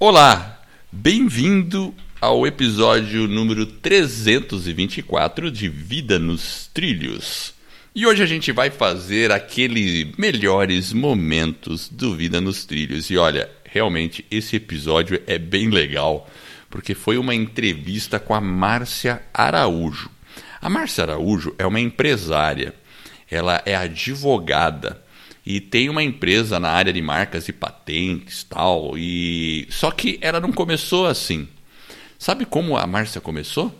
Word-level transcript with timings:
Olá, 0.00 0.60
bem-vindo 0.90 1.94
ao 2.20 2.44
episódio 2.44 3.28
número 3.28 3.64
324 3.64 5.52
de 5.52 5.68
Vida 5.68 6.18
nos 6.18 6.68
Trilhos. 6.74 7.54
E 7.94 8.04
hoje 8.04 8.20
a 8.20 8.26
gente 8.26 8.50
vai 8.50 8.70
fazer 8.70 9.30
aqueles 9.30 10.12
melhores 10.18 10.92
momentos 10.92 11.88
do 11.88 12.12
Vida 12.12 12.40
nos 12.40 12.64
Trilhos. 12.64 13.08
E 13.08 13.16
olha, 13.16 13.48
realmente 13.64 14.26
esse 14.32 14.56
episódio 14.56 15.22
é 15.28 15.38
bem 15.38 15.70
legal, 15.70 16.28
porque 16.68 16.92
foi 16.92 17.16
uma 17.16 17.34
entrevista 17.34 18.18
com 18.18 18.34
a 18.34 18.40
Márcia 18.40 19.22
Araújo. 19.32 20.10
A 20.60 20.68
Márcia 20.68 21.04
Araújo 21.04 21.54
é 21.56 21.64
uma 21.64 21.80
empresária, 21.80 22.74
ela 23.30 23.62
é 23.64 23.76
advogada 23.76 25.03
e 25.46 25.60
tem 25.60 25.88
uma 25.88 26.02
empresa 26.02 26.58
na 26.58 26.70
área 26.70 26.92
de 26.92 27.02
marcas 27.02 27.48
e 27.48 27.52
patentes 27.52 28.44
tal 28.44 28.96
e 28.96 29.66
só 29.70 29.90
que 29.90 30.18
ela 30.20 30.40
não 30.40 30.52
começou 30.52 31.06
assim. 31.06 31.46
Sabe 32.18 32.46
como 32.46 32.76
a 32.76 32.86
Márcia 32.86 33.20
começou? 33.20 33.74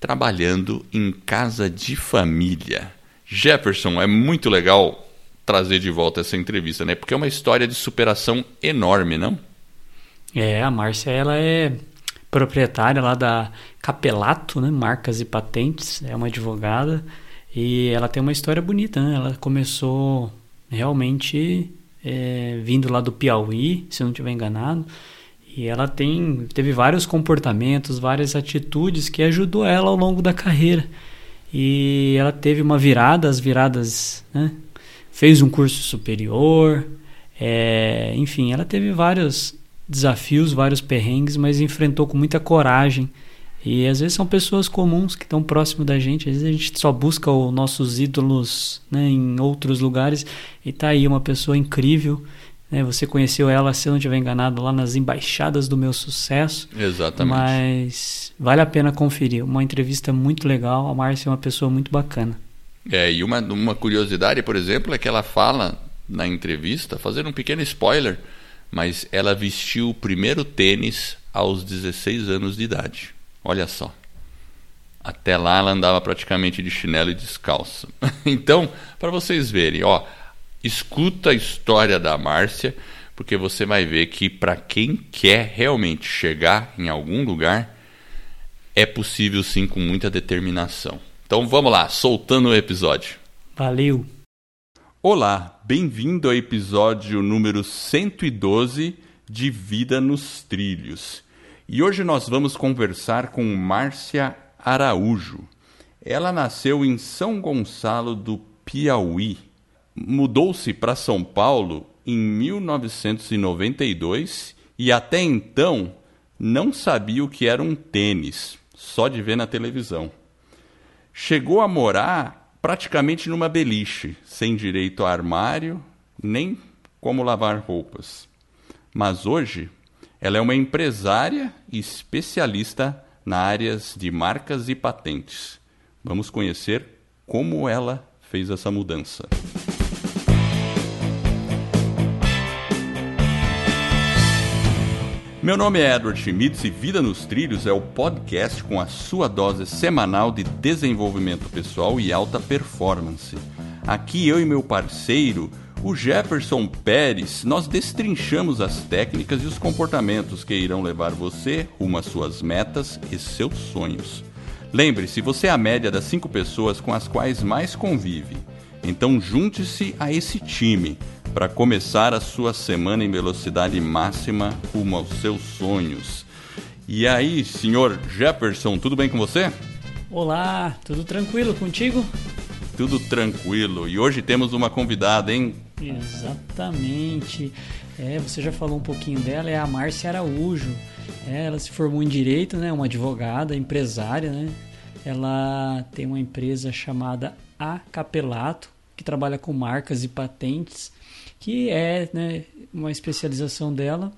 Trabalhando 0.00 0.84
em 0.92 1.12
casa 1.12 1.70
de 1.70 1.94
família. 1.94 2.92
Jefferson 3.24 4.00
é 4.00 4.06
muito 4.06 4.50
legal 4.50 5.06
trazer 5.44 5.78
de 5.78 5.90
volta 5.90 6.22
essa 6.22 6.36
entrevista 6.36 6.84
né? 6.84 6.96
Porque 6.96 7.14
é 7.14 7.16
uma 7.16 7.28
história 7.28 7.68
de 7.68 7.74
superação 7.74 8.44
enorme 8.60 9.16
não? 9.16 9.38
É 10.34 10.62
a 10.62 10.70
Márcia 10.70 11.10
ela 11.10 11.36
é 11.36 11.72
proprietária 12.30 13.00
lá 13.00 13.14
da 13.14 13.52
Capelato 13.80 14.60
né? 14.60 14.70
Marcas 14.70 15.20
e 15.20 15.24
patentes 15.24 16.02
é 16.02 16.16
uma 16.16 16.26
advogada. 16.26 17.04
E 17.54 17.88
ela 17.90 18.08
tem 18.08 18.20
uma 18.20 18.32
história 18.32 18.60
bonita 18.60 19.00
né? 19.00 19.14
Ela 19.14 19.36
começou 19.36 20.32
realmente 20.76 21.70
é, 22.04 22.60
vindo 22.62 22.92
lá 22.92 23.00
do 23.00 23.10
Piauí, 23.10 23.86
se 23.90 24.02
não 24.02 24.10
estiver 24.10 24.30
enganado. 24.30 24.86
E 25.56 25.66
ela 25.66 25.88
tem, 25.88 26.46
teve 26.52 26.70
vários 26.70 27.06
comportamentos, 27.06 27.98
várias 27.98 28.36
atitudes 28.36 29.08
que 29.08 29.22
ajudou 29.22 29.64
ela 29.64 29.88
ao 29.88 29.96
longo 29.96 30.22
da 30.22 30.32
carreira. 30.32 30.86
E 31.52 32.14
ela 32.18 32.30
teve 32.30 32.60
uma 32.60 32.78
virada, 32.78 33.28
as 33.28 33.40
viradas, 33.40 34.24
né? 34.32 34.52
fez 35.10 35.40
um 35.40 35.48
curso 35.48 35.82
superior, 35.82 36.86
é, 37.40 38.12
enfim, 38.16 38.52
ela 38.52 38.64
teve 38.64 38.92
vários 38.92 39.54
desafios, 39.88 40.52
vários 40.52 40.80
perrengues, 40.80 41.36
mas 41.36 41.60
enfrentou 41.60 42.06
com 42.06 42.18
muita 42.18 42.38
coragem 42.38 43.08
e 43.66 43.84
às 43.88 43.98
vezes 43.98 44.14
são 44.14 44.24
pessoas 44.24 44.68
comuns 44.68 45.16
que 45.16 45.24
estão 45.24 45.42
próximo 45.42 45.84
da 45.84 45.98
gente. 45.98 46.28
Às 46.28 46.36
vezes 46.36 46.48
a 46.48 46.52
gente 46.52 46.78
só 46.78 46.92
busca 46.92 47.32
os 47.32 47.52
nossos 47.52 47.98
ídolos 47.98 48.80
né, 48.88 49.08
em 49.08 49.40
outros 49.40 49.80
lugares 49.80 50.24
e 50.64 50.72
tá 50.72 50.90
aí 50.90 51.04
uma 51.04 51.20
pessoa 51.20 51.56
incrível. 51.56 52.24
Né? 52.70 52.84
Você 52.84 53.08
conheceu 53.08 53.50
ela, 53.50 53.74
se 53.74 53.88
eu 53.88 53.90
não 53.90 53.98
estiver 53.98 54.18
enganado, 54.18 54.62
lá 54.62 54.72
nas 54.72 54.94
embaixadas 54.94 55.66
do 55.66 55.76
meu 55.76 55.92
sucesso. 55.92 56.68
Exatamente. 56.78 57.36
Mas 57.36 58.32
vale 58.38 58.60
a 58.60 58.66
pena 58.66 58.92
conferir. 58.92 59.44
Uma 59.44 59.64
entrevista 59.64 60.12
muito 60.12 60.46
legal. 60.46 60.86
A 60.86 60.94
Márcia 60.94 61.28
é 61.28 61.30
uma 61.32 61.36
pessoa 61.36 61.68
muito 61.68 61.90
bacana. 61.90 62.38
É, 62.88 63.12
e 63.12 63.24
uma, 63.24 63.40
uma 63.40 63.74
curiosidade, 63.74 64.44
por 64.44 64.54
exemplo, 64.54 64.94
é 64.94 64.98
que 64.98 65.08
ela 65.08 65.24
fala 65.24 65.76
na 66.08 66.24
entrevista, 66.24 67.00
fazendo 67.00 67.30
um 67.30 67.32
pequeno 67.32 67.62
spoiler, 67.62 68.16
mas 68.70 69.08
ela 69.10 69.34
vestiu 69.34 69.90
o 69.90 69.94
primeiro 69.94 70.44
tênis 70.44 71.16
aos 71.34 71.64
16 71.64 72.28
anos 72.28 72.56
de 72.56 72.62
idade. 72.62 73.15
Olha 73.48 73.68
só. 73.68 73.94
Até 74.98 75.36
lá 75.36 75.58
ela 75.58 75.70
andava 75.70 76.00
praticamente 76.00 76.60
de 76.60 76.68
chinelo 76.68 77.10
e 77.10 77.14
descalço. 77.14 77.88
então, 78.26 78.68
para 78.98 79.08
vocês 79.08 79.52
verem, 79.52 79.84
ó, 79.84 80.04
escuta 80.64 81.30
a 81.30 81.34
história 81.34 82.00
da 82.00 82.18
Márcia, 82.18 82.76
porque 83.14 83.36
você 83.36 83.64
vai 83.64 83.86
ver 83.86 84.06
que 84.06 84.28
para 84.28 84.56
quem 84.56 84.96
quer 84.96 85.52
realmente 85.54 86.08
chegar 86.08 86.74
em 86.76 86.88
algum 86.88 87.22
lugar, 87.22 87.72
é 88.74 88.84
possível 88.84 89.44
sim 89.44 89.64
com 89.64 89.78
muita 89.78 90.10
determinação. 90.10 90.98
Então 91.24 91.46
vamos 91.46 91.70
lá, 91.70 91.88
soltando 91.88 92.48
o 92.48 92.54
episódio. 92.54 93.14
Valeu. 93.54 94.04
Olá, 95.00 95.60
bem-vindo 95.64 96.26
ao 96.26 96.34
episódio 96.34 97.22
número 97.22 97.62
112 97.62 98.96
de 99.30 99.50
Vida 99.50 100.00
nos 100.00 100.42
Trilhos. 100.42 101.24
E 101.68 101.82
hoje 101.82 102.04
nós 102.04 102.28
vamos 102.28 102.56
conversar 102.56 103.32
com 103.32 103.42
Márcia 103.56 104.36
Araújo. 104.56 105.40
Ela 106.00 106.30
nasceu 106.30 106.84
em 106.84 106.96
São 106.96 107.40
Gonçalo 107.40 108.14
do 108.14 108.38
Piauí. 108.64 109.36
Mudou-se 109.92 110.72
para 110.72 110.94
São 110.94 111.24
Paulo 111.24 111.84
em 112.06 112.16
1992 112.16 114.54
e 114.78 114.92
até 114.92 115.20
então 115.20 115.92
não 116.38 116.72
sabia 116.72 117.24
o 117.24 117.28
que 117.28 117.48
era 117.48 117.60
um 117.60 117.74
tênis, 117.74 118.56
só 118.72 119.08
de 119.08 119.20
ver 119.20 119.36
na 119.36 119.48
televisão. 119.48 120.12
Chegou 121.12 121.60
a 121.60 121.66
morar 121.66 122.56
praticamente 122.62 123.28
numa 123.28 123.48
beliche, 123.48 124.16
sem 124.24 124.54
direito 124.54 125.04
a 125.04 125.10
armário, 125.10 125.84
nem 126.22 126.56
como 127.00 127.24
lavar 127.24 127.58
roupas. 127.58 128.28
Mas 128.94 129.26
hoje 129.26 129.68
ela 130.26 130.38
é 130.38 130.40
uma 130.40 130.56
empresária 130.56 131.54
especialista 131.72 133.00
na 133.24 133.38
áreas 133.38 133.94
de 133.96 134.10
marcas 134.10 134.68
e 134.68 134.74
patentes. 134.74 135.60
Vamos 136.02 136.30
conhecer 136.30 136.84
como 137.24 137.68
ela 137.68 138.04
fez 138.22 138.50
essa 138.50 138.68
mudança. 138.68 139.24
Meu 145.40 145.56
nome 145.56 145.78
é 145.78 145.94
Edward 145.94 146.20
Schmitz 146.20 146.64
e 146.64 146.70
Vida 146.70 147.00
nos 147.00 147.24
Trilhos 147.24 147.64
é 147.64 147.72
o 147.72 147.80
podcast 147.80 148.64
com 148.64 148.80
a 148.80 148.86
sua 148.88 149.28
dose 149.28 149.64
semanal 149.64 150.32
de 150.32 150.42
desenvolvimento 150.42 151.48
pessoal 151.50 152.00
e 152.00 152.12
alta 152.12 152.40
performance. 152.40 153.38
Aqui 153.86 154.26
eu 154.26 154.40
e 154.40 154.44
meu 154.44 154.60
parceiro 154.60 155.48
o 155.86 155.94
Jefferson 155.94 156.66
Pérez, 156.66 157.44
nós 157.44 157.68
destrinchamos 157.68 158.60
as 158.60 158.78
técnicas 158.78 159.40
e 159.44 159.46
os 159.46 159.56
comportamentos 159.56 160.42
que 160.42 160.52
irão 160.52 160.82
levar 160.82 161.12
você 161.12 161.68
rumo 161.78 161.96
às 161.96 162.06
suas 162.06 162.42
metas 162.42 162.98
e 163.12 163.16
seus 163.16 163.56
sonhos. 163.56 164.24
Lembre-se, 164.72 165.20
você 165.20 165.46
é 165.46 165.50
a 165.50 165.56
média 165.56 165.88
das 165.88 166.02
cinco 166.02 166.28
pessoas 166.28 166.80
com 166.80 166.92
as 166.92 167.06
quais 167.06 167.40
mais 167.40 167.76
convive. 167.76 168.36
Então 168.82 169.20
junte-se 169.20 169.94
a 170.00 170.12
esse 170.12 170.40
time 170.40 170.98
para 171.32 171.48
começar 171.48 172.12
a 172.12 172.20
sua 172.20 172.52
semana 172.52 173.04
em 173.04 173.10
velocidade 173.12 173.80
máxima 173.80 174.58
rumo 174.74 174.96
aos 174.96 175.10
seus 175.20 175.40
sonhos. 175.40 176.26
E 176.88 177.06
aí, 177.06 177.44
senhor 177.44 177.96
Jefferson, 178.10 178.76
tudo 178.76 178.96
bem 178.96 179.08
com 179.08 179.18
você? 179.18 179.52
Olá, 180.10 180.76
tudo 180.84 181.04
tranquilo 181.04 181.54
contigo? 181.54 182.04
Tudo 182.76 182.98
tranquilo. 182.98 183.88
E 183.88 184.00
hoje 184.00 184.20
temos 184.20 184.52
uma 184.52 184.68
convidada, 184.68 185.32
hein? 185.32 185.54
Exatamente. 185.80 187.52
É, 187.98 188.18
você 188.18 188.40
já 188.40 188.50
falou 188.50 188.78
um 188.78 188.82
pouquinho 188.82 189.20
dela, 189.20 189.50
é 189.50 189.58
a 189.58 189.66
Márcia 189.66 190.10
Araújo. 190.10 190.74
É, 191.26 191.46
ela 191.46 191.58
se 191.58 191.70
formou 191.70 192.02
em 192.02 192.08
direito, 192.08 192.56
né, 192.56 192.72
uma 192.72 192.86
advogada, 192.86 193.54
empresária, 193.54 194.30
né? 194.30 194.48
Ela 195.04 195.84
tem 195.92 196.06
uma 196.06 196.18
empresa 196.18 196.72
chamada 196.72 197.36
A 197.58 197.78
Capelato, 197.92 198.70
que 198.96 199.04
trabalha 199.04 199.38
com 199.38 199.52
marcas 199.52 200.02
e 200.02 200.08
patentes, 200.08 200.90
que 201.38 201.68
é, 201.70 202.08
né, 202.12 202.44
uma 202.72 202.90
especialização 202.90 203.72
dela. 203.72 204.12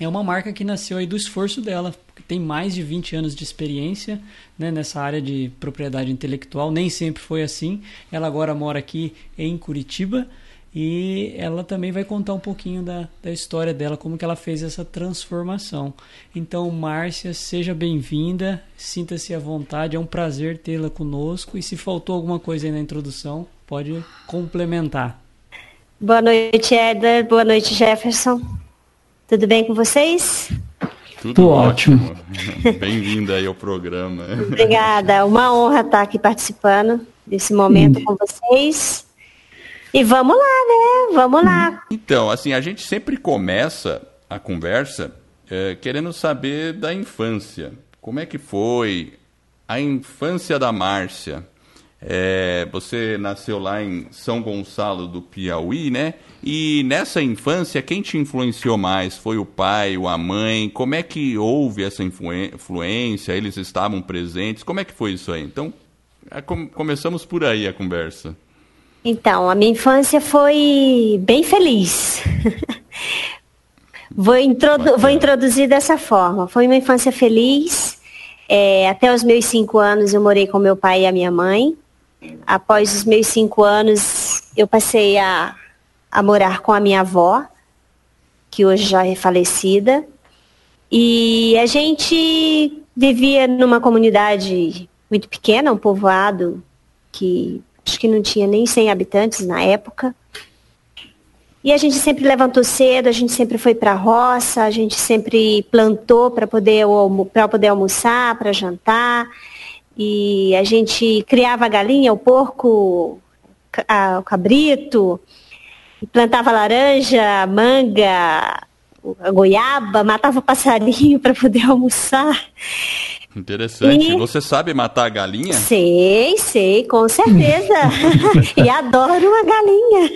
É 0.00 0.08
uma 0.08 0.24
marca 0.24 0.52
que 0.52 0.64
nasceu 0.64 0.96
aí 0.96 1.06
do 1.06 1.16
esforço 1.16 1.60
dela, 1.60 1.94
tem 2.26 2.40
mais 2.40 2.74
de 2.74 2.82
20 2.82 3.16
anos 3.16 3.34
de 3.34 3.44
experiência 3.44 4.20
né, 4.58 4.70
nessa 4.70 5.00
área 5.00 5.20
de 5.20 5.50
propriedade 5.60 6.10
intelectual. 6.10 6.70
Nem 6.70 6.88
sempre 6.88 7.22
foi 7.22 7.42
assim. 7.42 7.82
Ela 8.10 8.26
agora 8.26 8.54
mora 8.54 8.78
aqui 8.78 9.12
em 9.36 9.58
Curitiba 9.58 10.26
e 10.74 11.34
ela 11.36 11.62
também 11.62 11.92
vai 11.92 12.02
contar 12.02 12.32
um 12.32 12.38
pouquinho 12.38 12.82
da, 12.82 13.06
da 13.22 13.30
história 13.30 13.74
dela, 13.74 13.96
como 13.96 14.16
que 14.16 14.24
ela 14.24 14.36
fez 14.36 14.62
essa 14.62 14.84
transformação. 14.84 15.92
Então, 16.34 16.70
Márcia, 16.70 17.34
seja 17.34 17.74
bem-vinda, 17.74 18.62
sinta-se 18.76 19.34
à 19.34 19.38
vontade, 19.38 19.96
é 19.96 20.00
um 20.00 20.06
prazer 20.06 20.58
tê-la 20.58 20.88
conosco. 20.88 21.58
E 21.58 21.62
se 21.62 21.76
faltou 21.76 22.14
alguma 22.14 22.38
coisa 22.38 22.66
aí 22.66 22.72
na 22.72 22.80
introdução, 22.80 23.46
pode 23.66 24.02
complementar. 24.26 25.20
Boa 26.00 26.22
noite, 26.22 26.74
Eder. 26.74 27.28
Boa 27.28 27.44
noite, 27.44 27.74
Jefferson. 27.74 28.40
Tudo 29.28 29.46
bem 29.46 29.64
com 29.64 29.74
vocês? 29.74 30.50
Tudo 31.20 31.48
ótimo. 31.48 32.16
Bem-vinda 32.80 33.34
aí 33.34 33.46
ao 33.46 33.54
programa. 33.54 34.24
Obrigada, 34.46 35.24
uma 35.24 35.54
honra 35.54 35.82
estar 35.82 36.02
aqui 36.02 36.18
participando 36.18 37.06
desse 37.26 37.54
momento 37.54 38.02
com 38.02 38.16
vocês. 38.16 39.06
E 39.94 40.02
vamos 40.02 40.36
lá, 40.36 40.42
né? 40.42 41.14
Vamos 41.14 41.44
lá. 41.44 41.82
Então, 41.90 42.30
assim, 42.30 42.52
a 42.52 42.60
gente 42.60 42.82
sempre 42.82 43.16
começa 43.16 44.02
a 44.28 44.38
conversa 44.38 45.14
é, 45.50 45.74
querendo 45.74 46.12
saber 46.12 46.72
da 46.72 46.94
infância. 46.94 47.72
Como 48.00 48.18
é 48.18 48.24
que 48.24 48.38
foi 48.38 49.12
a 49.68 49.78
infância 49.78 50.58
da 50.58 50.72
Márcia? 50.72 51.46
É, 52.00 52.66
você 52.72 53.16
nasceu 53.18 53.58
lá 53.58 53.82
em 53.82 54.06
São 54.10 54.42
Gonçalo 54.42 55.06
do 55.06 55.22
Piauí, 55.22 55.90
né? 55.90 56.14
E 56.42 56.82
nessa 56.84 57.22
infância, 57.22 57.80
quem 57.80 58.02
te 58.02 58.18
influenciou 58.18 58.76
mais? 58.76 59.16
Foi 59.16 59.38
o 59.38 59.44
pai 59.44 59.96
ou 59.96 60.08
a 60.08 60.18
mãe? 60.18 60.68
Como 60.68 60.94
é 60.94 61.02
que 61.02 61.38
houve 61.38 61.84
essa 61.84 62.02
influência? 62.02 63.32
Eles 63.34 63.56
estavam 63.56 64.02
presentes? 64.02 64.64
Como 64.64 64.80
é 64.80 64.84
que 64.84 64.92
foi 64.92 65.12
isso 65.12 65.30
aí? 65.30 65.42
Então, 65.42 65.72
é, 66.30 66.40
começamos 66.40 67.24
por 67.24 67.44
aí 67.44 67.68
a 67.68 67.72
conversa. 67.72 68.34
Então, 69.04 69.50
a 69.50 69.54
minha 69.54 69.72
infância 69.72 70.20
foi 70.20 71.18
bem 71.22 71.42
feliz. 71.42 72.22
vou, 74.14 74.36
introdu 74.36 74.96
vou 74.96 75.10
introduzir 75.10 75.68
dessa 75.68 75.98
forma. 75.98 76.46
Foi 76.46 76.66
uma 76.66 76.76
infância 76.76 77.10
feliz. 77.10 78.00
É, 78.48 78.88
até 78.88 79.12
os 79.12 79.24
meus 79.24 79.46
cinco 79.46 79.78
anos 79.78 80.14
eu 80.14 80.20
morei 80.20 80.46
com 80.46 80.58
meu 80.58 80.76
pai 80.76 81.02
e 81.02 81.06
a 81.06 81.12
minha 81.12 81.30
mãe. 81.30 81.76
Após 82.46 82.94
os 82.94 83.04
meus 83.04 83.26
cinco 83.26 83.64
anos, 83.64 84.44
eu 84.56 84.68
passei 84.68 85.18
a, 85.18 85.56
a 86.10 86.22
morar 86.22 86.60
com 86.60 86.72
a 86.72 86.78
minha 86.78 87.00
avó, 87.00 87.44
que 88.50 88.64
hoje 88.64 88.84
já 88.84 89.04
é 89.04 89.16
falecida. 89.16 90.04
E 90.90 91.58
a 91.58 91.66
gente 91.66 92.80
vivia 92.96 93.48
numa 93.48 93.80
comunidade 93.80 94.88
muito 95.10 95.28
pequena, 95.28 95.72
um 95.72 95.76
povoado 95.76 96.62
que 97.10 97.60
acho 97.86 97.98
que 97.98 98.08
não 98.08 98.22
tinha 98.22 98.46
nem 98.46 98.66
100 98.66 98.90
habitantes 98.90 99.46
na 99.46 99.62
época. 99.62 100.14
E 101.64 101.72
a 101.72 101.76
gente 101.76 101.94
sempre 101.94 102.26
levantou 102.26 102.64
cedo, 102.64 103.08
a 103.08 103.12
gente 103.12 103.30
sempre 103.30 103.56
foi 103.56 103.74
para 103.74 103.92
a 103.92 103.94
roça, 103.94 104.64
a 104.64 104.70
gente 104.70 104.96
sempre 104.96 105.62
plantou 105.70 106.30
para 106.30 106.46
poder, 106.46 106.84
poder 107.48 107.68
almoçar, 107.68 108.36
para 108.36 108.52
jantar. 108.52 109.28
E 109.96 110.56
a 110.56 110.64
gente 110.64 111.24
criava 111.28 111.66
a 111.66 111.68
galinha, 111.68 112.12
o 112.12 112.16
porco, 112.16 113.20
a, 113.86 114.18
o 114.18 114.22
cabrito, 114.24 115.20
plantava 116.12 116.50
laranja, 116.50 117.46
manga, 117.46 118.66
goiaba, 119.32 120.02
matava 120.02 120.42
passarinho 120.42 121.18
para 121.20 121.34
poder 121.34 121.70
almoçar. 121.70 122.48
Interessante. 123.34 124.12
E... 124.12 124.16
Você 124.16 124.40
sabe 124.40 124.74
matar 124.74 125.06
a 125.06 125.08
galinha? 125.08 125.54
Sei, 125.54 126.36
sei, 126.38 126.84
com 126.84 127.08
certeza. 127.08 127.74
e 128.56 128.68
adoro 128.68 129.26
uma 129.26 129.44
galinha. 129.44 130.10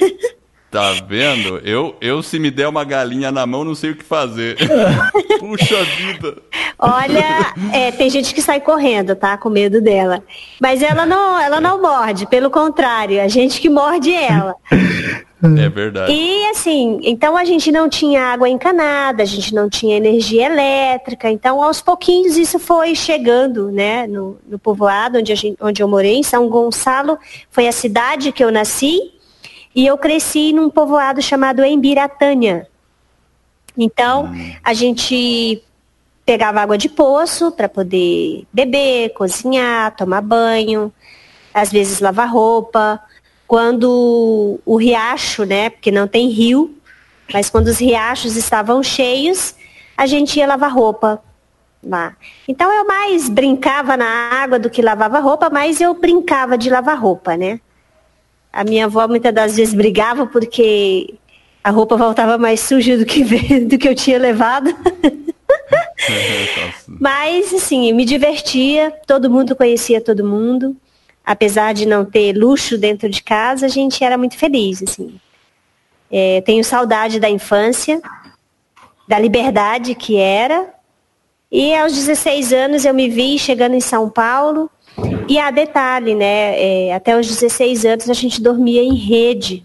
Tá 0.71 0.93
vendo? 1.09 1.59
Eu, 1.65 1.97
eu, 2.01 2.23
se 2.23 2.39
me 2.39 2.51
der 2.51 2.69
uma 2.69 2.85
galinha 2.85 3.33
na 3.33 3.47
mão, 3.47 3.65
não 3.65 3.75
sei 3.75 3.93
o 3.93 3.97
que 3.97 4.05
fazer. 4.05 4.57
Puxa 5.41 5.83
vida. 5.85 6.37
Olha, 6.79 7.55
é, 7.73 7.91
tem 7.93 8.11
gente 8.11 8.35
que 8.35 8.43
sai 8.43 8.61
correndo, 8.61 9.17
tá? 9.17 9.39
Com 9.39 9.49
medo 9.49 9.81
dela. 9.81 10.23
Mas 10.61 10.83
ela 10.83 11.07
não, 11.07 11.41
ela 11.41 11.61
não 11.61 11.81
morde, 11.81 12.27
pelo 12.27 12.51
contrário, 12.51 13.23
a 13.23 13.29
gente 13.29 13.61
que 13.61 13.71
morde 13.71 14.12
ela. 14.12 14.55
É 15.47 15.69
verdade. 15.69 16.13
E 16.13 16.49
assim, 16.51 16.99
então 17.03 17.37
a 17.37 17.45
gente 17.45 17.71
não 17.71 17.89
tinha 17.89 18.23
água 18.23 18.49
encanada, 18.49 19.23
a 19.23 19.27
gente 19.27 19.55
não 19.55 19.69
tinha 19.69 19.97
energia 19.97 20.47
elétrica, 20.47 21.31
então 21.31 21.63
aos 21.63 21.81
pouquinhos 21.81 22.37
isso 22.37 22.59
foi 22.59 22.95
chegando, 22.95 23.71
né, 23.71 24.07
no, 24.07 24.39
no 24.49 24.59
povoado 24.59 25.19
onde, 25.19 25.33
a 25.33 25.37
gente, 25.37 25.57
onde 25.61 25.83
eu 25.83 25.89
morei, 25.89 26.17
em 26.17 26.23
São 26.23 26.49
Gonçalo, 26.49 27.19
foi 27.51 27.69
a 27.69 27.73
cidade 27.73 28.33
que 28.33 28.43
eu 28.43 28.51
nasci, 28.51 29.13
e 29.75 29.87
eu 29.87 29.99
cresci 29.99 30.55
num 30.55 30.71
povoado 30.71 31.21
chamado 31.21 31.63
Embiratânia. 31.63 32.67
Então, 33.77 34.33
a 34.65 34.73
gente 34.73 35.63
pegava 36.25 36.63
água 36.63 36.79
de 36.79 36.89
poço 36.89 37.53
para 37.53 37.69
poder 37.69 38.47
beber, 38.51 39.11
cozinhar, 39.11 39.95
tomar 39.95 40.23
banho, 40.23 40.91
às 41.53 41.71
vezes 41.71 42.01
lavar 42.01 42.29
roupa. 42.29 43.01
Quando 43.47 44.61
o 44.65 44.77
riacho, 44.77 45.45
né, 45.45 45.71
porque 45.71 45.91
não 45.91 46.09
tem 46.09 46.29
rio, 46.29 46.77
mas 47.33 47.49
quando 47.49 47.69
os 47.69 47.79
riachos 47.79 48.37
estavam 48.37 48.83
cheios, 48.83 49.55
a 49.97 50.07
gente 50.07 50.39
ia 50.39 50.47
lavar 50.47 50.73
roupa 50.73 51.23
lá. 51.83 52.17
Então 52.49 52.73
eu 52.73 52.87
mais 52.87 53.29
brincava 53.29 53.97
na 53.97 54.07
água 54.07 54.59
do 54.59 54.69
que 54.69 54.83
lavava 54.83 55.21
roupa, 55.21 55.49
mas 55.51 55.81
eu 55.81 55.95
brincava 55.95 56.59
de 56.59 56.69
lavar 56.69 56.99
roupa, 56.99 57.37
né? 57.37 57.61
A 58.53 58.65
minha 58.65 58.87
avó 58.87 59.07
muitas 59.07 59.33
das 59.35 59.57
vezes 59.57 59.75
brigava 59.75 60.27
porque 60.27 61.15
a 61.63 61.71
roupa 61.71 61.97
voltava 61.97 62.39
mais 62.39 62.61
suja 62.61 62.97
do 62.97 63.05
que, 63.05 63.25
do 63.67 63.79
que 63.79 63.89
eu 63.89 63.95
tinha 63.95 64.19
levado. 64.19 64.75
Mas, 67.01 67.53
assim, 67.53 67.93
me 67.93 68.05
divertia, 68.05 68.93
todo 69.07 69.31
mundo 69.31 69.57
conhecia 69.57 70.01
todo 70.01 70.25
mundo. 70.25 70.77
Apesar 71.26 71.75
de 71.75 71.84
não 71.84 72.05
ter 72.05 72.32
luxo 72.32 72.78
dentro 72.78 73.08
de 73.11 73.20
casa, 73.20 73.67
a 73.67 73.69
gente 73.69 74.05
era 74.05 74.17
muito 74.17 74.38
feliz, 74.38 74.81
assim. 74.81 75.20
É, 76.11 76.40
tenho 76.43 76.62
saudade 76.62 77.19
da 77.19 77.28
infância, 77.28 78.00
da 79.08 79.19
liberdade 79.19 79.96
que 79.96 80.17
era. 80.17 80.73
E 81.50 81.75
aos 81.75 81.93
16 81.93 82.52
anos 82.52 82.84
eu 82.84 82.94
me 82.94 83.08
vi 83.08 83.38
chegando 83.40 83.75
em 83.75 83.81
São 83.81 84.08
Paulo, 84.08 84.70
e 85.28 85.38
há 85.38 85.50
detalhe, 85.50 86.14
né? 86.14 86.87
É, 86.88 86.94
até 86.94 87.19
os 87.19 87.26
16 87.26 87.84
anos 87.84 88.08
a 88.08 88.14
gente 88.14 88.40
dormia 88.40 88.82
em 88.82 88.94
rede 88.94 89.64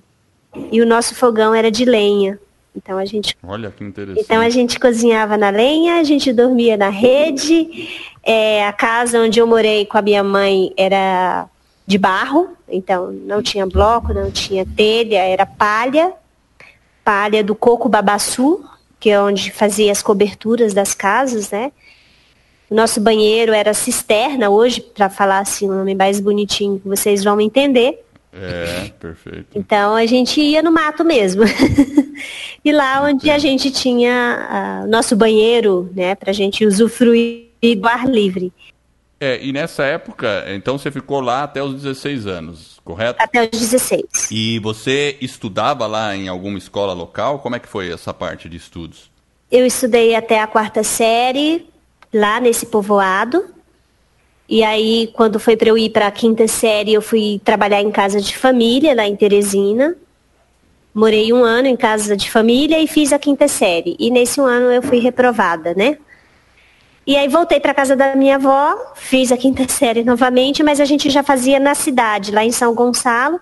e 0.72 0.82
o 0.82 0.86
nosso 0.86 1.16
fogão 1.16 1.54
era 1.54 1.72
de 1.72 1.86
lenha. 1.86 2.40
Então 2.76 2.98
a 2.98 3.06
gente. 3.06 3.38
Olha 3.44 3.70
que 3.70 3.84
interessante. 3.84 4.24
Então 4.24 4.42
a 4.42 4.50
gente 4.50 4.80
cozinhava 4.80 5.38
na 5.38 5.50
lenha, 5.50 6.00
a 6.00 6.04
gente 6.04 6.32
dormia 6.34 6.78
na 6.78 6.90
rede. 6.90 7.90
É, 8.24 8.66
a 8.66 8.74
casa 8.74 9.20
onde 9.20 9.40
eu 9.40 9.48
morei 9.48 9.86
com 9.86 9.98
a 9.98 10.02
minha 10.02 10.24
mãe 10.24 10.72
era 10.78 11.48
de 11.92 11.98
barro, 11.98 12.56
então 12.70 13.12
não 13.12 13.44
tinha 13.44 13.66
bloco, 13.68 14.14
não 14.14 14.32
tinha 14.32 14.66
telha, 14.66 15.18
era 15.18 15.46
palha, 15.46 16.14
palha 17.04 17.44
do 17.44 17.54
coco 17.54 17.90
babaçu, 17.90 18.64
que 18.98 19.10
é 19.10 19.20
onde 19.20 19.52
fazia 19.52 19.92
as 19.92 20.02
coberturas 20.02 20.74
das 20.74 20.94
casas, 20.94 21.52
né? 21.52 21.72
O 22.70 22.76
nosso 22.76 23.02
banheiro 23.02 23.52
era 23.52 23.74
cisterna 23.74 24.50
hoje, 24.50 24.80
para 24.80 25.10
falar 25.10 25.40
assim 25.40 25.70
um 25.70 25.76
nome 25.76 25.94
mais 25.94 26.22
bonitinho 26.22 26.80
que 26.80 26.88
vocês 26.88 27.22
vão 27.22 27.42
entender. 27.42 28.02
É, 28.32 28.90
perfeito. 28.98 29.48
Então 29.54 29.94
a 29.94 30.06
gente 30.06 30.40
ia 30.40 30.62
no 30.62 30.72
mato 30.72 31.04
mesmo. 31.04 31.44
e 32.64 32.72
lá 32.72 33.04
onde 33.04 33.30
a 33.30 33.38
gente 33.38 33.70
tinha 33.70 34.82
o 34.84 34.86
uh, 34.86 34.90
nosso 34.90 35.18
banheiro, 35.18 35.92
né, 35.94 36.16
para 36.16 36.32
a 36.32 36.34
gente 36.34 36.66
usufruir 36.66 37.50
do 37.78 37.88
ar 37.88 38.08
livre. 38.08 38.54
É, 39.24 39.40
e 39.40 39.54
nessa 39.54 39.84
época, 39.84 40.46
então 40.48 40.80
você 40.80 40.90
ficou 40.90 41.22
lá 41.22 41.44
até 41.44 41.62
os 41.62 41.76
16 41.76 42.26
anos, 42.26 42.82
correto? 42.84 43.22
Até 43.22 43.44
os 43.44 43.50
16. 43.52 44.32
E 44.32 44.58
você 44.58 45.16
estudava 45.22 45.86
lá 45.86 46.16
em 46.16 46.28
alguma 46.28 46.58
escola 46.58 46.92
local? 46.92 47.38
Como 47.38 47.56
é 47.56 47.60
que 47.60 47.68
foi 47.68 47.92
essa 47.92 48.12
parte 48.16 48.50
de 48.50 48.58
estudos? 48.58 49.12
Eu 49.52 49.64
estudei 49.64 50.16
até 50.16 50.42
a 50.42 50.48
quarta 50.48 50.82
série, 50.82 51.68
lá 52.12 52.40
nesse 52.40 52.66
povoado. 52.66 53.46
E 54.50 54.64
aí, 54.64 55.12
quando 55.14 55.40
foi 55.40 55.56
para 55.56 55.70
eu 55.70 55.78
ir 55.78 55.92
para 55.92 56.08
a 56.08 56.12
quinta 56.12 56.48
série, 56.48 56.92
eu 56.92 57.02
fui 57.02 57.40
trabalhar 57.46 57.80
em 57.80 57.92
casa 57.92 58.20
de 58.20 58.36
família, 58.36 58.96
lá 58.96 59.06
em 59.06 59.16
Teresina. 59.16 59.96
Morei 60.96 61.32
um 61.32 61.44
ano 61.44 61.68
em 61.68 61.78
casa 61.78 62.18
de 62.18 62.32
família 62.32 62.80
e 62.80 62.88
fiz 62.88 63.14
a 63.14 63.20
quinta 63.20 63.48
série. 63.48 63.96
E 64.00 64.10
nesse 64.10 64.42
um 64.42 64.46
ano 64.46 64.72
eu 64.72 64.82
fui 64.82 64.98
reprovada, 64.98 65.76
né? 65.76 66.00
E 67.06 67.18
aí 67.18 67.28
voltei 67.28 67.60
para 67.60 67.74
casa 67.74 67.96
da 67.96 68.16
minha 68.16 68.36
avó, 68.36 68.94
fiz 68.96 69.32
a 69.32 69.38
quinta 69.38 69.68
série 69.68 70.04
novamente, 70.04 70.62
mas 70.62 70.80
a 70.80 70.86
gente 70.86 71.10
já 71.10 71.24
fazia 71.24 71.60
na 71.60 71.74
cidade, 71.74 72.32
lá 72.32 72.44
em 72.44 72.52
São 72.52 72.76
Gonçalo, 72.76 73.40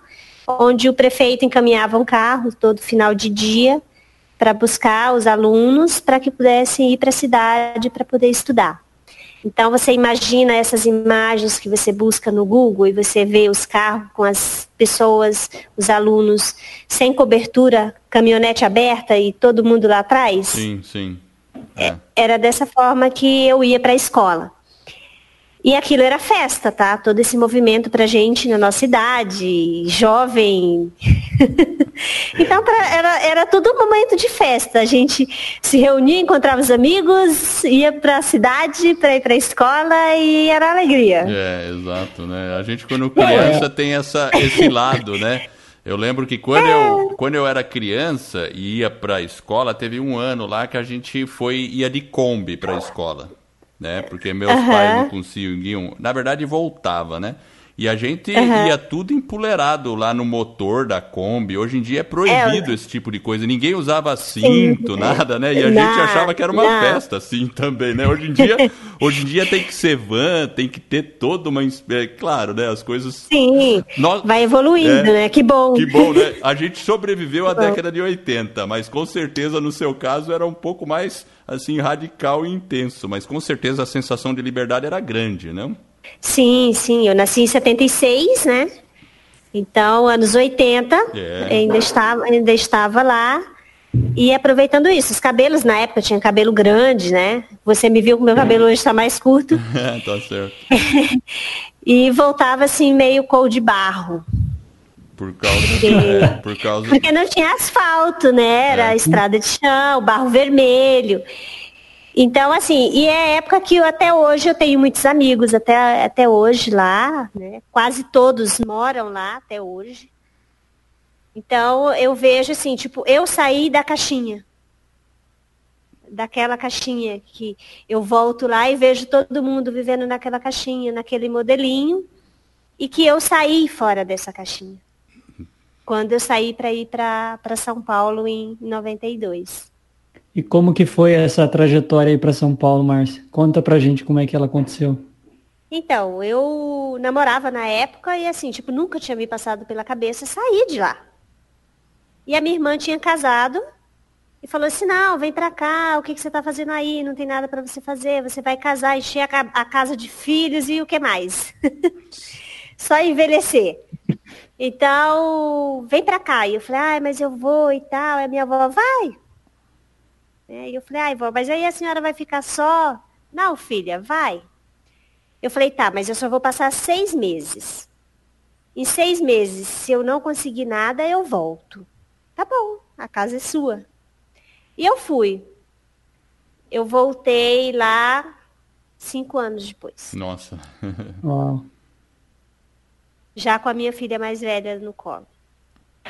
onde 0.47 0.87
o 0.87 0.93
prefeito 0.93 1.43
encaminhava 1.43 1.97
um 1.97 2.05
carro 2.05 2.53
todo 2.53 2.81
final 2.81 3.13
de 3.13 3.29
dia 3.29 3.81
para 4.37 4.53
buscar 4.53 5.13
os 5.13 5.27
alunos 5.27 5.99
para 5.99 6.19
que 6.19 6.31
pudessem 6.31 6.93
ir 6.93 6.97
para 6.97 7.09
a 7.09 7.13
cidade 7.13 7.89
para 7.89 8.05
poder 8.05 8.29
estudar. 8.29 8.81
Então 9.43 9.71
você 9.71 9.91
imagina 9.91 10.53
essas 10.53 10.85
imagens 10.85 11.59
que 11.59 11.69
você 11.69 11.91
busca 11.91 12.31
no 12.31 12.45
Google 12.45 12.87
e 12.87 12.93
você 12.93 13.25
vê 13.25 13.49
os 13.49 13.65
carros 13.65 14.09
com 14.13 14.23
as 14.23 14.69
pessoas, 14.77 15.49
os 15.77 15.89
alunos 15.89 16.55
sem 16.87 17.13
cobertura, 17.13 17.93
caminhonete 18.09 18.65
aberta 18.65 19.17
e 19.17 19.31
todo 19.31 19.63
mundo 19.63 19.87
lá 19.87 19.99
atrás? 19.99 20.47
Sim, 20.47 20.81
sim. 20.83 21.17
É. 21.79 21.95
Era 22.15 22.38
dessa 22.38 22.65
forma 22.65 23.09
que 23.09 23.48
eu 23.48 23.63
ia 23.63 23.79
para 23.79 23.91
a 23.91 23.95
escola. 23.95 24.51
E 25.62 25.75
aquilo 25.75 26.03
era 26.03 26.17
festa, 26.17 26.71
tá? 26.71 26.98
Todo 26.98 27.19
esse 27.19 27.38
movimento 27.38 27.89
pra 27.89 28.07
gente 28.07 28.48
na 28.48 28.57
nossa 28.57 28.86
idade, 28.86 29.83
jovem. 29.89 30.89
então 32.39 32.63
pra, 32.63 32.95
era, 32.95 33.25
era 33.25 33.45
tudo 33.45 33.69
um 33.71 33.77
momento 33.77 34.15
de 34.15 34.29
festa. 34.29 34.79
A 34.79 34.86
gente 34.86 35.27
se 35.62 35.77
reunia, 35.77 36.21
encontrava 36.21 36.62
os 36.62 36.71
amigos, 36.71 37.62
ia 37.65 37.91
pra 37.91 38.21
cidade 38.21 38.95
pra 38.95 39.17
ir 39.17 39.21
pra 39.21 39.36
escola 39.36 40.15
e 40.15 40.48
era 40.48 40.71
alegria. 40.71 41.25
É, 41.27 41.71
exato, 41.71 42.21
né? 42.25 42.55
A 42.57 42.63
gente 42.63 42.88
quando 42.88 43.09
criança 43.09 43.65
é. 43.65 43.69
tem 43.69 43.95
essa, 43.95 44.31
esse 44.36 44.69
lado, 44.69 45.17
né? 45.17 45.48
Eu 45.89 45.98
lembro 45.98 46.27
que 46.27 46.38
quando, 46.38 46.67
é. 46.67 46.74
eu, 46.74 47.15
quando 47.17 47.36
eu 47.36 47.48
era 47.48 47.63
criança 47.63 48.50
e 48.53 48.77
ia 48.77 48.89
para 48.89 49.15
a 49.15 49.22
escola, 49.22 49.74
teve 49.74 50.00
um 50.00 50.17
ano 50.17 50.46
lá 50.46 50.67
que 50.67 50.77
a 50.77 50.84
gente 50.84 51.25
foi 51.25 51.58
ia 51.58 51.89
de 51.89 52.01
Kombi 52.01 52.55
para 52.55 52.75
a 52.75 52.77
escola 52.77 53.39
né? 53.79 54.01
Porque 54.01 54.34
meus 54.34 54.51
uhum. 54.51 54.67
pais 54.67 54.96
não 54.96 55.10
conseguiam. 55.10 55.96
Na 55.98 56.12
verdade, 56.12 56.43
voltava, 56.46 57.19
né? 57.19 57.36
E 57.79 57.88
a 57.88 57.95
gente 57.95 58.29
uhum. 58.31 58.67
ia 58.67 58.77
tudo 58.77 59.13
empolerado 59.13 59.95
lá 59.95 60.13
no 60.13 60.25
motor 60.25 60.86
da 60.86 61.00
Kombi. 61.00 61.57
Hoje 61.57 61.77
em 61.77 61.81
dia 61.81 62.01
é 62.01 62.03
proibido 62.03 62.71
é, 62.71 62.74
esse 62.74 62.86
tipo 62.86 63.09
de 63.09 63.21
coisa. 63.21 63.48
Ninguém 63.48 63.74
usava 63.74 64.13
cinto, 64.17 64.95
sim. 64.95 65.00
nada, 65.00 65.39
né? 65.39 65.53
E 65.53 65.63
a 65.63 65.71
não, 65.71 65.81
gente 65.81 66.01
achava 66.01 66.33
que 66.33 66.43
era 66.43 66.51
uma 66.51 66.62
não. 66.62 66.81
festa 66.81 67.15
assim 67.15 67.48
também, 67.48 67.95
né? 67.95 68.05
Hoje 68.05 68.27
em 68.27 68.33
dia, 68.33 68.57
hoje 69.00 69.21
em 69.21 69.25
dia 69.25 69.45
tem 69.45 69.63
que 69.63 69.74
ser 69.74 69.95
van, 69.95 70.50
tem 70.53 70.67
que 70.67 70.81
ter 70.81 71.15
toda 71.17 71.48
uma, 71.48 71.63
é, 71.63 72.05
claro, 72.05 72.53
né? 72.53 72.67
As 72.67 72.83
coisas 72.83 73.15
Sim. 73.31 73.81
Nós... 73.98 74.24
Vai 74.25 74.43
evoluindo, 74.43 74.89
é, 74.89 75.13
né? 75.13 75.29
Que 75.29 75.41
bom. 75.41 75.74
Que 75.74 75.86
bom, 75.86 76.12
né? 76.12 76.33
A 76.43 76.53
gente 76.53 76.79
sobreviveu 76.79 77.48
à 77.48 77.53
década 77.53 77.89
de 77.89 78.01
80, 78.01 78.67
mas 78.67 78.89
com 78.89 79.05
certeza 79.05 79.62
no 79.62 79.71
seu 79.71 79.95
caso 79.95 80.33
era 80.33 80.45
um 80.45 80.53
pouco 80.53 80.86
mais 80.86 81.25
assim 81.48 81.79
radical 81.79 82.45
e 82.45 82.50
intenso, 82.50 83.07
mas 83.07 83.25
com 83.25 83.39
certeza 83.39 83.83
a 83.83 83.86
sensação 83.86 84.33
de 84.33 84.41
liberdade 84.41 84.86
era 84.86 85.00
grande, 85.00 85.53
não? 85.53 85.77
Sim, 86.22 86.72
sim. 86.74 87.08
Eu 87.08 87.15
nasci 87.15 87.41
em 87.41 87.48
76, 87.48 88.46
né? 88.46 88.72
Então, 89.53 90.08
anos 90.08 90.36
80, 90.36 90.96
é. 91.15 91.48
ainda, 91.50 91.77
estava, 91.77 92.24
ainda 92.25 92.51
estava 92.51 93.01
lá. 93.01 93.44
E 94.15 94.34
aproveitando 94.34 94.88
isso, 94.88 95.12
os 95.12 95.20
cabelos 95.20 95.63
na 95.63 95.79
época 95.79 96.01
tinha 96.01 96.20
cabelo 96.20 96.51
grande, 96.51 97.12
né? 97.12 97.44
Você 97.65 97.89
me 97.89 98.01
viu 98.01 98.18
com 98.18 98.24
meu 98.24 98.36
cabelo 98.36 98.65
hoje 98.65 98.75
está 98.75 98.94
mais 98.94 99.20
curto. 99.20 99.60
tá 100.06 100.22
certo. 100.22 100.53
e 101.86 102.12
voltava 102.12 102.65
assim 102.65 102.94
meio 102.94 103.24
cor 103.24 103.50
de 103.50 103.60
barro. 103.60 104.24
Por 105.18 105.34
causa, 105.34 105.58
é, 105.86 106.27
por 106.41 106.58
causa... 106.58 106.88
Porque 106.88 107.12
não 107.12 107.27
tinha 107.27 107.51
asfalto, 107.53 108.32
né? 108.32 108.72
Era 108.72 108.94
é. 108.94 108.96
estrada 108.96 109.39
de 109.39 109.46
chão, 109.46 110.01
barro 110.01 110.29
vermelho. 110.29 111.22
Então, 112.21 112.51
assim, 112.51 112.91
e 112.91 113.07
é 113.07 113.38
época 113.38 113.61
que 113.61 113.77
eu, 113.77 113.85
até 113.85 114.13
hoje 114.13 114.49
eu 114.49 114.53
tenho 114.53 114.77
muitos 114.77 115.05
amigos, 115.05 115.53
até, 115.53 116.03
até 116.03 116.27
hoje 116.27 116.69
lá, 116.69 117.31
né? 117.33 117.61
Quase 117.71 118.03
todos 118.03 118.59
moram 118.59 119.07
lá 119.07 119.38
até 119.38 119.61
hoje. 119.61 120.11
Então, 121.33 121.93
eu 121.93 122.13
vejo 122.13 122.51
assim, 122.51 122.75
tipo, 122.75 123.05
eu 123.07 123.25
saí 123.25 123.69
da 123.69 123.85
caixinha. 123.85 124.45
Daquela 126.09 126.57
caixinha 126.57 127.21
que 127.21 127.55
eu 127.88 128.03
volto 128.03 128.47
lá 128.47 128.69
e 128.69 128.75
vejo 128.75 129.05
todo 129.05 129.41
mundo 129.41 129.71
vivendo 129.71 130.05
naquela 130.05 130.41
caixinha, 130.41 130.91
naquele 130.91 131.29
modelinho, 131.29 132.05
e 132.77 132.89
que 132.89 133.05
eu 133.05 133.21
saí 133.21 133.69
fora 133.69 134.03
dessa 134.03 134.33
caixinha. 134.33 134.77
Quando 135.85 136.11
eu 136.11 136.19
saí 136.19 136.53
para 136.53 136.73
ir 136.73 136.85
para 136.85 137.55
São 137.55 137.81
Paulo 137.81 138.27
em 138.27 138.57
92. 138.59 139.68
E 140.33 140.43
como 140.43 140.74
que 140.74 140.86
foi 140.86 141.13
essa 141.13 141.48
trajetória 141.48 142.12
aí 142.12 142.17
para 142.17 142.33
São 142.33 142.55
Paulo, 142.55 142.83
Márcia? 142.83 143.24
Conta 143.31 143.62
pra 143.62 143.79
gente 143.79 144.03
como 144.03 144.19
é 144.19 144.27
que 144.27 144.36
ela 144.36 144.45
aconteceu. 144.45 144.98
Então, 145.71 146.24
eu 146.24 146.98
namorava 147.00 147.51
na 147.51 147.65
época 147.67 148.17
e 148.17 148.27
assim, 148.27 148.50
tipo, 148.50 148.71
nunca 148.71 149.00
tinha 149.00 149.15
me 149.15 149.27
passado 149.27 149.65
pela 149.65 149.83
cabeça 149.83 150.25
sair 150.25 150.65
de 150.67 150.79
lá. 150.79 150.98
E 152.25 152.36
a 152.36 152.41
minha 152.41 152.55
irmã 152.55 152.77
tinha 152.77 153.00
casado 153.00 153.62
e 154.41 154.48
falou 154.48 154.67
assim, 154.67 154.86
não, 154.86 155.17
vem 155.17 155.31
pra 155.31 155.51
cá, 155.51 155.98
o 156.00 156.01
que, 156.01 156.13
que 156.13 156.21
você 156.21 156.31
tá 156.31 156.41
fazendo 156.41 156.71
aí? 156.71 157.03
Não 157.03 157.13
tem 157.13 157.25
nada 157.25 157.48
para 157.48 157.62
você 157.62 157.81
fazer, 157.81 158.24
você 158.24 158.41
vai 158.41 158.55
casar, 158.55 158.98
encher 158.98 159.27
a, 159.31 159.65
casa 159.65 159.95
de 159.95 160.09
filhos 160.09 160.69
e 160.69 160.81
o 160.81 160.86
que 160.86 161.00
mais? 161.00 161.53
Só 162.77 163.00
envelhecer. 163.01 163.79
Então, 164.57 165.86
vem 165.88 166.03
pra 166.03 166.19
cá. 166.19 166.48
E 166.48 166.55
eu 166.55 166.62
falei, 166.62 166.81
ah, 166.81 167.01
mas 167.01 167.19
eu 167.19 167.29
vou 167.29 167.71
e 167.71 167.81
tal. 167.81 168.19
E 168.19 168.24
a 168.24 168.27
minha 168.27 168.43
avó, 168.43 168.69
vai? 168.69 169.17
E 170.50 170.75
eu 170.75 170.82
falei, 170.82 171.01
ai, 171.01 171.15
vó, 171.15 171.32
mas 171.32 171.50
aí 171.50 171.63
a 171.65 171.72
senhora 171.72 172.01
vai 172.01 172.13
ficar 172.13 172.41
só? 172.41 173.00
Não, 173.32 173.56
filha, 173.56 174.01
vai. 174.01 174.41
Eu 175.41 175.51
falei, 175.51 175.70
tá, 175.70 175.91
mas 175.91 176.10
eu 176.10 176.15
só 176.15 176.27
vou 176.27 176.39
passar 176.39 176.72
seis 176.72 177.13
meses. 177.13 177.88
Em 178.75 178.84
seis 178.84 179.22
meses, 179.22 179.68
se 179.68 179.91
eu 179.91 180.03
não 180.03 180.20
conseguir 180.20 180.65
nada, 180.65 181.08
eu 181.08 181.24
volto. 181.24 181.86
Tá 182.36 182.46
bom, 182.46 182.79
a 182.98 183.08
casa 183.08 183.38
é 183.38 183.39
sua. 183.39 183.86
E 184.77 184.86
eu 184.86 184.98
fui. 184.98 185.44
Eu 186.72 186.86
voltei 186.86 187.72
lá 187.72 188.38
cinco 188.98 189.38
anos 189.38 189.68
depois. 189.68 190.13
Nossa. 190.13 190.58
Uau. 191.24 191.63
Já 193.36 193.60
com 193.60 193.70
a 193.70 193.74
minha 193.74 193.94
filha 193.94 194.18
mais 194.18 194.41
velha 194.41 194.79
no 194.79 194.94
colo. 194.94 195.27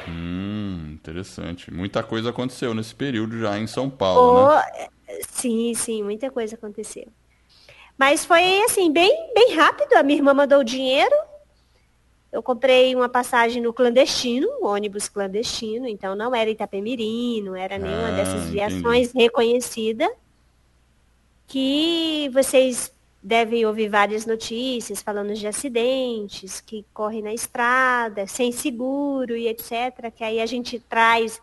Hum, 0.07 0.91
interessante. 0.93 1.71
Muita 1.71 2.03
coisa 2.03 2.29
aconteceu 2.29 2.73
nesse 2.73 2.95
período 2.95 3.39
já 3.39 3.57
em 3.57 3.67
São 3.67 3.89
Paulo, 3.89 4.45
oh, 4.45 4.55
né? 4.55 4.87
Sim, 5.27 5.73
sim, 5.73 6.03
muita 6.03 6.29
coisa 6.29 6.55
aconteceu. 6.55 7.07
Mas 7.97 8.23
foi 8.23 8.61
assim, 8.63 8.91
bem, 8.91 9.33
bem 9.33 9.55
rápido. 9.55 9.93
A 9.93 10.03
minha 10.03 10.19
irmã 10.19 10.33
mandou 10.33 10.59
o 10.59 10.63
dinheiro. 10.63 11.15
Eu 12.31 12.43
comprei 12.43 12.95
uma 12.95 13.09
passagem 13.09 13.61
no 13.61 13.73
clandestino, 13.73 14.47
um 14.61 14.67
ônibus 14.67 15.09
clandestino, 15.09 15.87
então 15.87 16.15
não 16.15 16.33
era 16.33 16.49
Itapemirim, 16.49 17.41
não 17.41 17.55
era 17.55 17.77
nenhuma 17.79 18.09
ah, 18.09 18.11
dessas 18.11 18.49
viações 18.49 19.11
reconhecida. 19.11 20.09
Que 21.47 22.29
vocês 22.31 22.93
devem 23.21 23.65
ouvir 23.65 23.89
várias 23.89 24.25
notícias 24.25 25.01
falando 25.01 25.33
de 25.33 25.45
acidentes 25.45 26.61
que 26.61 26.85
correm 26.93 27.21
na 27.21 27.33
estrada, 27.33 28.25
sem 28.25 28.51
seguro 28.51 29.35
e 29.35 29.47
etc. 29.47 30.11
Que 30.15 30.23
aí 30.23 30.39
a 30.39 30.45
gente 30.45 30.79
traz 30.79 31.41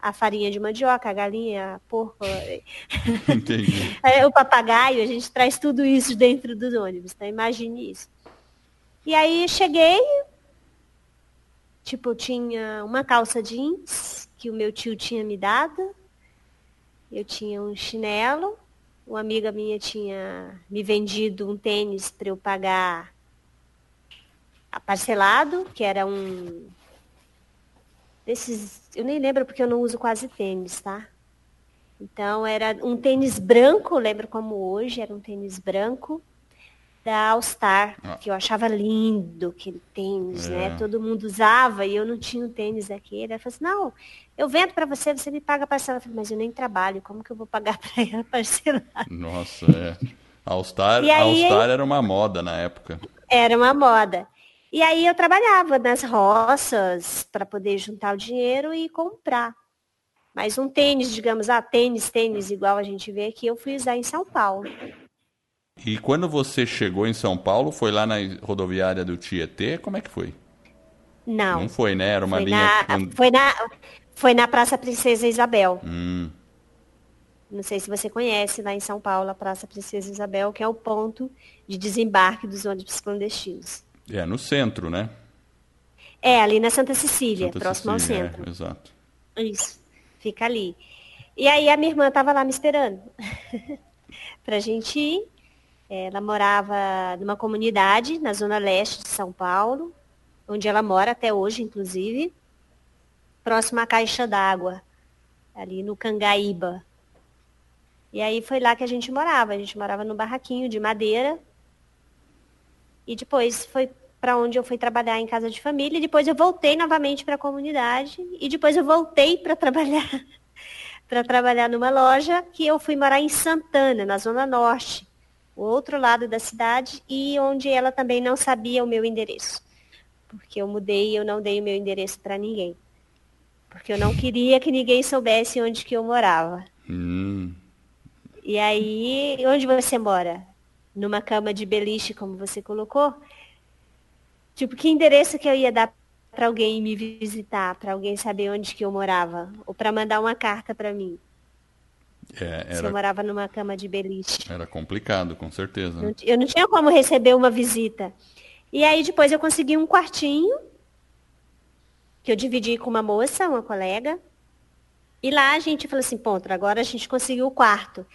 a 0.00 0.12
farinha 0.12 0.50
de 0.50 0.60
mandioca, 0.60 1.10
a 1.10 1.12
galinha, 1.12 1.74
a 1.74 1.78
porco, 1.80 2.24
é, 4.02 4.26
o 4.26 4.32
papagaio, 4.32 5.02
a 5.02 5.06
gente 5.06 5.30
traz 5.30 5.58
tudo 5.58 5.84
isso 5.84 6.16
dentro 6.16 6.54
dos 6.56 6.72
ônibus, 6.74 7.12
então 7.12 7.26
imagine 7.26 7.90
isso. 7.90 8.08
E 9.04 9.14
aí 9.14 9.48
cheguei, 9.48 10.00
tipo, 11.82 12.14
tinha 12.14 12.84
uma 12.84 13.02
calça 13.02 13.42
jeans 13.42 14.28
que 14.36 14.50
o 14.50 14.54
meu 14.54 14.70
tio 14.70 14.94
tinha 14.94 15.24
me 15.24 15.36
dado, 15.36 15.94
eu 17.10 17.24
tinha 17.24 17.60
um 17.60 17.74
chinelo, 17.74 18.56
uma 19.08 19.20
amiga 19.20 19.50
minha 19.50 19.78
tinha 19.78 20.60
me 20.68 20.82
vendido 20.82 21.50
um 21.50 21.56
tênis 21.56 22.10
para 22.10 22.28
eu 22.28 22.36
pagar 22.36 23.12
parcelado, 24.84 25.64
que 25.74 25.82
era 25.82 26.06
um 26.06 26.68
desses, 28.24 28.82
eu 28.94 29.04
nem 29.04 29.18
lembro 29.18 29.44
porque 29.44 29.62
eu 29.62 29.66
não 29.66 29.80
uso 29.80 29.98
quase 29.98 30.28
tênis, 30.28 30.80
tá? 30.80 31.08
Então 32.00 32.46
era 32.46 32.76
um 32.84 32.96
tênis 32.96 33.38
branco, 33.38 33.98
lembro 33.98 34.28
como 34.28 34.54
hoje, 34.54 35.00
era 35.00 35.12
um 35.12 35.18
tênis 35.18 35.58
branco 35.58 36.22
da 37.08 37.30
All 37.30 37.40
Star, 37.40 37.96
ah. 38.04 38.18
que 38.18 38.28
eu 38.28 38.34
achava 38.34 38.68
lindo 38.68 39.48
aquele 39.48 39.80
tênis, 39.94 40.46
né? 40.46 40.66
é. 40.66 40.68
né? 40.68 40.76
Todo 40.76 41.00
mundo 41.00 41.24
usava 41.24 41.86
e 41.86 41.96
eu 41.96 42.04
não 42.04 42.18
tinha 42.18 42.44
um 42.44 42.52
tênis 42.52 42.88
daquele. 42.88 43.32
Ela 43.32 43.38
falou 43.38 43.54
assim, 43.54 43.64
não, 43.64 43.92
eu 44.36 44.46
vendo 44.46 44.74
para 44.74 44.84
você, 44.84 45.16
você 45.16 45.30
me 45.30 45.40
paga 45.40 45.66
parcela. 45.66 45.96
Eu 45.96 46.02
falei, 46.02 46.16
mas 46.16 46.30
eu 46.30 46.36
nem 46.36 46.52
trabalho, 46.52 47.00
como 47.00 47.24
que 47.24 47.30
eu 47.30 47.36
vou 47.36 47.46
pagar 47.46 47.78
para 47.80 48.02
ela 48.02 48.24
parcelar? 48.24 49.06
Nossa, 49.08 49.64
é. 49.64 49.96
All 50.44 50.62
Star, 50.62 51.02
aí, 51.02 51.10
All 51.10 51.34
Star 51.34 51.70
era 51.70 51.82
uma 51.82 52.02
moda 52.02 52.42
na 52.42 52.58
época. 52.58 53.00
Era 53.26 53.56
uma 53.56 53.72
moda. 53.72 54.26
E 54.70 54.82
aí 54.82 55.06
eu 55.06 55.14
trabalhava 55.14 55.78
nas 55.78 56.02
roças 56.02 57.26
para 57.32 57.46
poder 57.46 57.78
juntar 57.78 58.14
o 58.14 58.18
dinheiro 58.18 58.74
e 58.74 58.86
comprar. 58.86 59.54
Mas 60.34 60.58
um 60.58 60.68
tênis, 60.68 61.10
digamos, 61.14 61.48
ah, 61.48 61.62
tênis, 61.62 62.10
tênis, 62.10 62.50
igual 62.50 62.76
a 62.76 62.82
gente 62.82 63.10
vê 63.10 63.26
aqui, 63.26 63.46
eu 63.46 63.56
fui 63.56 63.76
usar 63.76 63.96
em 63.96 64.02
São 64.02 64.26
Paulo. 64.26 64.68
E 65.86 65.98
quando 65.98 66.28
você 66.28 66.66
chegou 66.66 67.06
em 67.06 67.12
São 67.12 67.36
Paulo, 67.36 67.70
foi 67.70 67.90
lá 67.90 68.06
na 68.06 68.16
rodoviária 68.42 69.04
do 69.04 69.16
Tietê? 69.16 69.78
Como 69.78 69.96
é 69.96 70.00
que 70.00 70.10
foi? 70.10 70.34
Não. 71.26 71.60
Não 71.60 71.68
foi, 71.68 71.94
né? 71.94 72.08
Era 72.08 72.24
uma 72.24 72.38
foi 72.38 72.44
linha. 72.46 72.56
Na, 72.88 73.10
foi, 73.14 73.30
na, 73.30 73.70
foi 74.14 74.34
na 74.34 74.48
Praça 74.48 74.78
Princesa 74.78 75.26
Isabel. 75.26 75.80
Hum. 75.84 76.30
Não 77.50 77.62
sei 77.62 77.80
se 77.80 77.88
você 77.88 78.10
conhece 78.10 78.60
lá 78.60 78.74
em 78.74 78.80
São 78.80 79.00
Paulo 79.00 79.30
a 79.30 79.34
Praça 79.34 79.66
Princesa 79.66 80.10
Isabel, 80.10 80.52
que 80.52 80.62
é 80.62 80.68
o 80.68 80.74
ponto 80.74 81.30
de 81.66 81.78
desembarque 81.78 82.46
dos 82.46 82.64
ônibus 82.66 83.00
clandestinos. 83.00 83.82
É, 84.10 84.24
no 84.26 84.38
centro, 84.38 84.90
né? 84.90 85.08
É, 86.20 86.40
ali 86.40 86.58
na 86.60 86.70
Santa 86.70 86.94
Cecília, 86.94 87.46
Santa 87.46 87.58
próximo 87.58 87.98
Cecília, 87.98 88.24
ao 88.24 88.28
centro. 88.30 88.46
É, 88.46 88.50
exato. 88.50 88.92
Isso, 89.36 89.80
fica 90.18 90.44
ali. 90.44 90.76
E 91.36 91.46
aí 91.46 91.68
a 91.68 91.76
minha 91.76 91.92
irmã 91.92 92.08
estava 92.08 92.32
lá 92.32 92.42
me 92.42 92.50
esperando 92.50 93.00
para 94.44 94.58
gente 94.58 94.98
ir. 94.98 95.37
Ela 95.90 96.20
morava 96.20 97.16
numa 97.18 97.34
comunidade 97.34 98.18
na 98.18 98.34
zona 98.34 98.58
leste 98.58 99.02
de 99.02 99.08
São 99.08 99.32
Paulo, 99.32 99.94
onde 100.46 100.68
ela 100.68 100.82
mora 100.82 101.12
até 101.12 101.32
hoje, 101.32 101.62
inclusive, 101.62 102.32
próximo 103.42 103.80
à 103.80 103.86
caixa 103.86 104.26
d'água, 104.26 104.82
ali 105.54 105.82
no 105.82 105.96
Cangaíba. 105.96 106.84
E 108.12 108.20
aí 108.20 108.42
foi 108.42 108.60
lá 108.60 108.76
que 108.76 108.84
a 108.84 108.86
gente 108.86 109.10
morava. 109.10 109.54
A 109.54 109.58
gente 109.58 109.78
morava 109.78 110.04
no 110.04 110.14
barraquinho 110.14 110.68
de 110.68 110.78
madeira. 110.78 111.38
E 113.06 113.16
depois 113.16 113.64
foi 113.64 113.90
para 114.20 114.36
onde 114.36 114.58
eu 114.58 114.64
fui 114.64 114.76
trabalhar 114.76 115.18
em 115.18 115.26
casa 115.26 115.48
de 115.48 115.60
família. 115.60 115.96
E 115.96 116.02
depois 116.02 116.28
eu 116.28 116.34
voltei 116.34 116.76
novamente 116.76 117.24
para 117.24 117.36
a 117.36 117.38
comunidade. 117.38 118.20
E 118.38 118.48
depois 118.48 118.76
eu 118.76 118.84
voltei 118.84 119.38
para 119.38 119.56
trabalhar 119.56 120.08
para 121.08 121.24
trabalhar 121.24 121.70
numa 121.70 121.88
loja 121.88 122.42
que 122.52 122.66
eu 122.66 122.78
fui 122.78 122.94
morar 122.94 123.20
em 123.20 123.30
Santana, 123.30 124.04
na 124.04 124.18
zona 124.18 124.44
norte 124.44 125.07
o 125.58 125.64
outro 125.64 125.98
lado 125.98 126.28
da 126.28 126.38
cidade 126.38 127.02
e 127.08 127.36
onde 127.40 127.68
ela 127.68 127.90
também 127.90 128.20
não 128.20 128.36
sabia 128.36 128.84
o 128.84 128.86
meu 128.86 129.04
endereço. 129.04 129.60
porque 130.28 130.62
eu 130.62 130.68
mudei 130.68 131.10
e 131.10 131.16
eu 131.16 131.24
não 131.24 131.42
dei 131.42 131.58
o 131.58 131.62
meu 131.62 131.74
endereço 131.74 132.20
para 132.20 132.38
ninguém. 132.38 132.76
Porque 133.68 133.92
eu 133.92 133.98
não 133.98 134.14
queria 134.14 134.60
que 134.60 134.70
ninguém 134.70 135.02
soubesse 135.02 135.60
onde 135.60 135.84
que 135.84 135.96
eu 135.96 136.04
morava. 136.04 136.64
Hum. 136.88 137.52
E 138.44 138.58
aí, 138.58 139.38
onde 139.46 139.66
você 139.66 139.98
mora? 139.98 140.46
Numa 140.94 141.20
cama 141.20 141.52
de 141.52 141.66
beliche, 141.66 142.14
como 142.14 142.36
você 142.36 142.62
colocou? 142.62 143.14
Tipo, 144.54 144.76
que 144.76 144.88
endereço 144.88 145.38
que 145.38 145.48
eu 145.48 145.54
ia 145.54 145.72
dar 145.72 145.92
para 146.30 146.46
alguém 146.46 146.80
me 146.80 146.94
visitar, 146.94 147.74
para 147.76 147.94
alguém 147.94 148.16
saber 148.16 148.50
onde 148.50 148.74
que 148.74 148.84
eu 148.84 148.92
morava, 148.92 149.52
ou 149.66 149.74
para 149.74 149.90
mandar 149.90 150.20
uma 150.20 150.34
carta 150.34 150.74
para 150.74 150.92
mim? 150.92 151.18
É, 152.34 152.74
Se 152.74 152.84
eu 152.84 152.90
morava 152.90 153.22
numa 153.22 153.48
cama 153.48 153.76
de 153.76 153.88
beliche. 153.88 154.50
Era 154.50 154.66
complicado, 154.66 155.34
com 155.34 155.50
certeza. 155.50 156.00
Não, 156.00 156.14
eu 156.22 156.38
não 156.38 156.46
tinha 156.46 156.68
como 156.68 156.90
receber 156.90 157.34
uma 157.34 157.50
visita. 157.50 158.12
E 158.72 158.84
aí 158.84 159.02
depois 159.02 159.32
eu 159.32 159.38
consegui 159.38 159.76
um 159.76 159.86
quartinho 159.86 160.58
que 162.22 162.30
eu 162.30 162.36
dividi 162.36 162.76
com 162.76 162.90
uma 162.90 163.02
moça, 163.02 163.48
uma 163.48 163.62
colega. 163.62 164.18
E 165.22 165.30
lá 165.30 165.54
a 165.54 165.58
gente 165.58 165.88
falou 165.88 166.00
assim, 166.00 166.18
ponto, 166.18 166.52
agora 166.52 166.80
a 166.80 166.84
gente 166.84 167.08
conseguiu 167.08 167.46
o 167.46 167.50
quarto. 167.50 168.06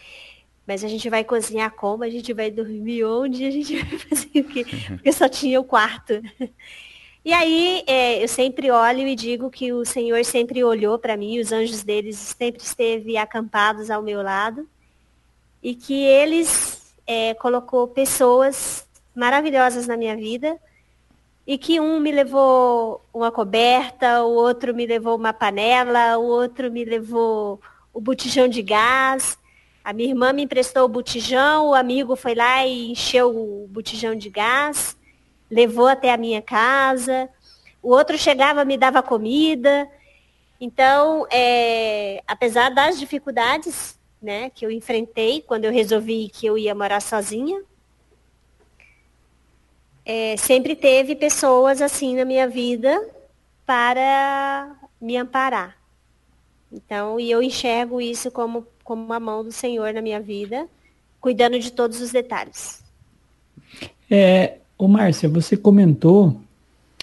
Mas 0.66 0.84
a 0.84 0.88
gente 0.88 1.10
vai 1.10 1.24
cozinhar 1.24 1.72
como? 1.72 2.04
A 2.04 2.10
gente 2.10 2.32
vai 2.34 2.50
dormir 2.50 3.04
onde? 3.04 3.46
A 3.46 3.52
gente 3.52 3.76
vai 3.76 3.98
fazer 4.00 4.40
o 4.40 4.44
quê? 4.46 4.66
Porque 4.88 5.12
só 5.12 5.28
tinha 5.28 5.60
o 5.60 5.64
quarto. 5.64 6.22
E 7.26 7.32
aí 7.32 7.84
é, 7.88 8.22
eu 8.22 8.28
sempre 8.28 8.70
olho 8.70 9.08
e 9.08 9.16
digo 9.16 9.50
que 9.50 9.72
o 9.72 9.86
Senhor 9.86 10.26
sempre 10.26 10.64
olhou 10.64 11.00
para 11.00 11.16
mim, 11.16 11.40
os 11.40 11.54
anjos 11.54 11.82
deles 11.82 12.18
sempre 12.18 12.62
esteve 12.62 13.16
acampados 13.16 13.90
ao 13.90 14.02
meu 14.02 14.22
lado. 14.22 14.68
E 15.62 15.74
que 15.74 15.94
eles 15.94 16.94
é, 17.08 17.34
colocou 17.36 17.88
pessoas 17.88 18.86
maravilhosas 19.16 19.88
na 19.88 19.96
minha 19.96 20.16
vida 20.18 20.60
e 21.46 21.58
que 21.58 21.80
um 21.80 22.00
me 22.00 22.12
levou 22.12 23.02
uma 23.14 23.32
coberta, 23.32 24.24
o 24.24 24.34
outro 24.34 24.74
me 24.74 24.86
levou 24.86 25.16
uma 25.16 25.34
panela, 25.34 26.18
o 26.18 26.24
outro 26.24 26.72
me 26.72 26.84
levou 26.86 27.62
o 27.94 28.00
botijão 28.00 28.48
de 28.48 28.62
gás. 28.62 29.38
A 29.84 29.92
minha 29.92 30.10
irmã 30.10 30.32
me 30.32 30.44
emprestou 30.44 30.86
o 30.86 30.90
botijão, 30.90 31.68
o 31.70 31.74
amigo 31.74 32.16
foi 32.16 32.34
lá 32.34 32.66
e 32.66 32.92
encheu 32.92 33.30
o 33.30 33.68
botijão 33.70 34.16
de 34.16 34.30
gás, 34.30 34.98
levou 35.54 35.88
até 35.88 36.12
a 36.12 36.18
minha 36.18 36.42
casa. 36.42 37.30
O 37.82 37.90
outro 37.90 38.18
chegava, 38.18 38.66
me 38.66 38.78
dava 38.78 39.04
comida. 39.04 39.90
Então, 40.60 41.28
é, 41.32 42.24
apesar 42.28 42.70
das 42.70 42.98
dificuldades 42.98 44.00
né, 44.22 44.50
que 44.50 44.66
eu 44.66 44.72
enfrentei 44.72 45.42
quando 45.42 45.66
eu 45.66 45.72
resolvi 45.72 46.30
que 46.30 46.46
eu 46.46 46.58
ia 46.58 46.74
morar 46.74 47.02
sozinha, 47.02 47.62
é, 50.06 50.36
sempre 50.38 50.76
teve 50.76 51.16
pessoas 51.16 51.82
assim 51.82 52.16
na 52.16 52.26
minha 52.26 52.48
vida 52.48 53.10
para 53.66 54.76
me 55.00 55.18
amparar. 55.18 55.78
Então, 56.72 57.20
e 57.20 57.30
eu 57.30 57.44
enxergo 57.44 58.02
isso 58.02 58.32
como, 58.32 58.66
como 58.84 59.04
uma 59.04 59.20
mão 59.20 59.44
do 59.44 59.52
Senhor 59.52 59.94
na 59.94 60.02
minha 60.02 60.20
vida, 60.20 60.68
cuidando 61.22 61.60
de 61.60 61.72
todos 61.72 62.02
os 62.02 62.12
detalhes. 62.12 62.84
É, 64.10 64.58
ô 64.84 64.88
Márcia, 64.88 65.30
você 65.30 65.56
comentou, 65.56 66.36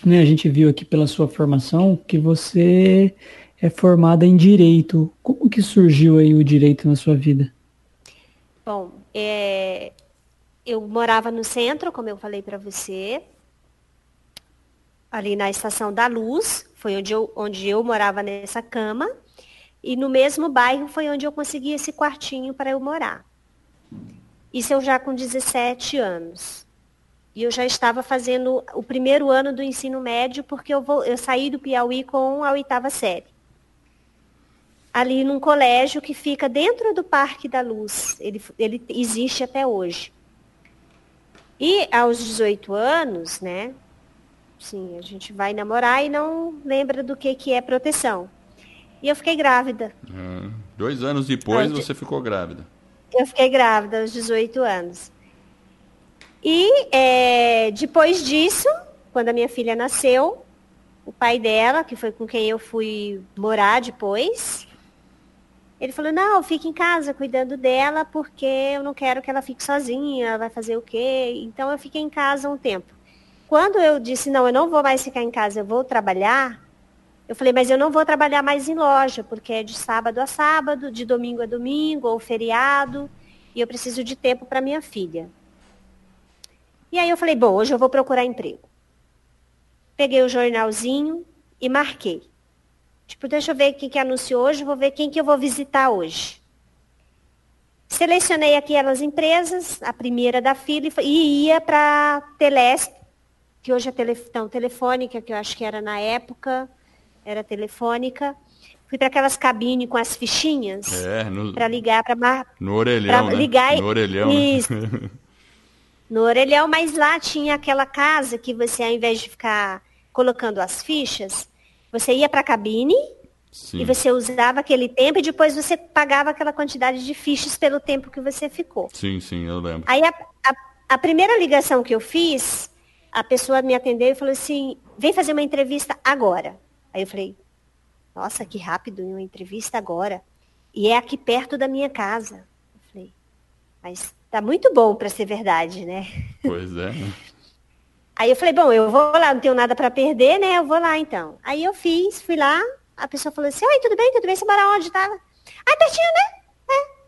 né, 0.05 0.21
a 0.21 0.25
gente 0.27 0.51
viu 0.51 0.69
aqui 0.69 0.85
pela 0.85 1.07
sua 1.07 1.27
formação, 1.27 1.99
que 2.07 2.19
você 2.19 3.15
é 3.61 3.71
formada 3.71 4.27
em 4.27 4.37
Direito. 4.37 5.11
Como 5.23 5.49
que 5.49 5.63
surgiu 5.63 6.19
aí 6.19 6.35
o 6.35 6.45
Direito 6.45 6.87
na 6.87 6.95
sua 6.95 7.15
vida? 7.15 7.51
Bom, 8.67 8.91
é, 9.15 9.93
eu 10.67 10.87
morava 10.87 11.31
no 11.31 11.43
centro, 11.43 11.91
como 11.91 12.11
eu 12.11 12.19
falei 12.19 12.43
para 12.43 12.59
você, 12.59 13.23
ali 15.11 15.35
na 15.35 15.49
Estação 15.49 15.91
da 15.91 16.07
Luz, 16.07 16.69
foi 16.75 16.97
onde 16.97 17.15
eu, 17.15 17.33
onde 17.35 17.67
eu 17.67 17.83
morava 17.83 18.23
nessa 18.23 18.61
cama, 18.61 19.11
e 19.83 19.97
no 19.97 20.11
mesmo 20.11 20.51
bairro 20.51 20.87
foi 20.87 21.09
onde 21.09 21.27
eu 21.27 21.33
consegui 21.33 21.73
esse 21.73 21.95
quartinho 21.95 22.53
para 22.53 22.73
eu 22.73 22.79
morar. 22.79 23.25
Isso 24.53 24.71
eu 24.71 24.83
já 24.83 24.99
com 24.99 25.15
17 25.15 25.97
anos. 25.97 26.69
E 27.35 27.43
eu 27.45 27.51
já 27.51 27.65
estava 27.65 28.03
fazendo 28.03 28.65
o 28.75 28.83
primeiro 28.83 29.31
ano 29.31 29.53
do 29.53 29.63
ensino 29.63 30.01
médio, 30.01 30.43
porque 30.43 30.75
eu, 30.75 30.83
vou, 30.83 31.05
eu 31.05 31.17
saí 31.17 31.49
do 31.49 31.59
Piauí 31.59 32.03
com 32.03 32.43
a 32.43 32.53
oitava 32.53 32.91
série. 32.91 33.27
Ali 34.93 35.23
num 35.23 35.39
colégio 35.39 36.03
que 36.03 36.13
fica 36.13 36.49
dentro 36.49 36.93
do 36.93 37.05
Parque 37.05 37.49
da 37.49 37.61
Luz. 37.61 38.17
Ele, 38.19 38.43
ele 38.59 38.83
existe 38.89 39.45
até 39.45 39.65
hoje. 39.65 40.13
E 41.61 41.87
aos 41.93 42.19
18 42.19 42.75
anos, 42.75 43.41
né? 43.41 43.73
Sim, 44.59 44.99
a 44.99 45.03
gente 45.03 45.33
vai 45.33 45.55
namorar 45.55 46.05
e 46.05 46.09
não 46.09 46.55
lembra 46.65 47.03
do 47.03 47.17
que, 47.17 47.35
que 47.35 47.53
é 47.53 47.61
proteção. 47.61 48.29
E 49.03 49.09
eu 49.09 49.15
fiquei 49.15 49.37
grávida. 49.37 49.93
Uhum. 50.09 50.53
Dois 50.77 51.03
anos 51.03 51.27
depois 51.27 51.71
você 51.71 51.95
ficou 51.95 52.21
grávida. 52.21 52.67
Eu 53.13 53.27
fiquei 53.27 53.49
grávida 53.49 54.01
aos 54.03 54.13
18 54.13 54.61
anos. 54.63 55.13
E 56.43 56.87
é, 56.91 57.71
depois 57.71 58.25
disso, 58.25 58.69
quando 59.13 59.29
a 59.29 59.33
minha 59.33 59.49
filha 59.49 59.77
nasceu, 59.77 60.45
o 61.05 61.13
pai 61.13 61.39
dela, 61.39 61.85
que 61.85 61.97
foi 61.97 62.13
com 62.13 62.27
quem 62.27 62.49
eu 62.49 62.59
fui 62.59 63.23
morar 63.37 63.81
depois, 63.81 64.67
ele 65.81 65.93
falou, 65.93 66.13
não, 66.13 66.43
fique 66.43 66.69
em 66.69 66.73
casa 66.73 67.15
cuidando 67.15 67.57
dela, 67.57 68.05
porque 68.05 68.47
eu 68.47 68.83
não 68.83 68.93
quero 68.93 69.23
que 69.23 69.31
ela 69.31 69.41
fique 69.43 69.65
sozinha, 69.65 70.39
vai 70.39 70.51
fazer 70.51 70.77
o 70.77 70.83
quê? 70.83 71.33
Então 71.43 71.71
eu 71.71 71.79
fiquei 71.79 72.01
em 72.03 72.11
casa 72.11 72.49
um 72.49 72.57
tempo. 72.59 72.93
Quando 73.49 73.79
eu 73.79 73.99
disse, 73.99 74.31
não, 74.31 74.47
eu 74.47 74.53
não 74.53 74.71
vou 74.71 74.83
mais 74.83 75.03
ficar 75.03 75.23
em 75.23 75.31
casa, 75.31 75.61
eu 75.61 75.65
vou 75.65 75.83
trabalhar, 75.83 76.63
eu 77.27 77.35
falei, 77.35 77.53
mas 77.53 77.71
eu 77.71 77.79
não 77.79 77.91
vou 77.91 78.05
trabalhar 78.05 78.43
mais 78.43 78.69
em 78.69 78.75
loja, 78.75 79.25
porque 79.25 79.53
é 79.53 79.63
de 79.63 79.77
sábado 79.77 80.19
a 80.19 80.27
sábado, 80.27 80.91
de 80.91 81.05
domingo 81.05 81.43
a 81.43 81.47
domingo, 81.47 82.09
ou 82.09 82.19
feriado, 82.19 83.11
e 83.55 83.61
eu 83.61 83.67
preciso 83.67 84.05
de 84.05 84.15
tempo 84.15 84.45
para 84.45 84.61
minha 84.61 84.83
filha. 84.83 85.29
E 86.93 86.99
aí 86.99 87.09
eu 87.09 87.17
falei, 87.17 87.37
bom, 87.37 87.55
hoje 87.55 87.73
eu 87.73 87.79
vou 87.79 87.89
procurar 87.89 88.25
emprego. 88.25 88.69
Peguei 89.97 90.23
o 90.23 90.29
jornalzinho 90.29 91.25
e 91.61 91.69
marquei. 91.69 92.23
Tipo, 93.07 93.29
deixa 93.29 93.53
eu 93.53 93.55
ver 93.55 93.75
quem 93.75 93.89
que 93.89 93.99
anunciou 93.99 94.45
hoje, 94.45 94.65
vou 94.65 94.77
ver 94.77 94.93
quem 94.93 95.11
que 95.11 95.21
eu 95.21 95.25
vou 95.25 95.37
visitar 95.37 95.91
hoje. 95.91 96.41
Selecionei 97.89 98.57
aquelas 98.57 99.03
empresas, 99.03 99.83
a 99.83 99.93
primeira 99.93 100.41
da 100.41 100.55
fila, 100.55 100.89
e 101.03 101.47
ia 101.47 101.61
para 101.61 102.17
a 102.17 102.21
Telesp, 102.39 102.93
que 103.63 103.73
hoje 103.73 103.89
é 103.89 103.93
telefone, 103.93 104.49
telefônica, 104.49 105.21
que 105.21 105.33
eu 105.33 105.37
acho 105.37 105.57
que 105.57 105.65
era 105.65 105.83
na 105.83 105.99
época, 105.99 106.69
era 107.25 107.43
telefônica. 107.45 108.35
Fui 108.87 108.97
para 108.97 109.09
aquelas 109.09 109.37
cabines 109.37 109.89
com 109.89 109.97
as 109.97 110.17
fichinhas 110.17 111.05
é, 111.05 111.25
para 111.53 111.69
ligar 111.69 112.03
para 112.03 112.17
mar... 112.17 112.47
no 112.59 112.75
orelhão, 112.75 113.27
né? 113.27 113.35
ligar 113.35 113.77
no 113.77 113.87
orelhão. 113.87 114.33
Isso. 114.33 114.73
No 116.11 116.23
orelhão, 116.23 116.67
mas 116.67 116.95
lá 116.97 117.21
tinha 117.21 117.55
aquela 117.55 117.87
casa 117.87 118.37
que 118.37 118.53
você 118.53 118.83
ao 118.83 118.91
invés 118.91 119.21
de 119.21 119.31
ficar 119.31 119.81
colocando 120.13 120.59
as 120.59 120.83
fichas, 120.83 121.49
você 121.93 122.13
ia 122.13 122.29
para 122.29 122.41
a 122.41 122.45
cabine 122.45 122.97
Sim. 123.53 123.79
e 123.79 123.85
você 123.85 124.11
usava 124.11 124.59
aquele 124.59 124.89
tempo 124.89 125.21
e 125.21 125.23
depois 125.23 125.55
você 125.55 125.77
pagava 125.77 126.31
aquela 126.31 126.53
quantidade 126.53 127.07
de 127.07 127.15
fichas 127.15 127.57
pelo 127.57 127.79
tempo 127.79 128.11
que 128.11 128.21
você 128.21 128.49
ficou. 128.49 128.89
Sim, 128.93 129.21
sim, 129.21 129.47
eu 129.47 129.61
lembro. 129.61 129.85
Aí 129.87 130.03
a, 130.03 130.09
a, 130.09 130.55
a 130.89 130.99
primeira 130.99 131.39
ligação 131.39 131.81
que 131.83 131.95
eu 131.95 132.01
fiz, 132.01 132.69
a 133.13 133.23
pessoa 133.23 133.63
me 133.63 133.75
atendeu 133.75 134.09
e 134.09 134.15
falou 134.15 134.33
assim, 134.33 134.77
vem 134.99 135.13
fazer 135.13 135.33
uma 135.33 135.43
entrevista 135.43 135.97
agora. 136.03 136.59
Aí 136.93 137.03
eu 137.03 137.07
falei, 137.07 137.37
nossa, 138.15 138.45
que 138.45 138.59
rápido, 138.59 139.03
uma 139.03 139.23
entrevista 139.23 139.79
agora. 139.79 140.21
E 140.75 140.89
é 140.89 140.97
aqui 140.97 141.17
perto 141.17 141.57
da 141.57 141.69
minha 141.69 141.89
casa. 141.89 142.47
Eu 142.75 142.81
falei, 142.93 143.13
mas 143.81 144.15
tá 144.31 144.41
muito 144.41 144.73
bom 144.73 144.95
para 144.95 145.09
ser 145.09 145.25
verdade, 145.25 145.85
né? 145.85 146.07
Pois 146.43 146.77
é. 146.77 146.93
Aí 148.17 148.31
eu 148.31 148.37
falei, 148.37 148.53
bom, 148.53 148.73
eu 148.73 148.91
vou 148.91 149.13
lá, 149.13 149.33
não 149.33 149.41
tenho 149.41 149.55
nada 149.55 149.75
para 149.75 149.91
perder, 149.91 150.39
né? 150.39 150.59
Eu 150.59 150.67
vou 150.67 150.79
lá 150.79 150.99
então. 150.99 151.39
Aí 151.43 151.65
eu 151.65 151.73
fiz, 151.73 152.21
fui 152.21 152.37
lá, 152.37 152.61
a 152.97 153.09
pessoa 153.09 153.33
falou 153.33 153.49
assim, 153.49 153.65
oi, 153.65 153.81
tudo 153.81 153.97
bem, 153.97 154.13
tudo 154.13 154.27
bem, 154.27 154.37
você 154.37 154.45
mora 154.45 154.69
onde? 154.77 154.91
Tá? 154.91 155.05
Ah, 155.67 155.77
pertinho, 155.77 156.07
né? 156.07 156.41
É. 156.71 157.01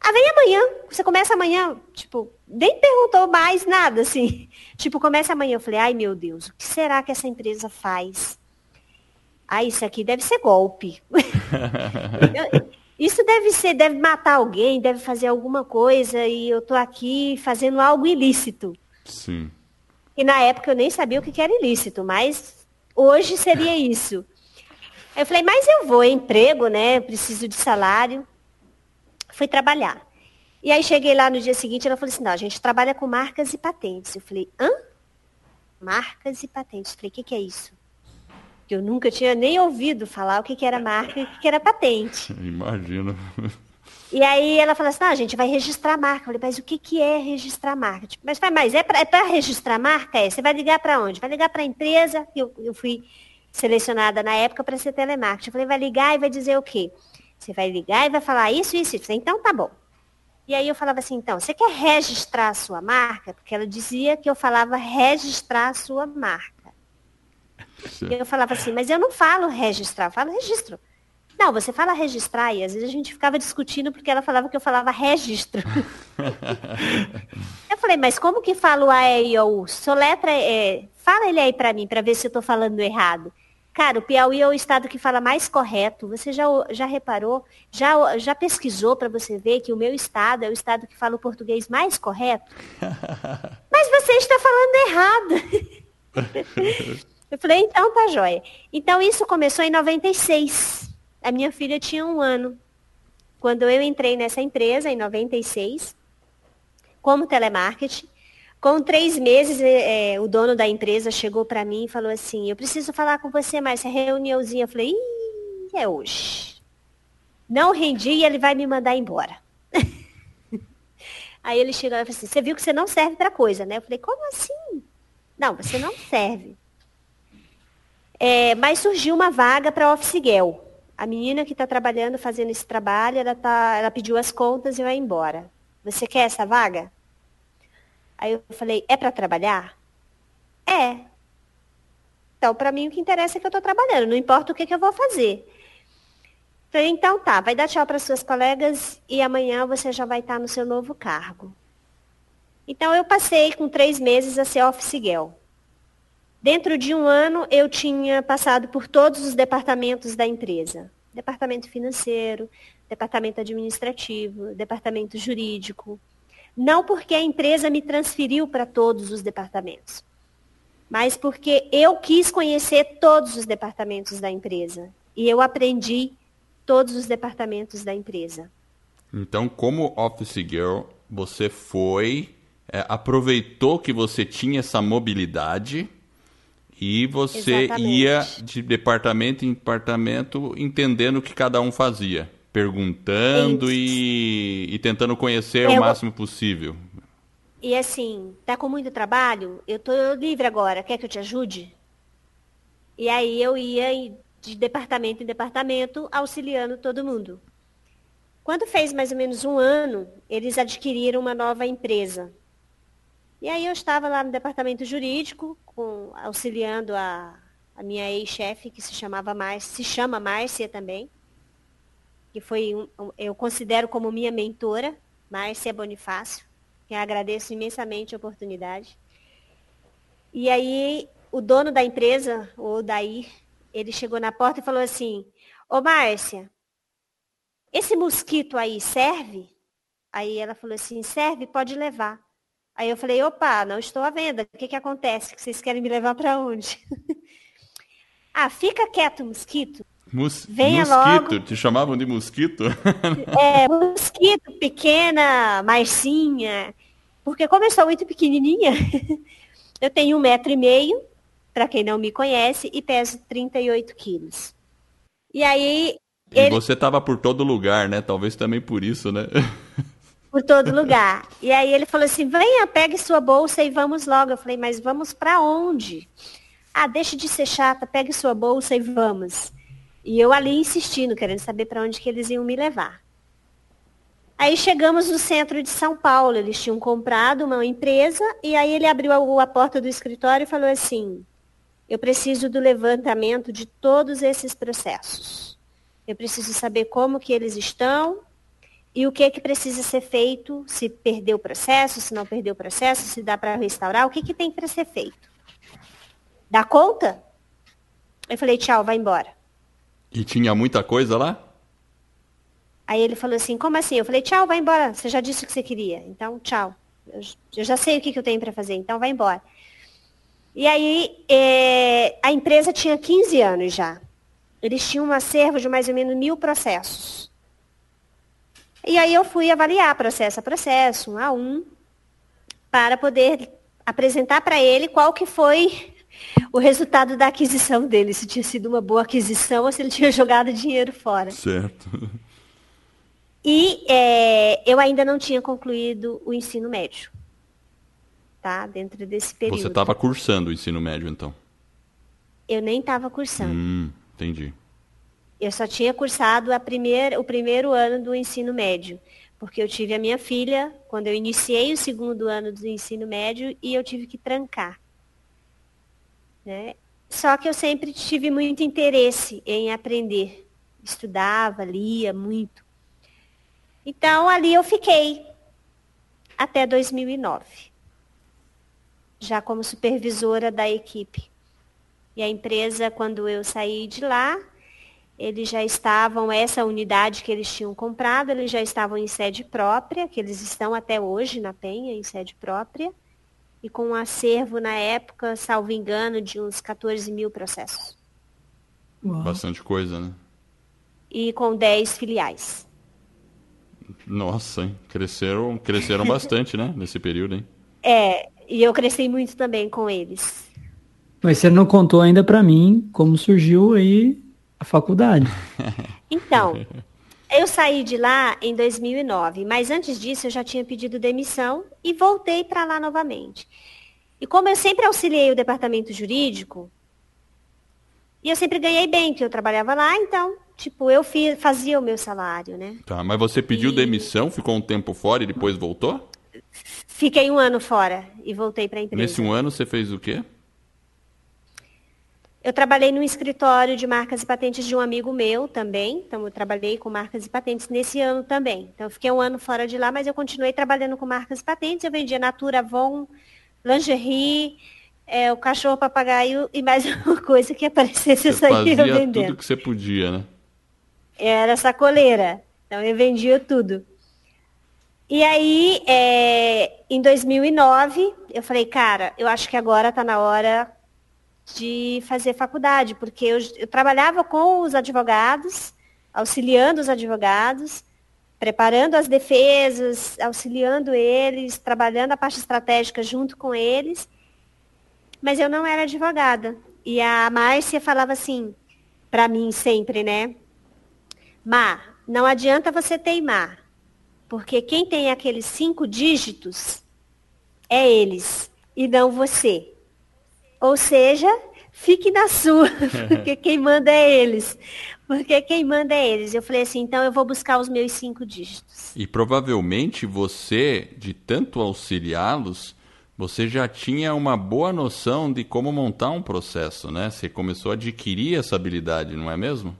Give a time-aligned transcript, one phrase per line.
[0.00, 0.60] Ah, vem amanhã.
[0.90, 4.48] Você começa amanhã, tipo, nem perguntou mais nada, assim.
[4.76, 5.56] Tipo, começa amanhã.
[5.56, 8.38] Eu falei, ai meu Deus, o que será que essa empresa faz?
[9.46, 11.02] Ah, isso aqui deve ser golpe.
[12.98, 17.80] isso deve ser, deve matar alguém, deve fazer alguma coisa e eu tô aqui fazendo
[17.80, 18.72] algo ilícito.
[19.04, 19.50] Sim.
[20.16, 24.24] E na época eu nem sabia o que era ilícito, mas hoje seria isso.
[25.16, 27.00] Eu falei, mas eu vou, é emprego, né?
[27.00, 28.26] Preciso de salário.
[29.32, 30.06] Fui trabalhar.
[30.62, 33.06] E aí cheguei lá no dia seguinte, ela falou assim, não, a gente trabalha com
[33.06, 34.14] marcas e patentes.
[34.14, 34.68] Eu falei, hã?
[35.80, 36.94] marcas e patentes.
[36.94, 37.72] Falei, o que, que é isso?
[38.68, 41.40] Que eu nunca tinha nem ouvido falar o que, que era marca e o que,
[41.40, 42.32] que era patente.
[42.40, 43.16] Imagino.
[44.12, 46.20] E aí ela falou assim, ah, a gente vai registrar marca.
[46.20, 48.06] Eu falei, mas o que, que é registrar marca?
[48.06, 50.18] Tipo, mas, mas é para é registrar marca?
[50.18, 51.18] É, você vai ligar para onde?
[51.20, 53.02] Vai ligar para a empresa, eu, eu fui
[53.50, 55.48] selecionada na época para ser telemarketing.
[55.48, 56.92] Eu falei, vai ligar e vai dizer o quê?
[57.38, 59.12] Você vai ligar e vai falar isso, isso, isso.
[59.12, 59.70] Então tá bom.
[60.46, 63.34] E aí eu falava assim, então, você quer registrar a sua marca?
[63.34, 66.54] Porque ela dizia que eu falava registrar a sua marca.
[68.02, 70.78] E eu falava assim, mas eu não falo registrar, eu falo registro.
[71.38, 74.56] Não, você fala registrar e às vezes a gente ficava discutindo porque ela falava que
[74.56, 75.62] eu falava registro.
[77.70, 79.68] eu falei, mas como que falo A, E, I, O, U?
[79.68, 83.32] Soletra, é, fala ele aí para mim, para ver se eu estou falando errado.
[83.72, 86.08] Cara, o Piauí é o estado que fala mais correto.
[86.08, 87.44] Você já, já reparou?
[87.70, 91.14] Já, já pesquisou para você ver que o meu estado é o estado que fala
[91.14, 92.52] o português mais correto?
[93.70, 95.34] Mas você está falando errado.
[97.30, 98.42] eu falei, então tá jóia.
[98.72, 100.90] Então isso começou em 96.
[101.22, 102.58] A minha filha tinha um ano.
[103.38, 105.94] Quando eu entrei nessa empresa, em 96,
[107.00, 108.08] como telemarketing,
[108.60, 112.56] com três meses, é, o dono da empresa chegou para mim e falou assim, eu
[112.56, 114.64] preciso falar com você mais, essa reuniãozinha.
[114.64, 114.94] Eu falei,
[115.74, 116.60] é hoje.
[117.48, 119.36] Não rendi e ele vai me mandar embora.
[121.42, 123.76] Aí ele chegou e falou assim, você viu que você não serve para coisa, né?
[123.76, 124.82] Eu falei, como assim?
[125.38, 126.56] Não, você não serve.
[128.18, 130.52] É, mas surgiu uma vaga para Office Girl.
[130.96, 134.82] A menina que está trabalhando, fazendo esse trabalho, ela, tá, ela pediu as contas e
[134.82, 135.50] vai embora.
[135.84, 136.90] Você quer essa vaga?
[138.16, 139.78] Aí eu falei, é para trabalhar?
[140.66, 140.98] É.
[142.36, 144.66] Então, para mim, o que interessa é que eu estou trabalhando, não importa o que,
[144.66, 145.46] que eu vou fazer.
[146.70, 150.38] Falei, então tá, vai dar tchau para suas colegas e amanhã você já vai estar
[150.38, 151.54] no seu novo cargo.
[152.66, 155.28] Então, eu passei com três meses a ser office girl.
[156.40, 160.90] Dentro de um ano, eu tinha passado por todos os departamentos da empresa.
[161.12, 162.48] Departamento financeiro,
[162.88, 165.98] departamento administrativo, departamento jurídico.
[166.56, 170.04] Não porque a empresa me transferiu para todos os departamentos,
[170.88, 174.90] mas porque eu quis conhecer todos os departamentos da empresa.
[175.16, 176.12] E eu aprendi
[176.64, 178.50] todos os departamentos da empresa.
[179.12, 182.34] Então, como Office Girl, você foi,
[182.72, 185.88] é, aproveitou que você tinha essa mobilidade
[186.80, 187.88] e você Exatamente.
[187.88, 195.16] ia de departamento em departamento entendendo o que cada um fazia, perguntando e, e, tentando
[195.16, 195.72] conhecer Eu...
[195.72, 196.76] o máximo possível.
[197.60, 199.60] E assim, tá com muito trabalho?
[199.66, 201.74] Eu tô livre agora, quer que eu te ajude?
[202.96, 207.40] E aí eu ia de departamento em departamento auxiliando todo mundo.
[208.44, 212.32] Quando fez mais ou menos um ano, eles adquiriram uma nova empresa.
[213.40, 217.40] E aí eu estava lá no departamento jurídico, com, auxiliando a,
[217.74, 221.08] a minha ex-chefe, que se chamava Márcia, se chama Márcia também,
[222.32, 224.98] que foi, um, eu considero como minha mentora,
[225.30, 226.46] Márcia Bonifácio,
[226.86, 228.98] que agradeço imensamente a oportunidade.
[230.32, 233.28] E aí o dono da empresa, o Daí,
[233.72, 235.26] ele chegou na porta e falou assim,
[235.68, 236.50] ô Márcia,
[237.72, 239.48] esse mosquito aí serve?
[240.12, 242.27] Aí ela falou assim, serve, pode levar.
[242.78, 244.46] Aí eu falei, opa, não estou à venda.
[244.54, 245.34] O que, que acontece?
[245.34, 246.78] Que vocês querem me levar para onde?
[248.32, 249.84] ah, fica quieto, mosquito.
[250.12, 251.40] Mus Venha mosquito, logo.
[251.40, 252.66] te chamavam de mosquito?
[253.36, 256.72] é, mosquito, pequena, Marcinha.
[257.24, 258.70] Porque como eu sou muito pequenininha,
[259.82, 261.02] eu tenho um metro e meio,
[261.52, 264.54] para quem não me conhece, e peso 38 quilos.
[265.34, 265.96] E aí...
[266.32, 266.50] E ele...
[266.50, 268.00] você estava por todo lugar, né?
[268.00, 269.26] Talvez também por isso, né?
[270.30, 271.26] Por todo lugar.
[271.42, 274.30] E aí ele falou assim: venha, pegue sua bolsa e vamos logo.
[274.30, 276.08] Eu falei, mas vamos para onde?
[276.72, 279.52] Ah, deixe de ser chata, pegue sua bolsa e vamos.
[280.04, 283.00] E eu ali insistindo, querendo saber para onde que eles iam me levar.
[284.38, 288.86] Aí chegamos no centro de São Paulo, eles tinham comprado uma empresa e aí ele
[288.86, 291.24] abriu a, a porta do escritório e falou assim:
[291.88, 295.58] eu preciso do levantamento de todos esses processos.
[296.06, 298.20] Eu preciso saber como que eles estão,
[298.94, 302.52] e o que é que precisa ser feito, se perdeu o processo, se não perdeu
[302.52, 305.30] o processo, se dá para restaurar, o que, que tem para ser feito.
[306.50, 307.22] Dá conta?
[308.28, 309.28] Eu falei, tchau, vai embora.
[310.10, 311.44] E tinha muita coisa lá?
[312.86, 313.96] Aí ele falou assim, como assim?
[313.96, 314.94] Eu falei, tchau, vai embora.
[314.94, 315.98] Você já disse o que você queria.
[315.98, 316.74] Então, tchau.
[317.06, 317.20] Eu,
[317.56, 319.42] eu já sei o que, que eu tenho para fazer, então vai embora.
[320.54, 324.00] E aí, é, a empresa tinha 15 anos já.
[324.60, 327.27] Eles tinham um acervo de mais ou menos mil processos.
[328.88, 331.62] E aí eu fui avaliar processo a processo, um a um,
[332.70, 333.50] para poder
[333.84, 335.92] apresentar para ele qual que foi
[336.50, 340.10] o resultado da aquisição dele, se tinha sido uma boa aquisição ou se ele tinha
[340.10, 341.30] jogado dinheiro fora.
[341.30, 341.86] Certo.
[343.44, 347.10] E é, eu ainda não tinha concluído o ensino médio.
[348.40, 348.66] Tá?
[348.66, 349.60] Dentro desse período.
[349.60, 351.34] Você estava cursando o ensino médio, então?
[352.48, 353.52] Eu nem estava cursando.
[353.52, 354.54] Hum, entendi.
[355.40, 359.00] Eu só tinha cursado a primeira, o primeiro ano do ensino médio,
[359.38, 363.56] porque eu tive a minha filha quando eu iniciei o segundo ano do ensino médio
[363.62, 364.80] e eu tive que trancar.
[366.44, 366.74] Né?
[367.08, 370.48] Só que eu sempre tive muito interesse em aprender.
[370.82, 372.64] Estudava, lia muito.
[373.86, 375.24] Então ali eu fiquei
[376.36, 377.72] até 2009,
[379.18, 381.30] já como supervisora da equipe.
[382.14, 384.38] E a empresa, quando eu saí de lá,
[385.18, 390.06] eles já estavam, essa unidade que eles tinham comprado, eles já estavam em sede própria,
[390.06, 392.92] que eles estão até hoje na Penha, em sede própria,
[393.60, 397.98] e com um acervo na época, salvo engano, de uns 14 mil processos.
[399.04, 399.22] Uau.
[399.22, 400.12] Bastante coisa, né?
[401.10, 402.68] E com 10 filiais.
[404.06, 404.78] Nossa, hein?
[404.88, 406.72] Cresceram, cresceram bastante, né?
[406.76, 407.46] Nesse período, hein?
[407.82, 410.48] É, e eu cresci muito também com eles.
[411.20, 414.27] Mas você não contou ainda para mim como surgiu aí
[414.58, 415.26] a faculdade.
[416.10, 416.66] Então,
[417.30, 421.92] eu saí de lá em 2009, mas antes disso eu já tinha pedido demissão e
[421.92, 423.46] voltei para lá novamente.
[424.18, 426.70] E como eu sempre auxiliei o departamento jurídico,
[428.24, 431.04] e eu sempre ganhei bem, que eu trabalhava lá, então, tipo, eu
[431.38, 432.78] fazia o meu salário, né?
[432.86, 433.74] Tá, mas você pediu e...
[433.74, 436.08] demissão, ficou um tempo fora e depois voltou?
[436.52, 439.00] Fiquei um ano fora e voltei para a empresa.
[439.00, 440.24] Nesse um ano você fez o quê?
[442.48, 445.98] Eu trabalhei no escritório de marcas e patentes de um amigo meu também.
[445.98, 448.70] Então, eu trabalhei com marcas e patentes nesse ano também.
[448.74, 451.44] Então, eu fiquei um ano fora de lá, mas eu continuei trabalhando com marcas e
[451.44, 451.84] patentes.
[451.84, 453.06] Eu vendia Natura, Avon,
[453.62, 454.56] lingerie,
[455.06, 459.26] é, o cachorro papagaio e mais uma coisa que aparecesse você eu saía fazia vendendo.
[459.26, 460.24] tudo que você podia, né?
[461.18, 462.42] Era sacoleira.
[462.66, 463.84] Então, eu vendia tudo.
[465.06, 470.77] E aí, é, em 2009, eu falei, cara, eu acho que agora está na hora
[471.54, 475.72] de fazer faculdade, porque eu, eu trabalhava com os advogados,
[476.12, 477.84] auxiliando os advogados,
[478.38, 484.08] preparando as defesas, auxiliando eles, trabalhando a parte estratégica junto com eles,
[485.20, 486.56] mas eu não era advogada.
[486.84, 488.54] E a Márcia falava assim,
[489.10, 490.34] para mim sempre, né?
[491.44, 493.58] Mar, não adianta você teimar,
[494.28, 496.82] porque quem tem aqueles cinco dígitos
[497.68, 499.74] é eles e não você.
[500.60, 501.28] Ou seja,
[501.70, 502.68] fique na sua,
[503.08, 504.58] porque quem manda é eles.
[505.06, 506.34] Porque quem manda é eles.
[506.34, 508.92] Eu falei assim, então eu vou buscar os meus cinco dígitos.
[508.94, 512.76] E provavelmente você, de tanto auxiliá-los,
[513.16, 517.10] você já tinha uma boa noção de como montar um processo, né?
[517.10, 519.74] Você começou a adquirir essa habilidade, não é mesmo?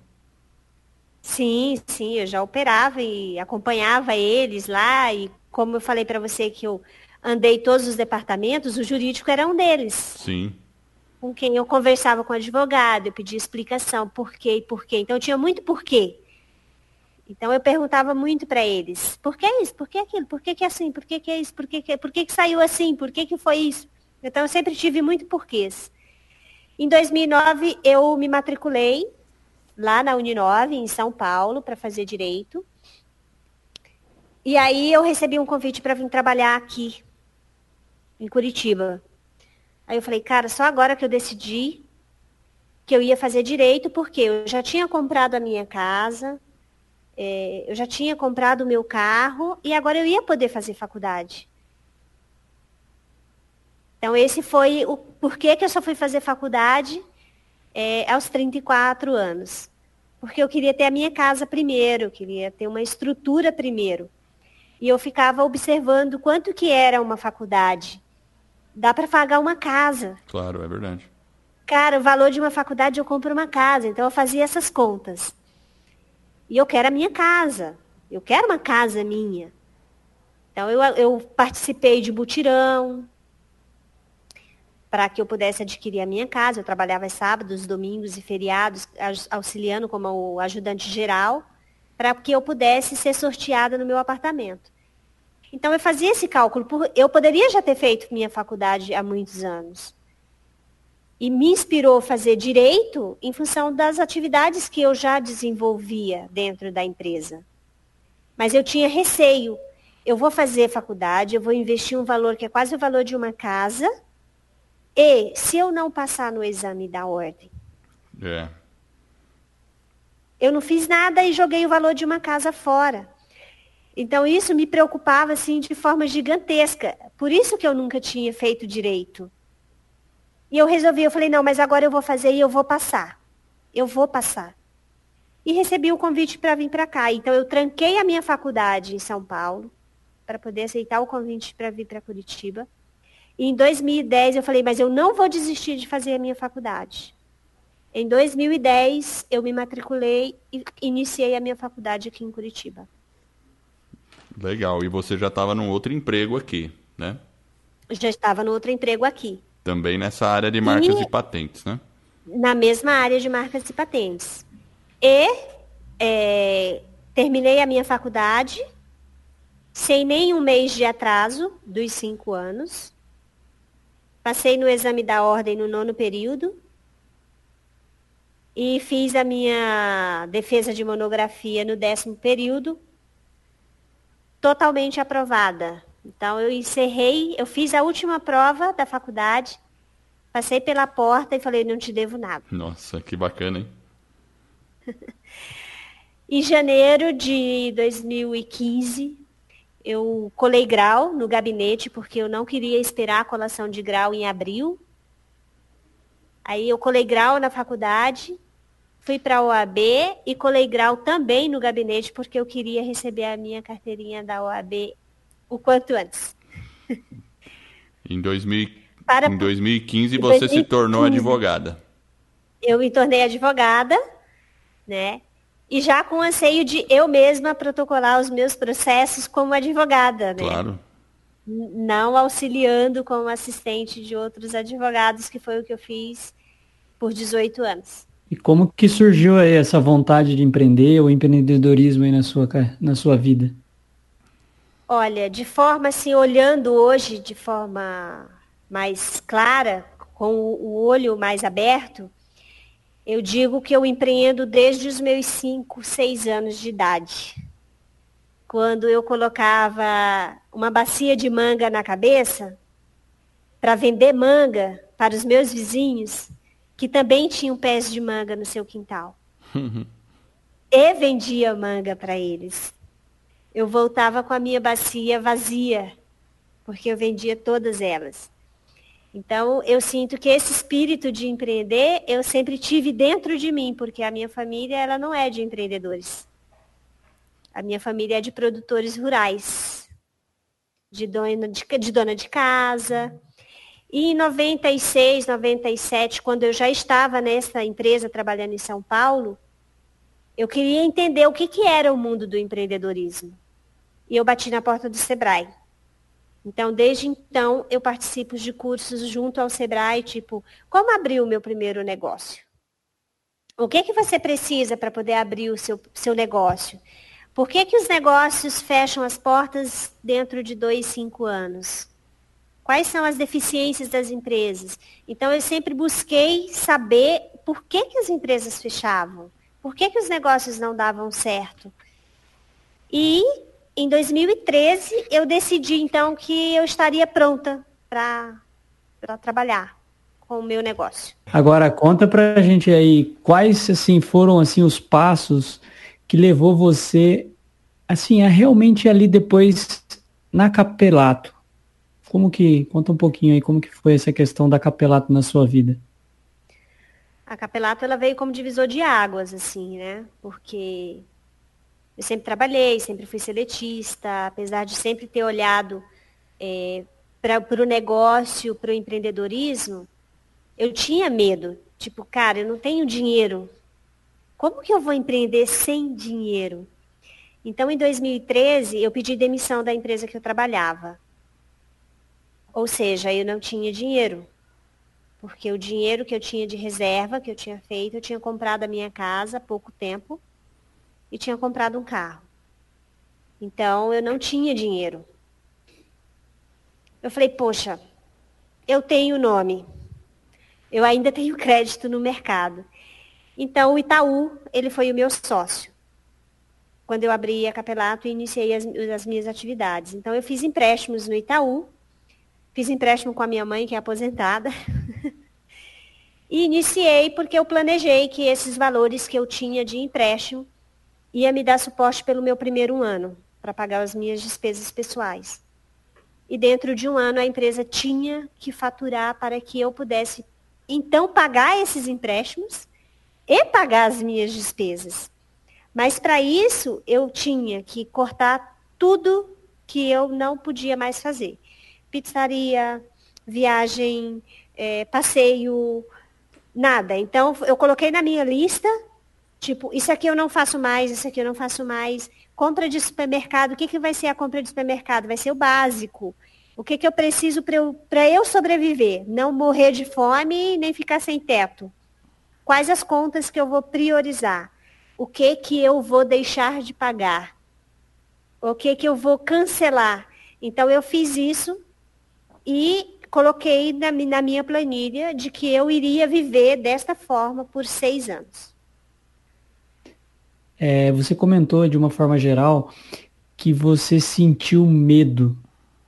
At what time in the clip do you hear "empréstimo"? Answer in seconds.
412.69-413.15, 419.79-420.45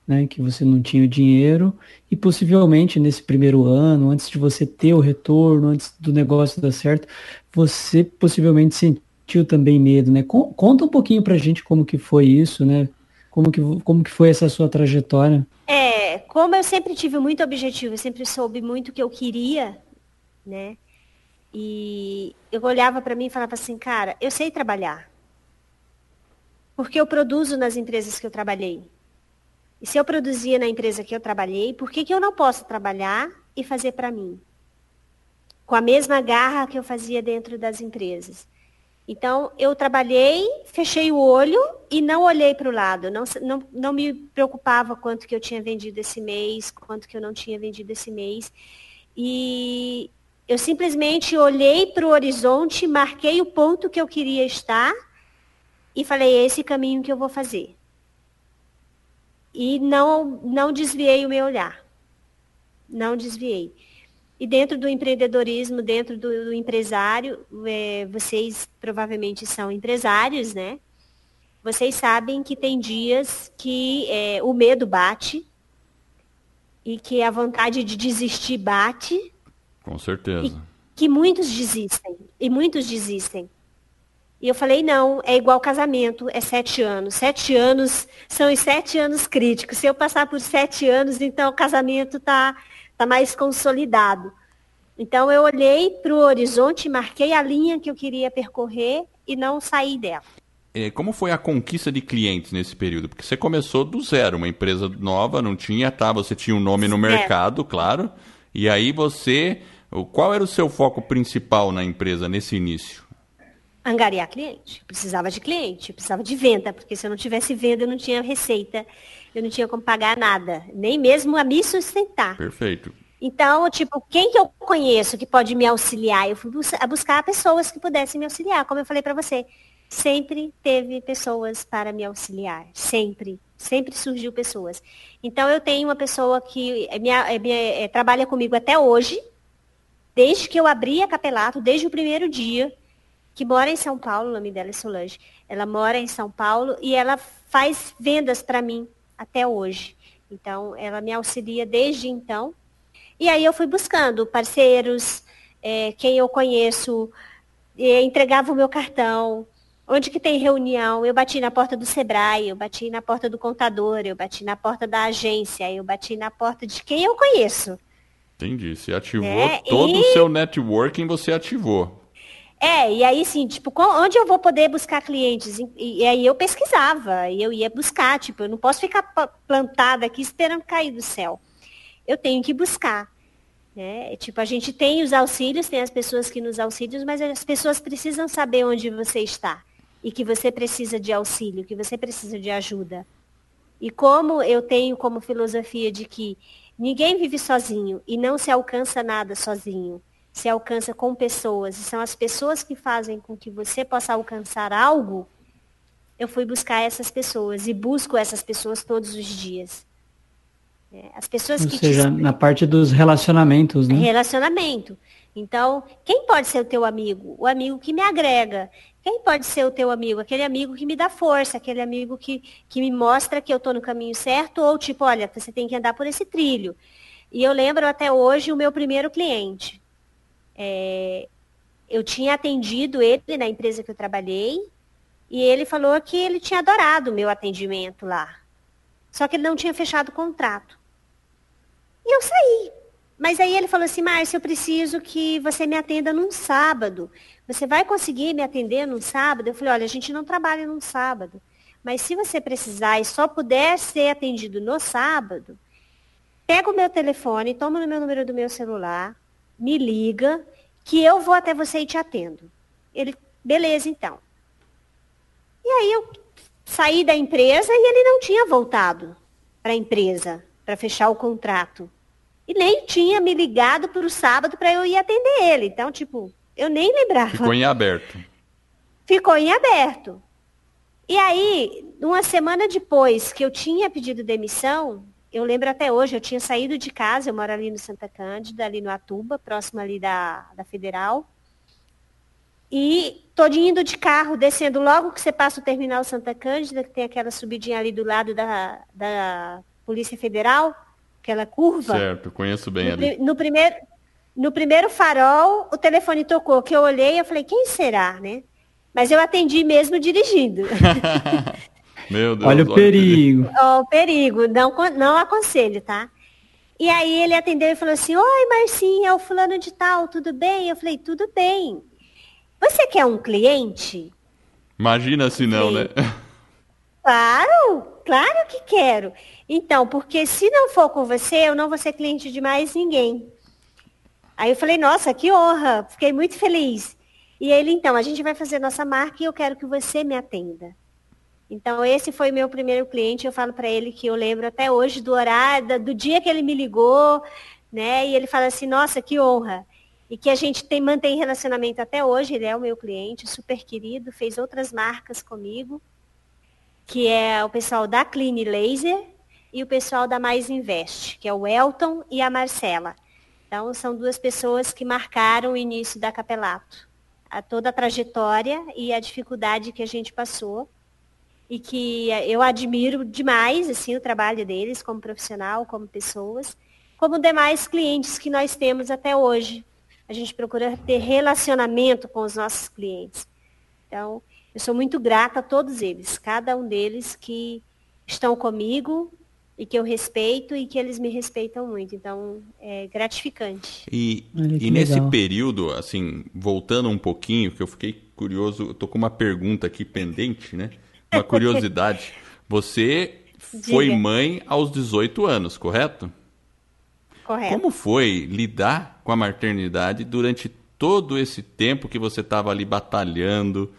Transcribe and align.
né, 0.06 0.26
que 0.26 0.42
você 0.42 0.62
não 0.62 0.82
tinha 0.82 1.02
o 1.02 1.08
dinheiro 1.08 1.74
e 2.10 2.14
possivelmente 2.14 3.00
nesse 3.00 3.22
primeiro 3.22 3.64
ano, 3.64 4.10
antes 4.10 4.28
de 4.28 4.36
você 4.36 4.66
ter 4.66 4.92
o 4.92 5.00
retorno, 5.00 5.68
antes 5.68 5.94
do 5.98 6.12
negócio 6.12 6.60
dar 6.60 6.72
certo, 6.72 7.08
você 7.54 8.04
possivelmente 8.04 8.74
sentiu 8.74 9.46
também 9.46 9.80
medo, 9.80 10.12
né? 10.12 10.22
Conta 10.22 10.84
um 10.84 10.88
pouquinho 10.88 11.22
pra 11.22 11.38
gente 11.38 11.64
como 11.64 11.84
que 11.84 11.96
foi 11.96 12.26
isso, 12.26 12.66
né? 12.66 12.88
Como 13.30 13.50
que, 13.50 13.60
como 13.84 14.02
que 14.02 14.10
foi 14.10 14.30
essa 14.30 14.48
sua 14.48 14.68
trajetória? 14.68 15.46
É, 15.66 16.18
como 16.18 16.54
eu 16.54 16.64
sempre 16.64 16.94
tive 16.94 17.18
muito 17.18 17.42
objetivo, 17.42 17.94
eu 17.94 17.98
sempre 17.98 18.26
soube 18.26 18.60
muito 18.60 18.88
o 18.88 18.92
que 18.92 19.02
eu 19.02 19.08
queria, 19.08 19.78
né? 20.44 20.76
E 21.54 22.34
eu 22.50 22.62
olhava 22.62 23.00
para 23.00 23.14
mim 23.14 23.26
e 23.26 23.30
falava 23.30 23.54
assim, 23.54 23.78
cara, 23.78 24.16
eu 24.20 24.30
sei 24.30 24.50
trabalhar. 24.50 25.10
Porque 26.76 27.00
eu 27.00 27.06
produzo 27.06 27.56
nas 27.56 27.76
empresas 27.76 28.18
que 28.18 28.26
eu 28.26 28.30
trabalhei. 28.30 28.82
E 29.80 29.86
se 29.86 29.98
eu 29.98 30.04
produzia 30.04 30.58
na 30.58 30.66
empresa 30.66 31.04
que 31.04 31.14
eu 31.14 31.20
trabalhei, 31.20 31.72
por 31.72 31.90
que, 31.90 32.04
que 32.04 32.12
eu 32.12 32.20
não 32.20 32.32
posso 32.32 32.64
trabalhar 32.64 33.30
e 33.56 33.64
fazer 33.64 33.92
para 33.92 34.10
mim? 34.10 34.40
com 35.70 35.76
a 35.76 35.80
mesma 35.80 36.20
garra 36.20 36.66
que 36.66 36.76
eu 36.76 36.82
fazia 36.82 37.22
dentro 37.22 37.56
das 37.56 37.80
empresas. 37.80 38.48
Então, 39.12 39.50
eu 39.58 39.74
trabalhei, 39.74 40.48
fechei 40.66 41.10
o 41.10 41.18
olho 41.18 41.60
e 41.90 42.00
não 42.00 42.22
olhei 42.22 42.54
para 42.54 42.68
o 42.68 42.72
lado. 42.72 43.10
Não, 43.10 43.24
não, 43.42 43.60
não 43.72 43.92
me 43.92 44.14
preocupava 44.14 44.94
quanto 44.94 45.26
que 45.26 45.34
eu 45.34 45.40
tinha 45.40 45.60
vendido 45.60 45.98
esse 45.98 46.20
mês, 46.20 46.70
quanto 46.70 47.08
que 47.08 47.16
eu 47.16 47.20
não 47.20 47.32
tinha 47.32 47.58
vendido 47.58 47.90
esse 47.90 48.08
mês. 48.08 48.52
E 49.16 50.08
eu 50.46 50.56
simplesmente 50.56 51.36
olhei 51.36 51.86
para 51.86 52.06
o 52.06 52.10
horizonte, 52.10 52.86
marquei 52.86 53.40
o 53.40 53.46
ponto 53.46 53.90
que 53.90 54.00
eu 54.00 54.06
queria 54.06 54.46
estar 54.46 54.94
e 55.92 56.04
falei, 56.04 56.32
é 56.32 56.46
esse 56.46 56.62
caminho 56.62 57.02
que 57.02 57.10
eu 57.10 57.16
vou 57.16 57.28
fazer. 57.28 57.74
E 59.52 59.80
não, 59.80 60.24
não 60.24 60.72
desviei 60.72 61.26
o 61.26 61.28
meu 61.28 61.46
olhar. 61.46 61.84
Não 62.88 63.16
desviei. 63.16 63.74
E 64.40 64.46
dentro 64.46 64.78
do 64.78 64.88
empreendedorismo, 64.88 65.82
dentro 65.82 66.16
do, 66.16 66.46
do 66.46 66.54
empresário, 66.54 67.44
é, 67.66 68.06
vocês 68.10 68.66
provavelmente 68.80 69.44
são 69.46 69.70
empresários, 69.70 70.54
né? 70.54 70.78
Vocês 71.62 71.94
sabem 71.94 72.42
que 72.42 72.56
tem 72.56 72.80
dias 72.80 73.52
que 73.58 74.10
é, 74.10 74.42
o 74.42 74.54
medo 74.54 74.86
bate 74.86 75.46
e 76.82 76.98
que 76.98 77.22
a 77.22 77.30
vontade 77.30 77.84
de 77.84 77.94
desistir 77.98 78.56
bate. 78.56 79.30
Com 79.82 79.98
certeza. 79.98 80.62
que 80.96 81.06
muitos 81.06 81.46
desistem. 81.50 82.16
E 82.40 82.48
muitos 82.48 82.86
desistem. 82.86 83.48
E 84.40 84.48
eu 84.48 84.54
falei, 84.54 84.82
não, 84.82 85.20
é 85.22 85.36
igual 85.36 85.60
casamento, 85.60 86.28
é 86.30 86.40
sete 86.40 86.80
anos. 86.80 87.14
Sete 87.14 87.54
anos 87.54 88.08
são 88.26 88.50
os 88.50 88.58
sete 88.58 88.98
anos 88.98 89.26
críticos. 89.26 89.76
Se 89.76 89.86
eu 89.86 89.94
passar 89.94 90.26
por 90.26 90.40
sete 90.40 90.88
anos, 90.88 91.20
então 91.20 91.50
o 91.50 91.54
casamento 91.54 92.16
está 92.16 92.56
está 93.00 93.06
mais 93.06 93.34
consolidado. 93.34 94.30
Então 94.98 95.32
eu 95.32 95.42
olhei 95.42 95.88
para 96.02 96.14
o 96.14 96.18
horizonte, 96.18 96.86
marquei 96.86 97.32
a 97.32 97.42
linha 97.42 97.80
que 97.80 97.90
eu 97.90 97.94
queria 97.94 98.30
percorrer 98.30 99.04
e 99.26 99.34
não 99.34 99.58
saí 99.58 99.96
dela. 99.96 100.22
É, 100.74 100.90
como 100.90 101.10
foi 101.10 101.32
a 101.32 101.38
conquista 101.38 101.90
de 101.90 102.02
clientes 102.02 102.52
nesse 102.52 102.76
período? 102.76 103.08
Porque 103.08 103.22
você 103.22 103.38
começou 103.38 103.86
do 103.86 104.02
zero, 104.02 104.36
uma 104.36 104.46
empresa 104.46 104.86
nova, 104.86 105.40
não 105.40 105.56
tinha, 105.56 105.90
tá? 105.90 106.12
Você 106.12 106.34
tinha 106.34 106.54
um 106.54 106.60
nome 106.60 106.86
no 106.86 106.98
mercado, 106.98 107.64
claro. 107.64 108.12
E 108.54 108.68
aí 108.68 108.92
você, 108.92 109.62
qual 110.12 110.34
era 110.34 110.44
o 110.44 110.46
seu 110.46 110.68
foco 110.68 111.00
principal 111.00 111.72
na 111.72 111.82
empresa 111.82 112.28
nesse 112.28 112.54
início? 112.56 113.02
Angariar 113.82 114.28
cliente. 114.28 114.80
Eu 114.80 114.86
precisava 114.86 115.30
de 115.30 115.40
cliente, 115.40 115.94
precisava 115.94 116.22
de 116.22 116.36
venda, 116.36 116.70
porque 116.70 116.94
se 116.94 117.06
eu 117.06 117.08
não 117.08 117.16
tivesse 117.16 117.54
venda, 117.54 117.84
eu 117.84 117.88
não 117.88 117.96
tinha 117.96 118.20
receita 118.20 118.84
eu 119.34 119.42
não 119.42 119.50
tinha 119.50 119.68
como 119.68 119.82
pagar 119.82 120.16
nada, 120.16 120.64
nem 120.72 120.98
mesmo 120.98 121.36
a 121.36 121.44
me 121.44 121.62
sustentar. 121.62 122.36
Perfeito. 122.36 122.92
Então, 123.20 123.68
tipo, 123.68 124.02
quem 124.08 124.30
que 124.30 124.38
eu 124.38 124.50
conheço 124.58 125.18
que 125.18 125.26
pode 125.26 125.54
me 125.54 125.66
auxiliar? 125.66 126.28
Eu 126.28 126.36
fui 126.36 126.50
bus 126.50 126.72
buscar 126.88 127.22
pessoas 127.22 127.70
que 127.70 127.78
pudessem 127.78 128.18
me 128.18 128.24
auxiliar, 128.24 128.64
como 128.64 128.80
eu 128.80 128.84
falei 128.84 129.02
para 129.02 129.12
você. 129.12 129.44
Sempre 129.88 130.54
teve 130.62 131.00
pessoas 131.02 131.62
para 131.62 131.92
me 131.92 132.02
auxiliar, 132.02 132.66
sempre. 132.72 133.38
Sempre 133.58 133.94
surgiu 133.94 134.32
pessoas. 134.32 134.82
Então, 135.22 135.50
eu 135.50 135.60
tenho 135.60 135.88
uma 135.88 135.96
pessoa 135.96 136.40
que 136.40 136.88
é 136.88 136.96
é 136.96 137.82
é, 137.84 137.88
trabalha 137.88 138.26
comigo 138.26 138.56
até 138.56 138.78
hoje, 138.78 139.22
desde 140.14 140.48
que 140.48 140.58
eu 140.58 140.66
abri 140.66 141.02
a 141.02 141.08
Capelato, 141.08 141.60
desde 141.60 141.86
o 141.86 141.90
primeiro 141.90 142.26
dia, 142.26 142.72
que 143.34 143.44
mora 143.44 143.70
em 143.70 143.76
São 143.76 143.98
Paulo, 143.98 144.30
o 144.30 144.32
nome 144.32 144.50
dela 144.50 144.70
é 144.70 144.72
Solange. 144.72 145.18
Ela 145.46 145.66
mora 145.66 145.98
em 145.98 146.06
São 146.06 146.30
Paulo 146.30 146.76
e 146.80 146.94
ela 146.94 147.18
faz 147.18 147.94
vendas 148.00 148.40
para 148.40 148.62
mim 148.62 148.88
até 149.20 149.46
hoje. 149.46 149.94
Então, 150.30 150.74
ela 150.76 151.02
me 151.02 151.12
auxilia 151.12 151.66
desde 151.66 152.08
então. 152.08 152.54
E 153.18 153.28
aí 153.28 153.44
eu 153.44 153.52
fui 153.52 153.66
buscando 153.66 154.24
parceiros, 154.24 155.22
é, 155.62 155.92
quem 155.92 156.16
eu 156.16 156.26
conheço, 156.26 157.10
entregava 157.76 158.50
o 158.50 158.54
meu 158.54 158.66
cartão, 158.66 159.46
onde 159.86 160.08
que 160.08 160.18
tem 160.18 160.38
reunião, 160.38 161.04
eu 161.04 161.12
bati 161.12 161.38
na 161.38 161.50
porta 161.50 161.76
do 161.76 161.84
Sebrae, 161.84 162.48
eu 162.48 162.56
bati 162.56 162.88
na 162.88 163.02
porta 163.02 163.28
do 163.28 163.36
contador, 163.36 164.00
eu 164.06 164.16
bati 164.16 164.42
na 164.42 164.56
porta 164.56 164.86
da 164.86 165.04
agência, 165.04 165.70
eu 165.70 165.84
bati 165.84 166.16
na 166.16 166.30
porta 166.30 166.66
de 166.66 166.82
quem 166.82 167.04
eu 167.04 167.14
conheço. 167.14 167.78
Entendi. 168.36 168.74
Você 168.74 168.94
ativou 168.94 169.28
é, 169.28 169.60
todo 169.68 169.94
e... 169.94 170.00
o 170.00 170.12
seu 170.14 170.30
networking, 170.30 171.06
você 171.06 171.30
ativou. 171.30 171.99
É, 172.62 172.92
e 172.92 173.02
aí, 173.02 173.22
assim, 173.22 173.46
tipo, 173.46 173.72
onde 173.74 174.18
eu 174.18 174.26
vou 174.26 174.38
poder 174.38 174.68
buscar 174.68 175.00
clientes? 175.00 175.58
E, 175.78 176.06
aí 176.06 176.26
eu 176.26 176.34
pesquisava, 176.34 177.30
e 177.30 177.42
eu 177.42 177.50
ia 177.50 177.70
buscar, 177.70 178.18
tipo, 178.18 178.42
eu 178.42 178.50
não 178.50 178.58
posso 178.58 178.80
ficar 178.80 179.02
plantada 179.48 180.04
aqui 180.04 180.20
esperando 180.20 180.62
cair 180.62 180.90
do 180.90 181.00
céu. 181.00 181.40
Eu 182.06 182.18
tenho 182.18 182.42
que 182.42 182.52
buscar. 182.52 183.10
Né? 183.74 184.14
Tipo, 184.16 184.42
a 184.42 184.44
gente 184.44 184.74
tem 184.74 185.02
os 185.02 185.12
auxílios, 185.14 185.70
tem 185.70 185.80
as 185.80 185.88
pessoas 185.88 186.30
que 186.30 186.38
nos 186.38 186.58
auxílios, 186.58 187.02
mas 187.02 187.22
as 187.22 187.42
pessoas 187.42 187.80
precisam 187.80 188.28
saber 188.28 188.64
onde 188.66 188.90
você 188.90 189.20
está. 189.20 189.64
E 190.04 190.12
que 190.12 190.22
você 190.24 190.52
precisa 190.52 191.00
de 191.00 191.14
auxílio, 191.14 191.64
que 191.64 191.74
você 191.74 191.96
precisa 191.96 192.38
de 192.38 192.50
ajuda. 192.50 193.06
E 193.80 193.90
como 193.90 194.42
eu 194.42 194.60
tenho 194.60 194.98
como 194.98 195.20
filosofia 195.20 195.90
de 195.90 196.04
que 196.04 196.36
ninguém 196.78 197.16
vive 197.16 197.38
sozinho 197.38 198.02
e 198.06 198.18
não 198.18 198.36
se 198.36 198.50
alcança 198.50 199.02
nada 199.02 199.34
sozinho 199.34 200.02
se 200.32 200.48
alcança 200.48 200.94
com 200.94 201.14
pessoas, 201.14 201.78
e 201.78 201.82
são 201.82 202.00
as 202.00 202.14
pessoas 202.14 202.62
que 202.62 202.74
fazem 202.74 203.18
com 203.18 203.36
que 203.36 203.50
você 203.50 203.84
possa 203.84 204.12
alcançar 204.12 204.72
algo, 204.72 205.28
eu 206.18 206.28
fui 206.28 206.44
buscar 206.44 206.80
essas 206.80 207.10
pessoas 207.10 207.66
e 207.66 207.74
busco 207.74 208.16
essas 208.16 208.42
pessoas 208.42 208.84
todos 208.84 209.14
os 209.14 209.26
dias. 209.26 209.86
É, 210.92 211.04
as 211.14 211.28
pessoas 211.28 211.62
Ou 211.62 211.68
que 211.68 211.78
seja, 211.78 212.10
te... 212.10 212.10
na 212.10 212.32
parte 212.32 212.66
dos 212.66 212.90
relacionamentos, 212.90 213.88
né? 213.88 213.94
Relacionamento. 213.94 214.98
Então, 215.34 215.84
quem 216.04 216.26
pode 216.26 216.48
ser 216.48 216.60
o 216.60 216.64
teu 216.64 216.84
amigo? 216.84 217.36
O 217.38 217.46
amigo 217.46 217.78
que 217.78 217.92
me 217.92 218.02
agrega, 218.02 218.68
Quem 219.02 219.22
pode 219.22 219.46
ser 219.46 219.64
o 219.64 219.70
teu 219.70 219.90
amigo? 219.90 220.20
Aquele 220.20 220.42
amigo 220.42 220.74
que 220.74 220.84
me 220.84 220.94
dá 220.94 221.08
força, 221.08 221.56
aquele 221.56 221.80
amigo 221.80 222.18
que, 222.18 222.42
que 222.68 222.80
me 222.80 222.90
mostra 222.90 223.40
que 223.40 223.52
eu 223.52 223.56
estou 223.56 223.72
no 223.72 223.80
caminho 223.80 224.14
certo, 224.14 224.60
ou 224.60 224.76
tipo, 224.76 225.04
olha, 225.04 225.30
você 225.32 225.50
tem 225.50 225.66
que 225.66 225.74
andar 225.74 225.94
por 225.94 226.06
esse 226.06 226.24
trilho. 226.24 226.76
E 227.32 227.42
eu 227.42 227.52
lembro 227.52 227.86
até 227.86 228.12
hoje 228.12 228.52
o 228.52 228.56
meu 228.56 228.70
primeiro 228.70 229.10
cliente. 229.10 229.79
É, 230.62 231.26
eu 231.88 232.04
tinha 232.04 232.34
atendido 232.34 233.00
ele 233.00 233.38
na 233.38 233.48
empresa 233.48 233.82
que 233.82 233.90
eu 233.90 233.94
trabalhei, 233.94 234.70
e 235.30 235.40
ele 235.40 235.64
falou 235.64 235.98
que 236.02 236.18
ele 236.18 236.38
tinha 236.38 236.60
adorado 236.60 237.10
o 237.10 237.14
meu 237.14 237.30
atendimento 237.30 238.04
lá. 238.04 238.36
Só 239.10 239.26
que 239.26 239.36
ele 239.36 239.42
não 239.42 239.56
tinha 239.56 239.72
fechado 239.72 240.10
o 240.10 240.12
contrato. 240.12 240.78
E 242.04 242.14
eu 242.14 242.20
saí. 242.20 242.72
Mas 243.18 243.40
aí 243.40 243.56
ele 243.56 243.68
falou 243.68 243.86
assim, 243.86 244.02
Márcia, 244.02 244.36
eu 244.36 244.40
preciso 244.40 245.00
que 245.00 245.40
você 245.40 245.66
me 245.66 245.76
atenda 245.76 246.12
num 246.12 246.30
sábado. 246.30 247.10
Você 247.48 247.66
vai 247.66 247.82
conseguir 247.82 248.34
me 248.34 248.42
atender 248.42 248.86
num 248.86 249.00
sábado? 249.00 249.48
Eu 249.48 249.54
falei, 249.54 249.72
olha, 249.72 249.84
a 249.84 249.88
gente 249.88 250.12
não 250.12 250.24
trabalha 250.24 250.66
num 250.66 250.80
sábado. 250.80 251.40
Mas 251.82 252.02
se 252.02 252.14
você 252.14 252.38
precisar 252.38 253.00
e 253.00 253.04
só 253.04 253.26
puder 253.26 253.78
ser 253.78 254.10
atendido 254.10 254.60
no 254.60 254.78
sábado, 254.78 255.58
pega 256.46 256.70
o 256.70 256.76
meu 256.76 256.90
telefone, 256.90 257.54
toma 257.54 257.82
o 257.82 257.86
meu 257.86 258.00
número 258.00 258.26
do 258.26 258.34
meu 258.34 258.48
celular, 258.48 259.16
me 259.60 259.76
liga, 259.76 260.44
que 260.84 261.04
eu 261.04 261.20
vou 261.20 261.34
até 261.34 261.52
você 261.52 261.80
e 261.80 261.86
te 261.86 261.98
atendo. 261.98 262.50
Ele, 262.94 263.14
beleza, 263.44 263.88
então. 263.88 264.18
E 265.64 265.68
aí 265.68 265.92
eu 265.92 266.08
saí 266.64 267.04
da 267.04 267.14
empresa 267.14 267.70
e 267.70 267.88
ele 267.88 268.02
não 268.02 268.20
tinha 268.20 268.46
voltado 268.46 269.14
para 269.62 269.72
a 269.72 269.76
empresa 269.76 270.42
para 270.64 270.76
fechar 270.76 271.10
o 271.10 271.14
contrato. 271.14 271.90
E 272.48 272.54
nem 272.54 272.84
tinha 272.86 273.20
me 273.20 273.34
ligado 273.34 273.88
para 273.88 274.04
o 274.04 274.10
sábado 274.10 274.56
para 274.56 274.72
eu 274.72 274.84
ir 274.84 274.96
atender 274.96 275.42
ele. 275.42 275.66
Então, 275.66 275.92
tipo, 275.92 276.32
eu 276.56 276.68
nem 276.68 276.92
lembrava. 276.92 277.30
Ficou 277.30 277.54
em 277.54 277.64
aberto. 277.64 278.18
Ficou 279.06 279.36
em 279.36 279.52
aberto. 279.52 280.22
E 281.08 281.16
aí, 281.16 281.84
uma 282.00 282.22
semana 282.22 282.66
depois 282.68 283.32
que 283.32 283.44
eu 283.44 283.50
tinha 283.50 283.90
pedido 283.90 284.24
demissão, 284.24 285.04
eu 285.32 285.44
lembro 285.44 285.68
até 285.68 285.92
hoje, 285.92 286.16
eu 286.16 286.20
tinha 286.20 286.40
saído 286.40 286.76
de 286.76 286.90
casa, 286.90 287.30
eu 287.30 287.34
moro 287.34 287.52
ali 287.52 287.70
no 287.70 287.78
Santa 287.78 288.08
Cândida, 288.08 288.64
ali 288.64 288.80
no 288.80 288.90
Atuba, 288.90 289.38
próximo 289.38 289.80
ali 289.80 289.98
da, 289.98 290.46
da 290.56 290.64
Federal. 290.64 291.28
E 292.70 293.24
tô 293.34 293.46
indo 293.46 293.82
de 293.82 293.96
carro, 293.96 294.36
descendo 294.36 294.80
logo 294.80 295.12
que 295.12 295.20
você 295.20 295.32
passa 295.32 295.60
o 295.60 295.64
terminal 295.64 296.04
Santa 296.04 296.34
Cândida, 296.34 296.84
que 296.84 296.90
tem 296.90 297.04
aquela 297.04 297.30
subidinha 297.30 297.78
ali 297.78 297.92
do 297.92 298.04
lado 298.04 298.34
da, 298.34 298.80
da 298.94 299.60
Polícia 299.86 300.16
Federal, 300.16 300.74
aquela 301.20 301.46
curva. 301.46 301.96
Certo, 301.96 302.30
conheço 302.30 302.70
bem 302.70 302.86
no, 302.86 302.92
ali. 302.92 303.16
No 303.18 303.36
primeiro, 303.36 303.76
no 304.36 304.52
primeiro 304.52 304.90
farol, 304.90 305.68
o 305.72 305.76
telefone 305.76 306.24
tocou, 306.24 306.62
que 306.62 306.74
eu 306.74 306.82
olhei 306.82 307.20
eu 307.20 307.24
falei, 307.24 307.44
quem 307.44 307.66
será, 307.66 308.20
né? 308.20 308.42
Mas 308.92 309.10
eu 309.10 309.20
atendi 309.20 309.62
mesmo 309.62 309.98
dirigindo. 310.00 310.62
Meu 312.10 312.34
Deus. 312.34 312.48
Olha 312.48 312.64
o 312.64 312.74
perigo. 312.74 313.48
Ó, 313.60 313.80
o 313.80 313.86
perigo, 313.86 314.48
não, 314.48 314.74
não 314.96 315.16
aconselho, 315.16 315.80
tá? 315.80 316.10
E 316.78 316.88
aí 316.88 317.22
ele 317.22 317.34
atendeu 317.34 317.68
e 317.68 317.76
falou 317.76 317.94
assim, 317.94 318.16
Oi, 318.16 318.46
Marcinha, 318.48 319.10
é 319.10 319.14
o 319.14 319.18
fulano 319.18 319.58
de 319.58 319.72
tal, 319.72 320.08
tudo 320.08 320.32
bem? 320.32 320.68
Eu 320.68 320.76
falei, 320.76 320.98
tudo 320.98 321.30
bem. 321.34 321.82
Você 322.60 322.86
quer 322.86 323.06
um 323.06 323.18
cliente? 323.18 324.12
Imagina 324.78 325.30
se 325.30 325.46
não, 325.46 325.70
né? 325.70 325.88
Claro, 327.02 327.86
claro 328.04 328.48
que 328.48 328.60
quero. 328.64 329.12
Então, 329.48 329.86
porque 329.86 330.26
se 330.26 330.50
não 330.50 330.68
for 330.70 330.90
com 330.90 331.04
você, 331.04 331.48
eu 331.48 331.54
não 331.54 331.68
vou 331.68 331.78
ser 331.78 331.92
cliente 331.92 332.30
de 332.30 332.40
mais 332.40 332.74
ninguém. 332.74 333.32
Aí 334.36 334.50
eu 334.50 334.56
falei, 334.56 334.76
nossa, 334.78 335.12
que 335.12 335.30
honra, 335.30 335.86
fiquei 335.88 336.12
muito 336.12 336.34
feliz. 336.34 336.96
E 337.40 337.50
ele, 337.50 337.70
então, 337.70 337.96
a 337.96 338.02
gente 338.02 338.22
vai 338.22 338.34
fazer 338.34 338.58
nossa 338.58 338.84
marca 338.84 339.22
e 339.22 339.26
eu 339.26 339.32
quero 339.32 339.56
que 339.56 339.66
você 339.66 340.04
me 340.04 340.14
atenda. 340.14 340.74
Então, 341.50 341.84
esse 341.84 342.12
foi 342.12 342.30
meu 342.30 342.48
primeiro 342.48 342.86
cliente. 342.86 343.26
Eu 343.26 343.32
falo 343.32 343.52
para 343.52 343.68
ele 343.68 343.92
que 343.92 344.06
eu 344.06 344.14
lembro 344.14 344.46
até 344.46 344.70
hoje 344.70 345.00
do 345.00 345.12
horário, 345.12 345.80
do 345.80 345.92
dia 345.92 346.20
que 346.20 346.28
ele 346.28 346.42
me 346.42 346.54
ligou, 346.54 347.20
né? 347.72 348.06
E 348.06 348.14
ele 348.14 348.28
fala 348.28 348.46
assim, 348.46 348.66
nossa, 348.66 349.02
que 349.02 349.18
honra 349.18 349.66
e 350.08 350.16
que 350.16 350.30
a 350.30 350.34
gente 350.36 350.64
tem, 350.64 350.80
mantém 350.80 351.18
relacionamento 351.18 351.82
até 351.82 352.04
hoje. 352.04 352.34
Ele 352.34 352.44
é 352.44 352.54
o 352.54 352.60
meu 352.60 352.76
cliente, 352.76 353.28
super 353.28 353.64
querido, 353.64 354.12
fez 354.12 354.38
outras 354.38 354.72
marcas 354.72 355.22
comigo, 355.22 355.82
que 356.86 357.08
é 357.08 357.44
o 357.44 357.50
pessoal 357.50 357.86
da 357.86 358.04
Clean 358.04 358.34
Laser 358.48 359.08
e 359.52 359.60
o 359.62 359.66
pessoal 359.66 360.06
da 360.06 360.20
Mais 360.20 360.48
Invest, 360.48 361.18
que 361.18 361.28
é 361.28 361.34
o 361.34 361.46
Elton 361.46 362.04
e 362.08 362.22
a 362.22 362.30
Marcela. 362.30 362.94
Então, 363.48 363.74
são 363.74 363.96
duas 363.96 364.16
pessoas 364.16 364.72
que 364.72 364.84
marcaram 364.84 365.52
o 365.52 365.56
início 365.56 365.98
da 365.98 366.12
Capelato, 366.12 366.88
a 367.28 367.42
toda 367.42 367.70
a 367.70 367.72
trajetória 367.72 368.64
e 368.76 368.92
a 368.92 369.00
dificuldade 369.00 369.72
que 369.72 369.82
a 369.82 369.86
gente 369.86 370.12
passou 370.12 370.68
e 371.50 371.58
que 371.58 372.08
eu 372.28 372.40
admiro 372.40 373.04
demais 373.04 373.68
assim 373.68 373.96
o 373.96 374.00
trabalho 374.00 374.46
deles 374.46 374.84
como 374.84 375.00
profissional, 375.00 375.66
como 375.66 375.88
pessoas, 375.88 376.56
como 376.96 377.18
demais 377.18 377.66
clientes 377.66 378.20
que 378.20 378.30
nós 378.30 378.54
temos 378.54 378.88
até 378.88 379.16
hoje, 379.16 379.64
a 380.08 380.12
gente 380.12 380.32
procura 380.32 380.76
ter 380.86 380.98
relacionamento 380.98 382.06
com 382.06 382.20
os 382.20 382.36
nossos 382.36 382.68
clientes. 382.68 383.26
Então, 383.88 384.22
eu 384.54 384.60
sou 384.60 384.72
muito 384.72 385.00
grata 385.00 385.40
a 385.40 385.42
todos 385.42 385.82
eles, 385.82 386.18
cada 386.18 386.56
um 386.56 386.68
deles 386.68 387.16
que 387.16 387.62
estão 388.06 388.36
comigo 388.36 389.12
e 389.58 389.66
que 389.66 389.76
eu 389.76 389.82
respeito 389.82 390.54
e 390.54 390.66
que 390.66 390.78
eles 390.78 391.00
me 391.00 391.08
respeitam 391.08 391.66
muito. 391.66 391.96
Então, 391.96 392.42
é 392.60 392.86
gratificante. 392.86 393.86
E, 393.90 394.24
e 394.34 394.70
nesse 394.70 395.00
período, 395.10 395.72
assim, 395.72 396.24
voltando 396.32 396.88
um 396.88 396.98
pouquinho, 396.98 397.50
que 397.50 397.62
eu 397.62 397.66
fiquei 397.66 398.04
curioso, 398.14 398.68
eu 398.68 398.74
tô 398.74 398.86
com 398.86 398.98
uma 398.98 399.10
pergunta 399.10 399.66
aqui 399.66 399.84
pendente, 399.84 400.54
né? 400.54 400.70
Uma 401.12 401.24
curiosidade. 401.24 402.12
Você 402.48 403.14
foi 403.38 403.86
Diga. 403.86 403.96
mãe 403.96 404.42
aos 404.46 404.70
18 404.70 405.26
anos, 405.26 405.58
correto? 405.58 406.10
Correto. 407.24 407.52
Como 407.52 407.70
foi 407.70 408.26
lidar 408.30 409.00
com 409.04 409.12
a 409.12 409.16
maternidade 409.16 410.04
durante 410.04 410.48
todo 410.78 411.18
esse 411.18 411.42
tempo 411.42 411.88
que 411.88 411.98
você 411.98 412.20
estava 412.20 412.50
ali 412.50 412.64
batalhando 412.64 413.72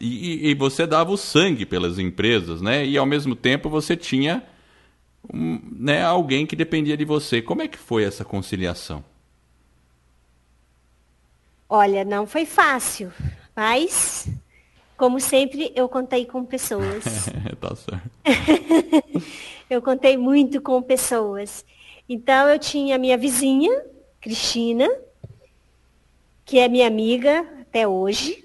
e, 0.00 0.50
e, 0.50 0.54
você 0.54 0.86
dava 0.86 1.10
o 1.10 1.16
sangue 1.16 1.66
pelas 1.66 1.98
empresas, 1.98 2.60
né? 2.62 2.86
E 2.86 2.96
ao 2.96 3.06
mesmo 3.06 3.34
tempo 3.34 3.68
você 3.68 3.96
tinha 3.96 4.42
um, 5.32 5.60
né, 5.72 6.02
alguém 6.02 6.46
que 6.46 6.56
dependia 6.56 6.96
de 6.96 7.04
você. 7.04 7.42
Como 7.42 7.62
é 7.62 7.68
que 7.68 7.78
foi 7.78 8.04
essa 8.04 8.24
conciliação? 8.24 9.04
Olha, 11.68 12.04
não 12.04 12.26
foi 12.26 12.44
fácil, 12.44 13.12
mas 13.56 14.28
como 14.96 15.18
sempre 15.20 15.72
eu 15.74 15.88
contei 15.88 16.26
com 16.26 16.44
pessoas. 16.44 17.04
tá 17.60 17.74
certo. 17.74 18.10
eu 19.68 19.82
contei 19.82 20.16
muito 20.16 20.60
com 20.60 20.80
pessoas. 20.82 21.64
Então 22.08 22.48
eu 22.48 22.58
tinha 22.58 22.98
minha 22.98 23.16
vizinha, 23.16 23.84
Cristina, 24.20 24.88
que 26.44 26.58
é 26.58 26.68
minha 26.68 26.86
amiga 26.86 27.46
até 27.60 27.86
hoje, 27.86 28.44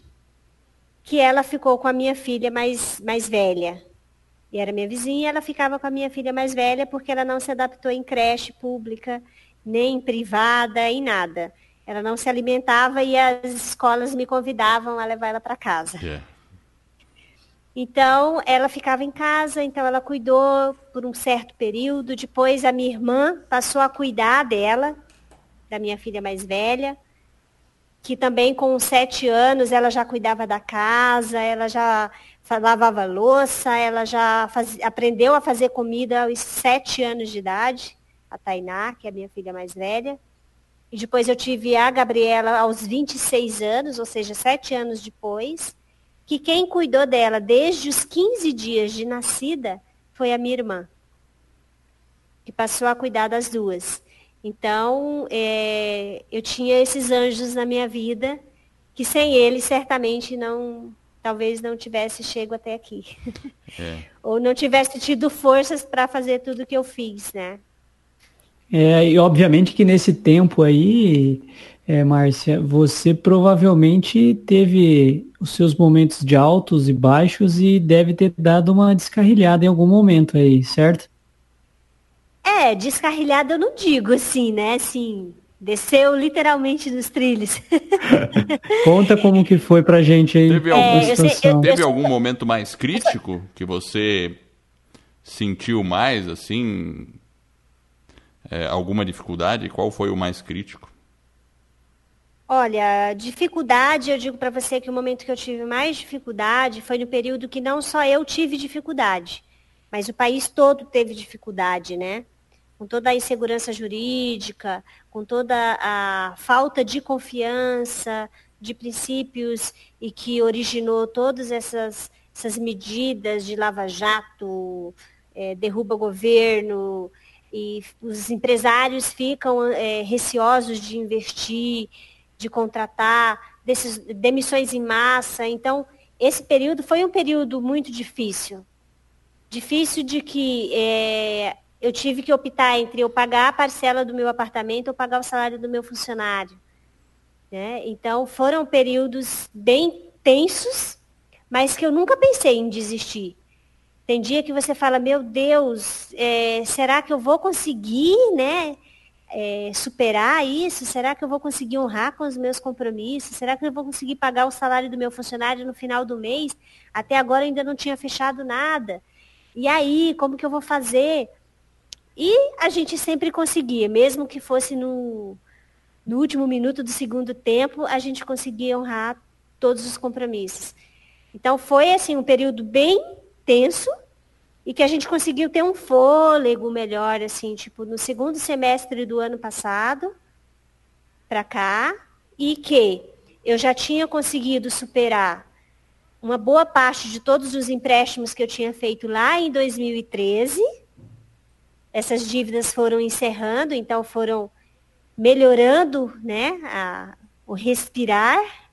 que 1.04 1.20
ela 1.20 1.44
ficou 1.44 1.78
com 1.78 1.88
a 1.88 1.94
minha 1.94 2.16
filha 2.16 2.50
mais, 2.50 3.00
mais 3.02 3.28
velha. 3.28 3.84
E 4.52 4.60
era 4.60 4.72
minha 4.72 4.88
vizinha, 4.88 5.30
ela 5.30 5.42
ficava 5.42 5.78
com 5.78 5.86
a 5.86 5.92
minha 5.92 6.10
filha 6.10 6.32
mais 6.32 6.54
velha 6.54 6.86
porque 6.86 7.12
ela 7.12 7.26
não 7.26 7.40
se 7.40 7.52
adaptou 7.52 7.92
em 7.92 8.02
creche 8.02 8.54
pública, 8.54 9.22
nem 9.66 10.00
privada, 10.00 10.90
em 10.90 11.02
nada. 11.02 11.54
Ela 11.86 12.02
não 12.02 12.18
se 12.18 12.30
alimentava 12.30 13.04
e 13.04 13.18
as 13.18 13.46
escolas 13.46 14.16
me 14.16 14.26
convidavam 14.26 15.00
a 15.00 15.06
levar 15.06 15.28
ela 15.28 15.40
para 15.40 15.56
casa. 15.56 15.98
Yeah. 15.98 16.24
Então, 17.80 18.42
ela 18.48 18.68
ficava 18.68 19.04
em 19.04 19.12
casa, 19.12 19.62
então 19.62 19.86
ela 19.86 20.02
cuidou 20.02 20.74
por 20.92 21.06
um 21.06 21.14
certo 21.14 21.54
período. 21.54 22.16
Depois, 22.16 22.66
a 22.66 22.72
minha 22.72 22.90
irmã 22.90 23.40
passou 23.48 23.80
a 23.80 23.88
cuidar 23.88 24.44
dela, 24.46 24.96
da 25.70 25.78
minha 25.78 25.96
filha 25.96 26.20
mais 26.20 26.44
velha, 26.44 26.98
que 28.02 28.18
também 28.18 28.56
com 28.56 28.80
sete 28.80 29.28
anos 29.30 29.72
ela 29.72 29.92
já 29.92 30.04
cuidava 30.04 30.48
da 30.48 30.60
casa, 30.60 31.40
ela 31.40 31.68
já 31.68 32.10
lavava 32.50 33.06
louça, 33.06 33.78
ela 33.78 34.06
já 34.06 34.50
faz... 34.52 34.80
aprendeu 34.82 35.36
a 35.36 35.40
fazer 35.40 35.70
comida 35.70 36.24
aos 36.24 36.40
sete 36.40 37.04
anos 37.04 37.30
de 37.30 37.38
idade, 37.38 37.96
a 38.28 38.40
Tainá, 38.40 38.96
que 38.96 39.06
é 39.06 39.12
a 39.12 39.14
minha 39.14 39.30
filha 39.30 39.54
mais 39.54 39.76
velha. 39.76 40.20
E 40.92 40.98
depois 40.98 41.28
eu 41.28 41.36
tive 41.36 41.76
a 41.76 41.92
Gabriela 41.92 42.58
aos 42.58 42.88
26 42.88 43.62
anos, 43.62 44.00
ou 44.00 44.06
seja, 44.06 44.34
sete 44.34 44.74
anos 44.74 45.00
depois 45.00 45.78
que 46.28 46.38
quem 46.38 46.68
cuidou 46.68 47.08
dela 47.08 47.40
desde 47.40 47.88
os 47.88 48.04
15 48.04 48.52
dias 48.52 48.92
de 48.92 49.06
nascida 49.06 49.80
foi 50.14 50.34
a 50.34 50.38
minha 50.38 50.56
irmã, 50.56 50.88
que 52.44 52.52
passou 52.52 52.86
a 52.86 52.94
cuidar 52.94 53.30
das 53.30 53.48
duas. 53.48 54.04
Então, 54.44 55.26
é, 55.32 56.26
eu 56.30 56.42
tinha 56.42 56.80
esses 56.82 57.12
anjos 57.12 57.56
na 57.56 57.66
minha 57.66 57.88
vida, 57.88 58.38
que 58.94 59.06
sem 59.06 59.36
eles 59.36 59.64
certamente 59.64 60.36
não, 60.36 60.94
talvez 61.24 61.62
não 61.62 61.78
tivesse 61.78 62.22
chego 62.24 62.54
até 62.54 62.74
aqui. 62.76 63.06
É. 63.78 63.98
Ou 64.24 64.40
não 64.40 64.56
tivesse 64.56 64.98
tido 64.98 65.30
forças 65.30 65.84
para 65.84 66.08
fazer 66.08 66.40
tudo 66.40 66.66
que 66.66 66.76
eu 66.76 66.86
fiz, 66.86 67.34
né? 67.34 67.60
É, 68.72 69.06
e 69.06 69.20
obviamente 69.20 69.74
que 69.74 69.84
nesse 69.84 70.14
tempo 70.14 70.64
aí, 70.64 71.42
é, 71.86 72.02
Márcia, 72.02 72.62
você 72.62 73.14
provavelmente 73.14 74.36
teve 74.46 75.27
os 75.40 75.52
seus 75.52 75.76
momentos 75.76 76.24
de 76.26 76.36
altos 76.36 76.90
e 76.90 76.94
baixos 76.94 77.60
e 77.60 77.80
deve 77.80 78.14
ter 78.14 78.34
dado 78.38 78.72
uma 78.72 78.96
descarrilhada 78.96 79.66
em 79.66 79.68
algum 79.68 79.88
momento 79.88 80.38
aí, 80.38 80.64
certo? 80.64 81.10
É, 82.44 82.74
descarrilhada 82.74 83.54
eu 83.54 83.60
não 83.60 83.76
digo 83.76 84.14
assim, 84.14 84.52
né? 84.52 84.76
Assim, 84.76 85.34
desceu 85.60 86.16
literalmente 86.16 86.90
nos 86.90 87.10
trilhos. 87.10 87.62
Conta 88.84 89.18
como 89.18 89.44
que 89.44 89.58
foi 89.58 89.84
pra 89.84 90.02
gente 90.02 90.38
aí. 90.38 90.50
Teve 90.50 90.72
algum, 90.72 90.98
é, 90.98 91.16
sei, 91.16 91.52
eu, 91.52 91.62
teve 91.62 91.82
eu, 91.84 91.88
algum 91.88 92.08
momento 92.08 92.46
mais 92.46 92.74
crítico 92.74 93.42
que 93.54 93.66
você 93.66 94.38
sentiu 95.24 95.84
mais, 95.84 96.28
assim, 96.28 97.08
é, 98.50 98.66
alguma 98.66 99.04
dificuldade? 99.04 99.70
Qual 99.70 99.92
foi 99.92 100.10
o 100.10 100.16
mais 100.16 100.42
crítico? 100.42 100.90
Olha, 102.50 103.14
dificuldade, 103.14 104.10
eu 104.10 104.18
digo 104.18 104.38
para 104.38 104.50
você 104.50 104.80
que 104.80 104.90
o 104.90 104.94
momento 104.94 105.26
que 105.26 105.32
eu 105.32 105.36
tive 105.36 105.66
mais 105.66 105.98
dificuldade 105.98 106.82
foi 106.82 106.98
no 106.98 107.06
período 107.06 107.50
que 107.50 107.60
não 107.60 107.82
só 107.82 108.06
eu 108.06 108.24
tive 108.24 108.56
dificuldade, 108.56 109.44
mas 109.92 110.08
o 110.08 110.14
país 110.14 110.48
todo 110.48 110.86
teve 110.86 111.14
dificuldade, 111.14 111.98
né? 111.98 112.26
Com 112.78 112.88
toda 112.88 113.10
a 113.10 113.16
insegurança 113.16 113.74
jurídica, 113.74 114.82
com 115.10 115.26
toda 115.26 115.78
a 115.82 116.36
falta 116.38 116.86
de 116.86 117.02
confiança, 117.02 118.30
de 118.62 118.74
princípios 118.74 119.74
e 120.00 120.10
que 120.10 120.42
originou 120.42 121.06
todas 121.06 121.52
essas, 121.52 122.10
essas 122.34 122.58
medidas 122.58 123.46
de 123.46 123.58
lava-jato, 123.58 124.96
é, 125.36 125.54
derruba 125.54 125.96
governo, 125.98 127.12
e 127.52 127.84
os 128.02 128.30
empresários 128.30 129.12
ficam 129.12 129.66
é, 129.66 130.02
receosos 130.02 130.80
de 130.80 130.98
investir, 130.98 131.90
de 132.38 132.50
contratar, 132.50 133.58
desses, 133.66 133.98
demissões 133.98 134.74
em 134.74 134.82
massa. 134.82 135.48
Então, 135.48 135.86
esse 136.20 136.44
período 136.44 136.84
foi 136.84 137.04
um 137.04 137.10
período 137.10 137.62
muito 137.62 137.92
difícil. 137.92 138.66
Difícil 139.50 140.04
de 140.04 140.22
que 140.22 140.74
é, 140.74 141.58
eu 141.82 141.92
tive 141.92 142.22
que 142.22 142.34
optar 142.34 142.78
entre 142.80 143.02
eu 143.02 143.10
pagar 143.10 143.50
a 143.50 143.54
parcela 143.54 144.04
do 144.04 144.14
meu 144.14 144.28
apartamento 144.28 144.90
ou 144.90 144.94
pagar 144.94 145.20
o 145.20 145.24
salário 145.24 145.60
do 145.60 145.70
meu 145.70 145.84
funcionário. 145.84 146.60
Né? 147.52 147.82
Então, 147.86 148.26
foram 148.26 148.66
períodos 148.66 149.50
bem 149.54 150.12
tensos, 150.22 150.98
mas 151.50 151.78
que 151.78 151.86
eu 151.86 151.92
nunca 151.92 152.18
pensei 152.18 152.58
em 152.58 152.70
desistir. 152.70 153.38
Tem 154.06 154.22
dia 154.22 154.44
que 154.44 154.54
você 154.54 154.74
fala, 154.74 155.00
meu 155.00 155.22
Deus, 155.22 156.14
é, 156.14 156.64
será 156.66 157.02
que 157.02 157.12
eu 157.12 157.20
vou 157.20 157.40
conseguir, 157.40 158.16
né? 158.36 158.78
É, 159.30 159.72
superar 159.74 160.46
isso? 160.46 160.86
Será 160.86 161.14
que 161.14 161.24
eu 161.24 161.28
vou 161.28 161.40
conseguir 161.40 161.78
honrar 161.78 162.16
com 162.16 162.24
os 162.24 162.38
meus 162.38 162.60
compromissos? 162.60 163.36
Será 163.36 163.58
que 163.58 163.66
eu 163.66 163.72
vou 163.72 163.84
conseguir 163.84 164.16
pagar 164.16 164.46
o 164.46 164.52
salário 164.52 164.90
do 164.90 164.98
meu 164.98 165.12
funcionário 165.12 165.66
no 165.66 165.74
final 165.74 166.06
do 166.06 166.18
mês? 166.18 166.56
Até 166.94 167.18
agora 167.18 167.44
ainda 167.44 167.64
não 167.64 167.76
tinha 167.76 167.98
fechado 167.98 168.44
nada. 168.46 169.02
E 169.56 169.68
aí, 169.68 170.16
como 170.18 170.38
que 170.38 170.46
eu 170.46 170.50
vou 170.50 170.62
fazer? 170.62 171.30
E 172.16 172.32
a 172.60 172.70
gente 172.70 172.98
sempre 172.98 173.32
conseguia, 173.32 173.90
mesmo 173.90 174.26
que 174.26 174.40
fosse 174.40 174.76
no, 174.76 175.38
no 176.06 176.18
último 176.18 176.48
minuto 176.48 176.82
do 176.82 176.90
segundo 176.90 177.34
tempo, 177.34 177.86
a 177.86 178.00
gente 178.00 178.26
conseguia 178.26 178.80
honrar 178.80 179.22
todos 179.60 179.86
os 179.86 179.98
compromissos. 179.98 180.74
Então 181.34 181.58
foi 181.58 181.94
assim 181.94 182.16
um 182.16 182.24
período 182.24 182.64
bem 182.64 183.00
tenso 183.46 183.90
e 184.68 184.74
que 184.74 184.84
a 184.84 184.88
gente 184.88 185.08
conseguiu 185.08 185.50
ter 185.50 185.64
um 185.64 185.74
fôlego 185.74 186.70
melhor, 186.70 187.22
assim, 187.22 187.56
tipo, 187.56 187.86
no 187.86 187.98
segundo 187.98 188.38
semestre 188.38 189.06
do 189.06 189.18
ano 189.18 189.38
passado 189.38 190.14
para 191.30 191.42
cá, 191.42 191.96
e 192.38 192.54
que 192.58 193.02
eu 193.46 193.58
já 193.58 193.74
tinha 193.74 194.06
conseguido 194.06 194.70
superar 194.70 195.50
uma 196.22 196.38
boa 196.38 196.66
parte 196.66 197.10
de 197.10 197.22
todos 197.22 197.56
os 197.56 197.70
empréstimos 197.70 198.34
que 198.34 198.44
eu 198.44 198.48
tinha 198.48 198.74
feito 198.74 199.08
lá 199.08 199.40
em 199.40 199.50
2013. 199.50 200.62
Essas 201.94 202.28
dívidas 202.28 202.74
foram 202.74 203.00
encerrando, 203.00 203.74
então 203.74 204.04
foram 204.04 204.52
melhorando 205.18 206.14
né, 206.22 206.60
a, 206.66 207.18
o 207.46 207.54
respirar 207.54 208.67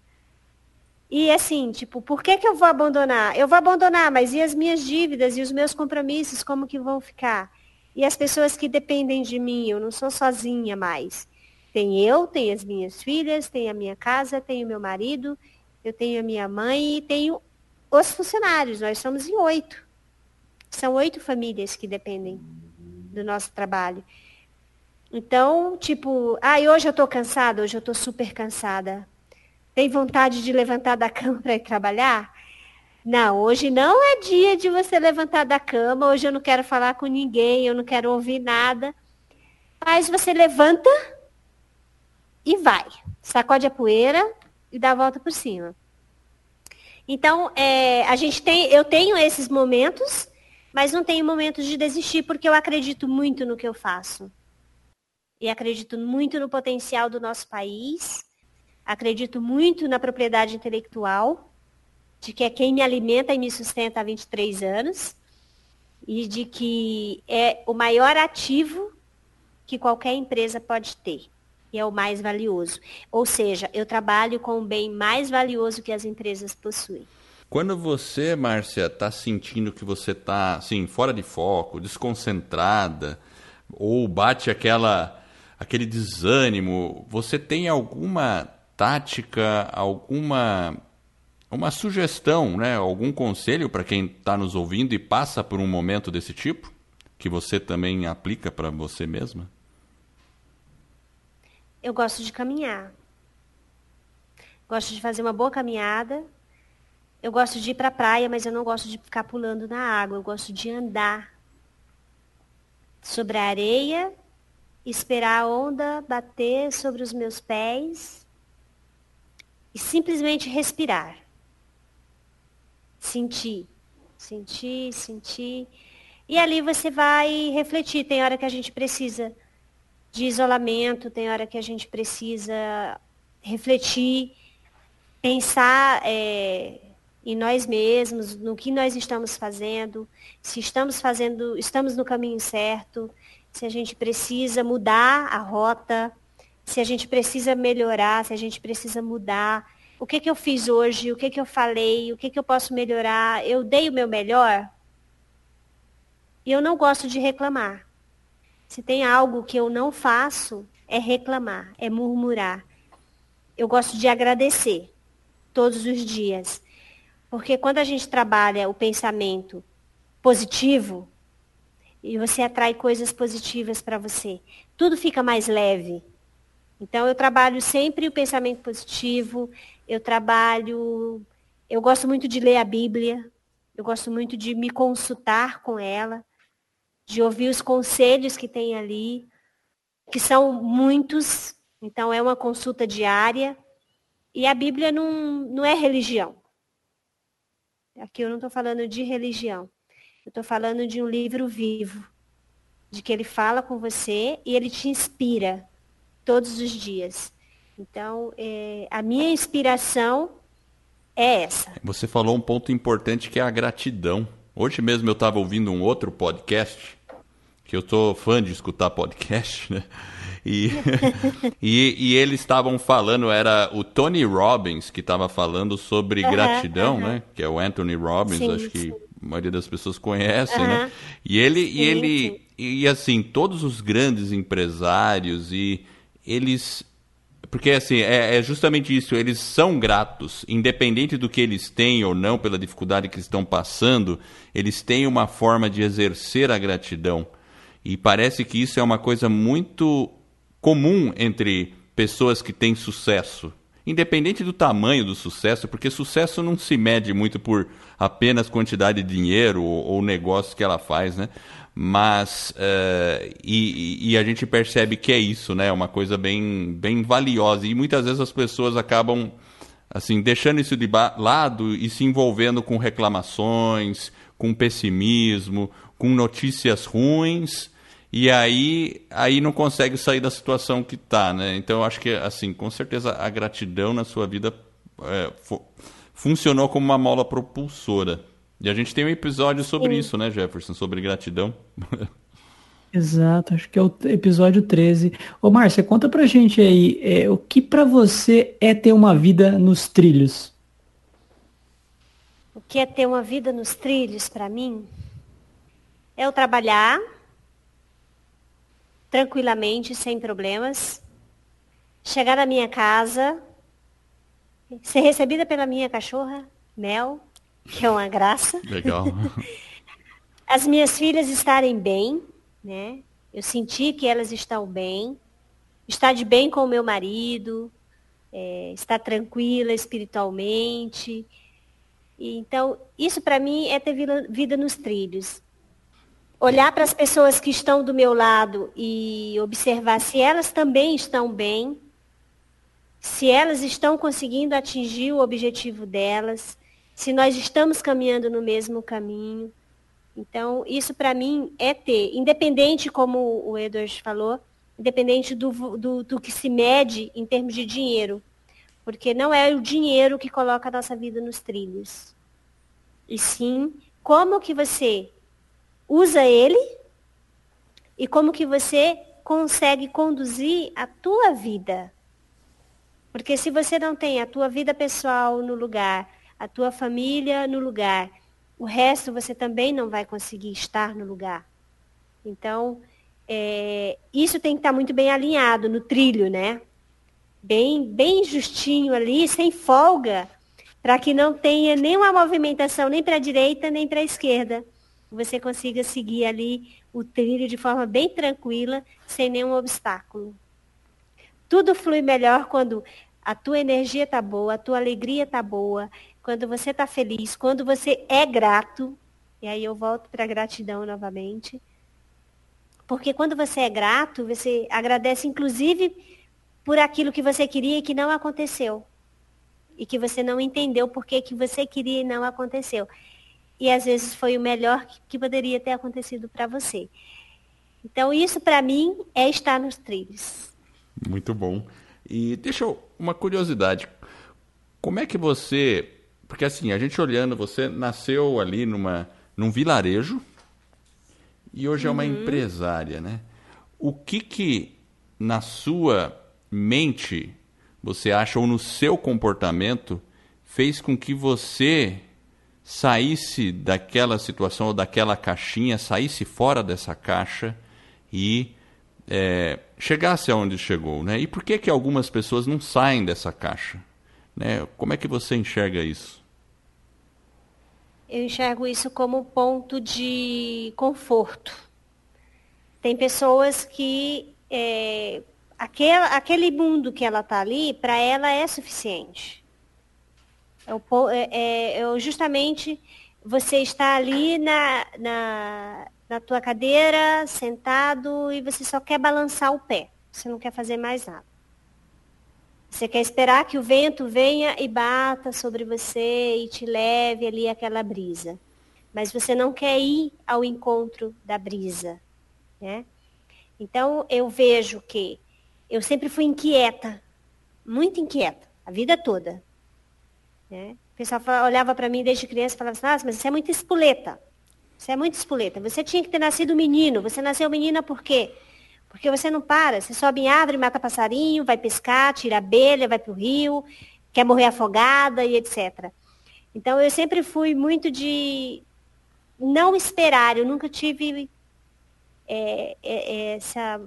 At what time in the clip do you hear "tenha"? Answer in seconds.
391.35-391.77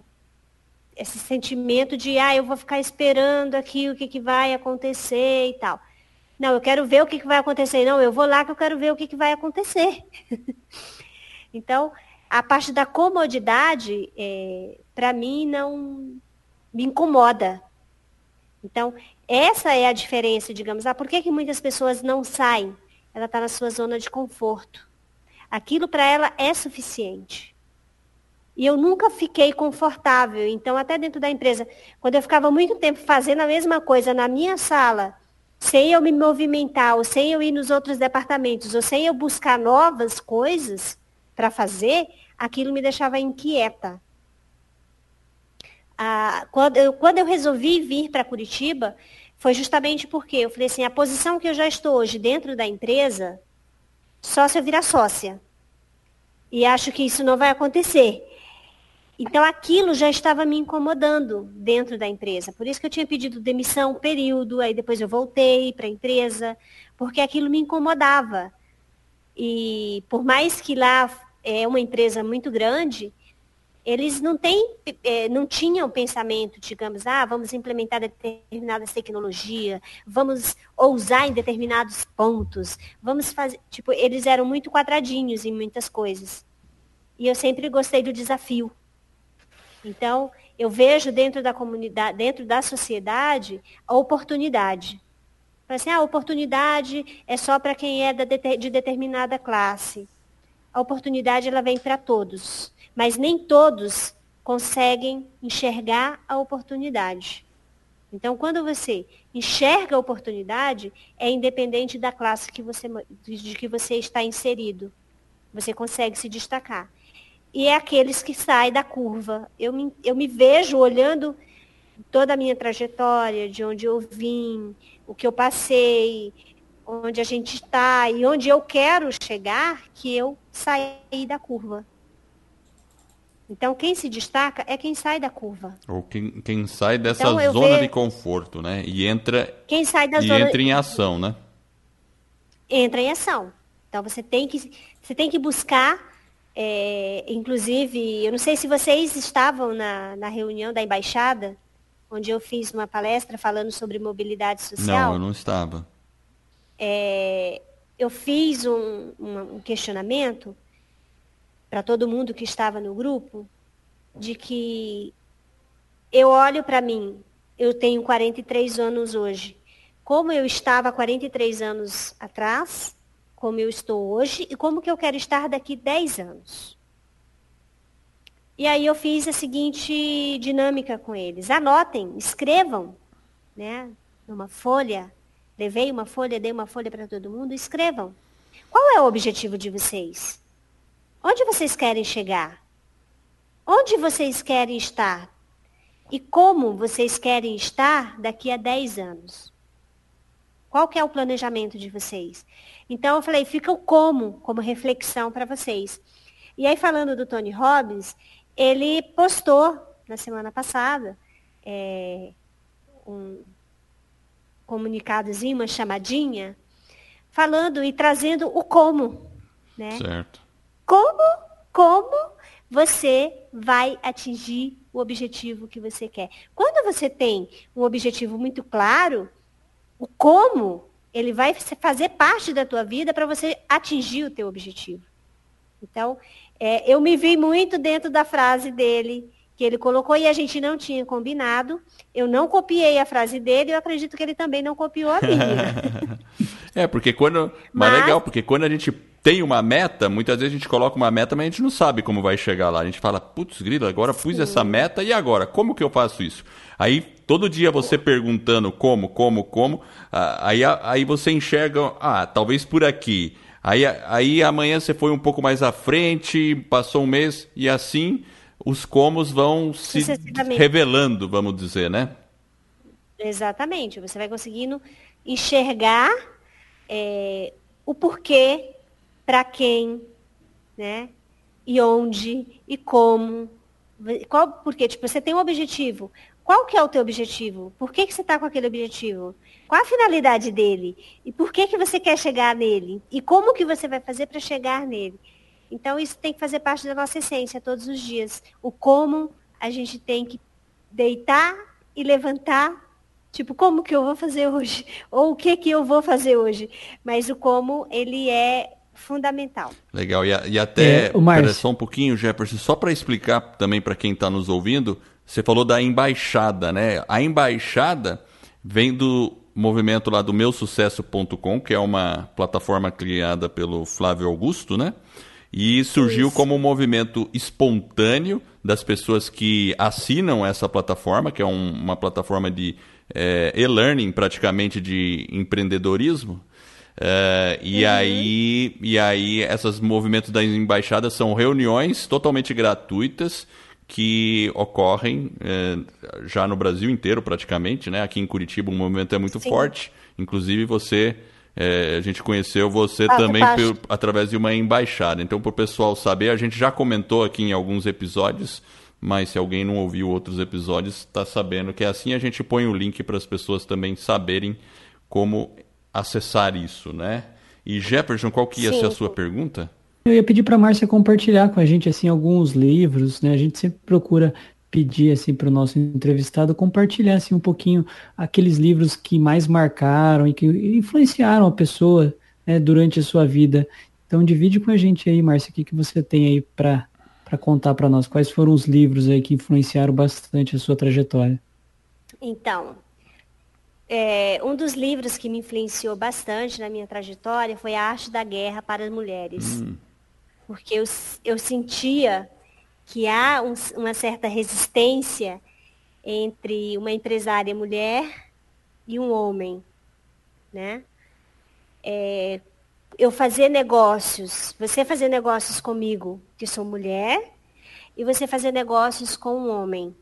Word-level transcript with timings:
esse 0.93 1.18
sentimento 1.20 1.95
de, 1.95 2.20
ah, 2.20 2.36
eu 2.36 2.43
vou 2.43 2.58
ficar 2.58 2.78
esperando 2.78 3.55
aqui 3.55 3.89
o 3.89 3.95
que, 3.95 4.10
que 4.10 4.20
vai 4.20 4.53
acontecer 4.53 5.51
e 5.51 5.53
tal. 5.53 5.80
Não, 6.38 6.51
eu 6.51 6.60
quero 6.60 6.86
ver 6.86 7.01
o 7.01 7.08
que, 7.08 7.20
que 7.20 7.28
vai 7.28 7.38
acontecer. 7.38 7.86
Não, 7.86 8.01
eu 8.01 8.12
vou 8.12 8.26
lá 8.26 8.43
que 8.43 8.51
eu 8.51 8.58
quero 8.58 8.78
ver 8.78 8.91
o 8.91 8.95
que, 8.97 9.08
que 9.08 9.16
vai 9.16 9.32
acontecer. 9.32 10.03
então, 11.53 11.93
a 12.30 12.43
parte 12.43 12.74
da 12.74 12.86
comodidade, 12.86 14.12
é, 14.18 14.78
para 14.98 15.14
mim, 15.14 15.45
não 15.45 16.18
me 16.74 16.84
incomoda. 16.86 17.62
Então, 18.64 18.95
essa 19.28 19.72
é 19.72 19.86
a 19.86 19.93
diferença, 19.93 20.52
digamos. 20.52 20.88
Ah, 20.88 20.95
por 20.95 21.08
que, 21.08 21.22
que 21.22 21.30
muitas 21.30 21.62
pessoas 21.62 22.02
não 22.02 22.24
saem? 22.24 22.76
Ela 23.14 23.26
está 23.26 23.39
na 23.39 23.48
sua 23.48 23.70
zona 23.70 24.00
de 24.00 24.10
conforto. 24.10 24.89
Aquilo 25.52 25.88
para 25.88 26.04
ela 26.04 26.34
é 26.36 26.52
suficiente. 26.52 27.56
E 28.56 28.66
eu 28.66 28.76
nunca 28.76 29.12
fiquei 29.12 29.54
confortável. 29.54 30.48
Então, 30.48 30.76
até 30.76 30.98
dentro 30.98 31.22
da 31.22 31.30
empresa, 31.30 31.68
quando 32.02 32.16
eu 32.16 32.22
ficava 32.24 32.50
muito 32.50 32.78
tempo 32.78 32.98
fazendo 32.98 33.41
a 33.41 33.48
mesma 33.48 33.80
coisa 33.80 34.16
na 34.16 34.28
minha 34.28 34.58
sala, 34.58 35.16
sem 35.60 35.91
eu 35.91 36.02
me 36.02 36.12
movimentar, 36.12 36.95
ou 36.95 37.04
sem 37.04 37.32
eu 37.32 37.39
ir 37.43 37.52
nos 37.52 37.70
outros 37.70 38.00
departamentos, 38.00 38.74
ou 38.74 38.82
sem 38.82 39.06
eu 39.06 39.14
buscar 39.14 39.60
novas 39.60 40.20
coisas 40.20 40.98
para 41.36 41.52
fazer, 41.52 42.08
aquilo 42.36 42.74
me 42.74 42.82
deixava 42.82 43.20
inquieta. 43.20 44.02
Ah, 45.98 46.48
quando, 46.52 46.78
eu, 46.78 46.93
quando 46.93 47.18
eu 47.18 47.26
resolvi 47.26 47.82
vir 47.82 48.10
para 48.10 48.24
Curitiba, 48.24 48.95
foi 49.38 49.54
justamente 49.54 50.06
porque 50.08 50.38
eu 50.38 50.50
falei 50.50 50.68
assim, 50.68 50.84
a 50.84 50.89
posição 50.89 51.39
que 51.39 51.48
eu 51.48 51.54
já 51.54 51.68
estou 51.68 51.95
hoje 51.95 52.20
dentro 52.20 52.56
da 52.56 52.66
empresa, 52.66 53.39
só 54.22 54.48
se 54.48 54.60
eu 54.60 54.64
virar 54.64 54.82
sócia. 54.82 55.41
E 56.52 56.66
acho 56.66 56.91
que 56.91 57.04
isso 57.04 57.24
não 57.24 57.38
vai 57.38 57.50
acontecer. 57.50 58.24
Então 59.20 59.43
aquilo 59.43 59.95
já 59.95 60.10
estava 60.10 60.45
me 60.45 60.58
incomodando 60.58 61.50
dentro 61.54 61.98
da 61.98 62.08
empresa. 62.08 62.54
Por 62.54 62.68
isso 62.68 62.80
que 62.80 62.86
eu 62.86 62.91
tinha 62.91 63.08
pedido 63.08 63.39
demissão 63.39 63.95
período, 63.95 64.62
aí 64.62 64.74
depois 64.74 65.02
eu 65.02 65.08
voltei 65.08 65.74
para 65.74 65.88
a 65.88 65.89
empresa, 65.89 66.56
porque 66.95 67.20
aquilo 67.20 67.50
me 67.50 67.58
incomodava. 67.58 68.54
E 69.36 70.04
por 70.08 70.24
mais 70.24 70.62
que 70.62 70.76
lá 70.76 71.10
é 71.43 71.68
uma 71.68 71.80
empresa 71.80 72.24
muito 72.24 72.52
grande, 72.52 73.12
eles 73.88 74.20
não 74.20 74.38
têm, 74.38 74.76
é, 75.02 75.30
não 75.30 75.48
tinham 75.48 75.90
pensamento, 75.90 76.60
digamos, 76.60 77.08
ah, 77.08 77.26
vamos 77.26 77.54
implementar 77.54 78.02
determinadas 78.02 78.92
tecnologias, 78.92 79.80
vamos 80.06 80.58
ousar 80.76 81.30
em 81.30 81.32
determinados 81.32 82.04
pontos, 82.04 82.78
vamos 83.02 83.32
fazer, 83.32 83.58
tipo, 83.70 83.94
eles 83.94 84.26
eram 84.26 84.44
muito 84.44 84.70
quadradinhos 84.70 85.46
em 85.46 85.54
muitas 85.54 85.88
coisas. 85.88 86.46
E 87.18 87.30
eu 87.30 87.34
sempre 87.34 87.70
gostei 87.70 88.04
do 88.04 88.12
desafio. 88.12 88.70
Então, 89.86 90.30
eu 90.60 90.70
vejo 90.70 91.10
dentro 91.10 91.42
da 91.42 91.54
comunidade, 91.54 92.18
dentro 92.18 92.46
da 92.46 92.62
sociedade, 92.62 93.64
a 93.88 93.96
oportunidade. 93.96 95.02
Assim, 95.70 95.90
ah, 95.92 95.98
a 95.98 96.02
oportunidade 96.02 97.24
é 97.26 97.38
só 97.38 97.58
para 97.58 97.74
quem 97.74 98.06
é 98.06 98.12
de 98.12 98.70
determinada 98.70 99.40
classe. 99.40 100.10
A 100.74 100.82
oportunidade 100.82 101.48
ela 101.48 101.62
vem 101.62 101.80
para 101.80 101.98
todos, 101.98 102.74
mas 102.98 103.16
nem 103.16 103.38
todos 103.38 104.16
conseguem 104.43 105.28
enxergar 105.39 106.20
a 106.28 106.36
oportunidade. 106.39 107.45
Então, 108.12 108.36
quando 108.36 108.64
você 108.64 109.06
enxerga 109.32 109.95
a 109.95 110.00
oportunidade, 110.00 110.91
é 111.16 111.30
independente 111.30 112.00
da 112.00 112.12
classe 112.12 112.52
que 112.52 112.64
você, 112.64 112.89
de 113.22 113.54
que 113.54 113.68
você 113.68 113.98
está 113.98 114.24
inserido. 114.24 114.91
Você 115.54 115.76
consegue 115.76 116.18
se 116.18 116.28
destacar 116.28 116.91
e 117.54 117.68
é 117.68 117.76
aqueles 117.76 118.24
que 118.24 118.34
saem 118.34 118.72
da 118.72 118.84
curva. 118.84 119.48
Eu 119.60 119.72
me, 119.72 119.93
eu 120.04 120.16
me 120.16 120.28
vejo 120.28 120.78
olhando 120.78 121.36
toda 122.10 122.34
a 122.34 122.38
minha 122.38 122.56
trajetória, 122.56 123.48
de 123.48 123.64
onde 123.64 123.86
eu 123.86 124.00
vim, 124.00 124.76
o 125.06 125.14
que 125.14 125.28
eu 125.28 125.32
passei, 125.32 126.34
onde 126.84 127.22
a 127.22 127.24
gente 127.24 127.56
está 127.58 128.10
e 128.10 128.26
onde 128.26 128.50
eu 128.50 128.60
quero 128.60 129.10
chegar, 129.22 129.84
que 129.93 130.16
eu 130.16 130.36
saí 130.52 131.28
da 131.28 131.38
curva. 131.38 131.86
Então, 133.50 133.74
quem 133.74 133.95
se 133.95 134.10
destaca 134.10 134.64
é 134.68 134.76
quem 134.78 134.93
sai 134.93 135.20
da 135.20 135.30
curva. 135.30 135.76
Ou 135.88 136.04
quem, 136.04 136.41
quem 136.41 136.68
sai 136.68 136.98
dessa 136.98 137.24
então, 137.24 137.54
zona 137.54 137.68
vejo... 137.68 137.82
de 137.82 137.89
conforto, 137.89 138.62
né? 138.62 138.84
E 138.86 139.08
entra, 139.08 139.54
quem 139.66 139.86
sai 139.86 140.08
da 140.08 140.20
e 140.20 140.28
zona... 140.28 140.39
entra 140.41 140.62
em 140.62 140.74
ação, 140.74 141.18
né? 141.18 141.36
Entra 142.70 143.00
em 143.00 143.10
ação. 143.10 143.54
Então, 143.88 144.04
você 144.04 144.22
tem 144.22 144.48
que, 144.48 144.72
você 145.02 145.16
tem 145.16 145.30
que 145.30 145.39
buscar 145.39 145.98
é, 146.60 147.24
inclusive, 147.28 148.26
eu 148.26 148.32
não 148.32 148.39
sei 148.39 148.58
se 148.58 148.68
vocês 148.68 149.16
estavam 149.16 149.76
na, 149.76 150.16
na 150.16 150.28
reunião 150.28 150.74
da 150.74 150.82
embaixada, 150.82 151.56
onde 152.10 152.32
eu 152.32 152.39
fiz 152.39 152.72
uma 152.74 152.88
palestra 152.88 153.38
falando 153.38 153.72
sobre 153.72 154.00
mobilidade 154.00 154.64
social. 154.64 155.10
Não, 155.10 155.14
eu 155.14 155.20
não 155.20 155.30
estava. 155.30 155.88
É, 156.80 157.62
eu 158.00 158.10
fiz 158.10 158.66
um, 158.66 159.12
um 159.20 159.60
questionamento 159.60 160.58
para 161.70 161.84
todo 161.84 162.07
mundo 162.07 162.34
que 162.34 162.43
estava 162.43 162.80
no 162.80 162.93
grupo, 162.93 163.47
de 164.15 164.36
que 164.36 165.13
eu 166.11 166.30
olho 166.30 166.63
para 166.63 166.82
mim, 166.82 167.22
eu 167.57 167.74
tenho 167.74 168.01
43 168.03 168.80
anos 168.80 169.15
hoje, 169.15 169.57
como 170.03 170.32
eu 170.32 170.45
estava 170.45 170.91
43 170.91 171.61
anos 171.61 172.15
atrás, 172.20 172.95
como 173.36 173.59
eu 173.59 173.70
estou 173.70 174.11
hoje 174.11 174.47
e 174.49 174.55
como 174.55 174.82
que 174.82 174.89
eu 174.89 174.97
quero 174.97 175.18
estar 175.18 175.47
daqui 175.47 175.76
10 175.76 176.20
anos. 176.20 176.78
E 178.57 178.65
aí 178.65 178.86
eu 178.86 178.95
fiz 178.95 179.28
a 179.28 179.32
seguinte 179.32 180.39
dinâmica 180.39 180.97
com 180.97 181.15
eles. 181.15 181.51
Anotem, 181.51 182.18
escrevam, 182.18 182.95
né, 183.55 183.91
numa 184.28 184.47
folha. 184.47 185.13
Levei 185.59 185.91
uma 185.91 186.05
folha, 186.05 186.39
dei 186.39 186.51
uma 186.51 186.65
folha 186.65 186.89
para 186.89 187.07
todo 187.07 187.30
mundo, 187.30 187.53
escrevam. 187.53 188.15
Qual 188.70 188.97
é 188.97 189.01
o 189.01 189.05
objetivo 189.05 189.57
de 189.57 189.70
vocês? 189.70 190.41
Onde 191.24 191.45
vocês 191.45 191.76
querem 191.76 192.03
chegar? 192.03 192.63
Onde 193.65 193.97
vocês 193.97 194.41
querem 194.41 194.78
estar? 194.78 195.30
E 196.11 196.20
como 196.20 196.78
vocês 196.78 197.18
querem 197.18 197.55
estar 197.55 198.20
daqui 198.20 198.49
a 198.51 198.57
10 198.57 198.97
anos? 198.97 199.53
Qual 200.70 200.88
que 200.88 200.99
é 200.99 201.03
o 201.03 201.09
planejamento 201.09 201.78
de 201.78 201.89
vocês? 201.89 202.45
Então 202.89 203.15
eu 203.15 203.22
falei, 203.22 203.45
fica 203.45 203.72
o 203.72 203.78
como 203.78 204.39
como 204.41 204.61
reflexão 204.61 205.32
para 205.32 205.45
vocês. 205.45 205.99
E 206.57 206.65
aí 206.65 206.78
falando 206.78 207.15
do 207.15 207.26
Tony 207.26 207.51
Robbins, 207.51 208.15
ele 208.55 209.01
postou 209.01 209.78
na 210.07 210.18
semana 210.18 210.51
passada 210.51 211.18
é, 211.65 212.34
um 213.05 213.43
comunicadozinho, 214.65 215.55
uma 215.55 215.68
chamadinha, 215.68 216.57
falando 217.30 217.84
e 217.84 217.91
trazendo 217.91 218.47
o 218.47 218.63
como, 218.63 219.30
né? 219.78 219.91
Certo. 219.91 220.47
Como, 220.88 221.22
como 221.72 222.32
você 222.72 223.34
vai 223.52 224.00
atingir 224.02 224.78
o 224.92 225.00
objetivo 225.00 225.68
que 225.68 225.80
você 225.80 226.08
quer. 226.08 226.30
Quando 226.56 226.84
você 226.86 227.10
tem 227.10 227.50
um 227.76 227.84
objetivo 227.84 228.38
muito 228.38 228.64
claro, 228.64 229.30
o 230.00 230.08
como 230.08 230.86
ele 231.14 231.34
vai 231.34 231.54
fazer 231.54 232.10
parte 232.10 232.54
da 232.54 232.66
tua 232.66 232.84
vida 232.84 233.14
para 233.14 233.26
você 233.26 233.58
atingir 233.68 234.24
o 234.24 234.32
teu 234.32 234.48
objetivo. 234.48 235.04
Então, 235.82 236.18
é, 236.60 236.92
eu 236.92 237.00
me 237.02 237.18
vi 237.18 237.36
muito 237.38 237.78
dentro 237.78 238.10
da 238.10 238.24
frase 238.26 238.72
dele, 238.72 239.30
que 239.56 239.64
ele 239.64 239.78
colocou 239.78 240.16
e 240.16 240.28
a 240.28 240.34
gente 240.34 240.62
não 240.62 240.78
tinha 240.78 241.06
combinado. 241.06 241.82
Eu 242.14 242.28
não 242.28 242.48
copiei 242.48 243.00
a 243.00 243.06
frase 243.06 243.40
dele, 243.40 243.72
eu 243.72 243.78
acredito 243.78 244.16
que 244.16 244.24
ele 244.24 244.36
também 244.36 244.62
não 244.62 244.76
copiou 244.76 245.12
a 245.12 245.20
minha. 245.22 246.20
é, 246.74 246.88
porque 246.88 247.12
quando. 247.12 247.52
Mas, 247.74 247.92
mas 247.92 248.02
legal, 248.02 248.22
porque 248.22 248.42
quando 248.42 248.64
a 248.64 248.70
gente 248.70 248.92
tem 249.28 249.43
uma 249.43 249.61
meta, 249.61 250.07
muitas 250.07 250.39
vezes 250.39 250.53
a 250.53 250.57
gente 250.57 250.69
coloca 250.69 250.95
uma 250.95 251.11
meta, 251.11 251.36
mas 251.36 251.43
a 251.43 251.49
gente 251.49 251.61
não 251.61 251.69
sabe 251.69 252.01
como 252.01 252.21
vai 252.21 252.38
chegar 252.38 252.69
lá. 252.69 252.80
A 252.80 252.86
gente 252.86 252.97
fala, 252.97 253.19
putz, 253.19 253.61
grila, 253.61 253.89
agora 253.89 254.13
pus 254.13 254.38
Sim. 254.38 254.41
essa 254.41 254.63
meta 254.63 255.03
e 255.03 255.11
agora? 255.11 255.45
Como 255.45 255.75
que 255.75 255.84
eu 255.84 255.89
faço 255.89 256.23
isso? 256.23 256.45
Aí 256.80 257.01
todo 257.01 257.49
dia 257.49 257.69
você 257.69 257.97
perguntando 257.97 258.71
como, 258.71 259.09
como, 259.09 259.43
como, 259.43 259.82
aí, 260.13 260.61
aí 260.63 261.03
você 261.03 261.30
enxerga, 261.30 261.91
ah, 261.99 262.25
talvez 262.25 262.63
por 262.63 262.86
aqui. 262.86 263.36
Aí, 263.61 263.86
aí 263.86 264.41
amanhã 264.41 264.80
você 264.80 264.93
foi 264.93 265.11
um 265.11 265.19
pouco 265.19 265.41
mais 265.41 265.61
à 265.61 265.73
frente, 265.73 266.55
passou 266.69 267.03
um 267.03 267.07
mês 267.07 267.49
e 267.53 267.67
assim 267.67 268.23
os 268.65 268.86
comos 268.86 269.30
vão 269.30 269.73
se 269.73 270.05
revelando, 270.57 271.28
vamos 271.28 271.53
dizer, 271.57 271.89
né? 271.89 272.11
Exatamente. 273.19 273.99
Você 273.99 274.17
vai 274.17 274.30
conseguindo 274.30 274.82
enxergar 275.25 276.11
é, 276.88 277.51
o 277.86 277.93
porquê, 277.93 278.76
para 279.28 279.43
quem, 279.43 280.01
né? 280.78 281.09
E 281.65 281.82
onde 281.82 282.61
e 282.65 282.78
como. 282.78 283.49
Qual, 284.30 284.53
porque, 284.63 284.88
tipo, 284.88 285.05
você 285.05 285.19
tem 285.19 285.36
um 285.36 285.39
objetivo. 285.39 286.09
Qual 286.45 286.65
que 286.65 286.78
é 286.78 286.82
o 286.82 286.88
teu 286.88 287.01
objetivo? 287.01 287.73
Por 287.78 287.91
que, 287.91 288.07
que 288.07 288.13
você 288.13 288.21
está 288.21 288.39
com 288.39 288.45
aquele 288.45 288.67
objetivo? 288.67 289.36
Qual 289.67 289.82
a 289.82 289.86
finalidade 289.86 290.49
dele? 290.49 290.97
E 291.25 291.32
por 291.34 291.51
que, 291.51 291.67
que 291.67 291.78
você 291.78 291.99
quer 291.99 292.17
chegar 292.17 292.55
nele? 292.55 293.01
E 293.11 293.19
como 293.21 293.53
que 293.53 293.65
você 293.65 293.86
vai 293.86 293.99
fazer 293.99 294.28
para 294.28 294.39
chegar 294.39 294.88
nele? 294.88 295.19
Então, 295.69 295.99
isso 295.99 296.17
tem 296.17 296.32
que 296.32 296.39
fazer 296.39 296.61
parte 296.61 296.88
da 296.88 296.95
nossa 296.95 297.19
essência 297.19 297.59
todos 297.59 297.86
os 297.86 297.99
dias. 297.99 298.41
O 298.61 298.71
como 298.71 299.32
a 299.59 299.69
gente 299.69 299.99
tem 299.99 300.23
que 300.23 300.39
deitar 300.89 301.53
e 301.93 302.01
levantar. 302.01 302.82
Tipo, 303.30 303.53
como 303.53 303.84
que 303.84 303.93
eu 303.93 304.05
vou 304.05 304.15
fazer 304.15 304.47
hoje? 304.47 304.86
Ou 305.11 305.32
o 305.32 305.36
que 305.36 305.57
que 305.57 305.69
eu 305.69 305.84
vou 305.84 306.01
fazer 306.01 306.38
hoje? 306.38 306.69
Mas 307.03 307.30
o 307.30 307.36
como, 307.36 307.86
ele 307.91 308.30
é 308.30 308.76
fundamental. 308.98 309.72
Legal. 309.93 310.26
E, 310.26 310.30
e 310.50 310.60
até, 310.60 311.12
é, 311.14 311.54
só 311.54 311.70
um 311.70 311.76
pouquinho, 311.76 312.18
Jefferson, 312.18 312.58
só 312.58 312.76
para 312.76 312.91
explicar 312.91 313.39
também 313.39 313.80
para 313.80 313.95
quem 313.95 314.12
está 314.12 314.30
nos 314.30 314.50
ouvindo, 314.50 314.98
você 315.26 315.43
falou 315.43 315.64
da 315.64 315.82
embaixada, 315.82 316.74
né? 316.74 317.04
A 317.08 317.22
embaixada 317.22 318.22
vem 318.64 318.93
do 318.93 319.38
movimento 319.54 320.10
lá 320.10 320.22
do 320.22 320.34
meusucesso.com, 320.34 321.60
que 321.62 321.74
é 321.74 321.80
uma 321.80 322.30
plataforma 322.36 322.91
criada 322.91 323.48
pelo 323.48 323.86
Flávio 323.86 324.28
Augusto, 324.28 324.78
né? 324.78 324.93
E 325.52 325.84
surgiu 325.84 326.28
Isso. 326.28 326.36
como 326.36 326.56
um 326.56 326.60
movimento 326.60 327.30
espontâneo 327.34 328.41
das 328.64 328.84
pessoas 328.84 329.30
que 329.30 329.74
assinam 329.78 330.45
essa 330.45 330.68
plataforma, 330.68 331.32
que 331.32 331.41
é 331.41 331.45
um, 331.45 331.72
uma 331.72 331.95
plataforma 331.95 332.52
de 332.52 332.76
é, 333.14 333.54
e-learning 333.56 334.12
praticamente 334.12 334.82
de 334.82 335.28
empreendedorismo. 335.32 336.41
É, 337.00 337.60
e, 337.62 337.84
uhum. 337.84 337.91
aí, 337.91 338.76
e 338.82 338.98
aí, 338.98 339.41
esses 339.43 339.80
movimentos 339.80 340.32
das 340.32 340.45
embaixadas 340.45 341.14
são 341.14 341.34
reuniões 341.34 342.08
totalmente 342.08 342.54
gratuitas 342.54 343.48
que 343.88 344.52
ocorrem 344.54 345.32
é, 345.39 345.78
já 346.26 346.48
no 346.48 346.56
Brasil 346.56 346.89
inteiro 346.89 347.22
praticamente, 347.22 347.89
né? 347.89 348.02
Aqui 348.02 348.20
em 348.20 348.26
Curitiba 348.26 348.72
o 348.72 348.74
movimento 348.74 349.16
é 349.16 349.18
muito 349.18 349.39
Sim. 349.39 349.50
forte. 349.50 349.91
Inclusive 350.18 350.66
você, 350.66 351.16
é, 351.56 351.95
a 351.98 352.02
gente 352.02 352.22
conheceu 352.24 352.70
você 352.70 353.06
ah, 353.10 353.16
também 353.16 353.43
por, 353.45 353.78
através 353.88 354.32
de 354.32 354.38
uma 354.38 354.54
embaixada. 354.54 355.22
Então, 355.22 355.39
para 355.39 355.50
o 355.50 355.54
pessoal 355.54 355.95
saber, 355.95 356.32
a 356.32 356.36
gente 356.36 356.58
já 356.58 356.72
comentou 356.72 357.24
aqui 357.24 357.43
em 357.43 357.54
alguns 357.54 357.86
episódios, 357.86 358.62
mas 359.00 359.30
se 359.30 359.38
alguém 359.38 359.64
não 359.64 359.78
ouviu 359.78 360.10
outros 360.10 360.39
episódios, 360.39 360.98
está 360.98 361.24
sabendo 361.24 361.72
que 361.74 361.84
é 361.84 361.88
assim. 361.88 362.14
A 362.14 362.20
gente 362.20 362.43
põe 362.43 362.66
o 362.66 362.74
link 362.74 363.04
para 363.04 363.16
as 363.16 363.26
pessoas 363.26 363.66
também 363.66 363.95
saberem 363.95 364.58
como 365.08 365.56
acessar 366.00 366.56
isso, 366.56 366.93
né? 366.93 367.24
E 367.66 367.80
Jefferson, 367.80 368.32
qual 368.32 368.48
que 368.48 368.62
ia 368.62 368.72
Sim. 368.72 368.80
ser 368.80 368.86
a 368.86 368.91
sua 368.91 369.10
pergunta? 369.10 369.70
Eu 370.06 370.14
ia 370.14 370.24
pedir 370.24 370.43
para 370.43 370.56
a 370.56 370.60
Márcia 370.60 370.88
compartilhar 370.88 371.50
com 371.50 371.60
a 371.60 371.66
gente 371.66 371.89
assim 371.89 372.08
alguns 372.08 372.54
livros, 372.54 373.22
né? 373.22 373.34
A 373.34 373.38
gente 373.38 373.60
sempre 373.60 373.80
procura 373.86 374.34
pedir 374.72 375.12
assim 375.12 375.34
para 375.34 375.48
o 375.48 375.52
nosso 375.52 375.80
entrevistado 375.80 376.54
compartilhar 376.54 377.16
assim 377.16 377.34
um 377.34 377.39
pouquinho 377.39 377.86
aqueles 378.18 378.58
livros 378.58 378.95
que 378.95 379.18
mais 379.18 379.48
marcaram 379.48 380.28
e 380.28 380.34
que 380.34 380.45
influenciaram 380.45 381.48
a 381.48 381.52
pessoa 381.52 382.14
né, 382.45 382.60
durante 382.60 383.00
a 383.00 383.04
sua 383.04 383.26
vida. 383.26 383.68
Então 384.06 384.24
divide 384.24 384.60
com 384.60 384.72
a 384.72 384.78
gente 384.78 385.10
aí, 385.10 385.22
Márcia, 385.22 385.52
o 385.52 385.54
que, 385.54 385.64
que 385.64 385.76
você 385.76 386.02
tem 386.02 386.28
aí 386.28 386.41
para 386.41 386.88
para 387.26 387.38
contar 387.38 387.76
para 387.76 387.89
nós 387.89 388.08
quais 388.08 388.32
foram 388.32 388.54
os 388.54 388.66
livros 388.66 389.10
aí 389.10 389.22
que 389.22 389.34
influenciaram 389.34 389.93
bastante 389.93 390.56
a 390.56 390.60
sua 390.60 390.78
trajetória. 390.78 391.38
Então, 392.22 392.78
é, 393.90 394.40
um 394.44 394.56
dos 394.56 394.74
livros 394.74 395.18
que 395.18 395.30
me 395.30 395.40
influenciou 395.40 395.96
bastante 395.96 396.60
na 396.60 396.70
minha 396.70 396.88
trajetória 396.88 397.58
foi 397.58 397.76
A 397.76 397.84
Arte 397.84 398.12
da 398.12 398.24
Guerra 398.24 398.62
para 398.62 398.84
as 398.84 398.90
Mulheres. 398.90 399.62
Hum 399.62 399.78
porque 400.48 400.76
eu, 400.76 400.86
eu 401.26 401.38
sentia 401.38 402.30
que 402.86 403.06
há 403.06 403.44
um, 403.44 403.54
uma 403.76 403.94
certa 403.94 404.30
resistência 404.30 405.42
entre 406.02 406.78
uma 406.78 406.92
empresária 406.92 407.54
mulher 407.54 408.32
e 408.88 408.98
um 408.98 409.12
homem, 409.12 409.62
né? 410.54 410.84
É, 411.84 412.40
eu 412.98 413.12
fazer 413.12 413.50
negócios, 413.50 414.56
você 414.58 414.86
fazer 414.86 415.10
negócios 415.10 415.60
comigo, 415.60 416.22
que 416.38 416.48
sou 416.48 416.64
mulher, 416.64 417.34
e 417.96 418.06
você 418.06 418.26
fazer 418.26 418.54
negócios 418.54 419.18
com 419.18 419.36
um 419.36 419.50
homem. 419.50 419.94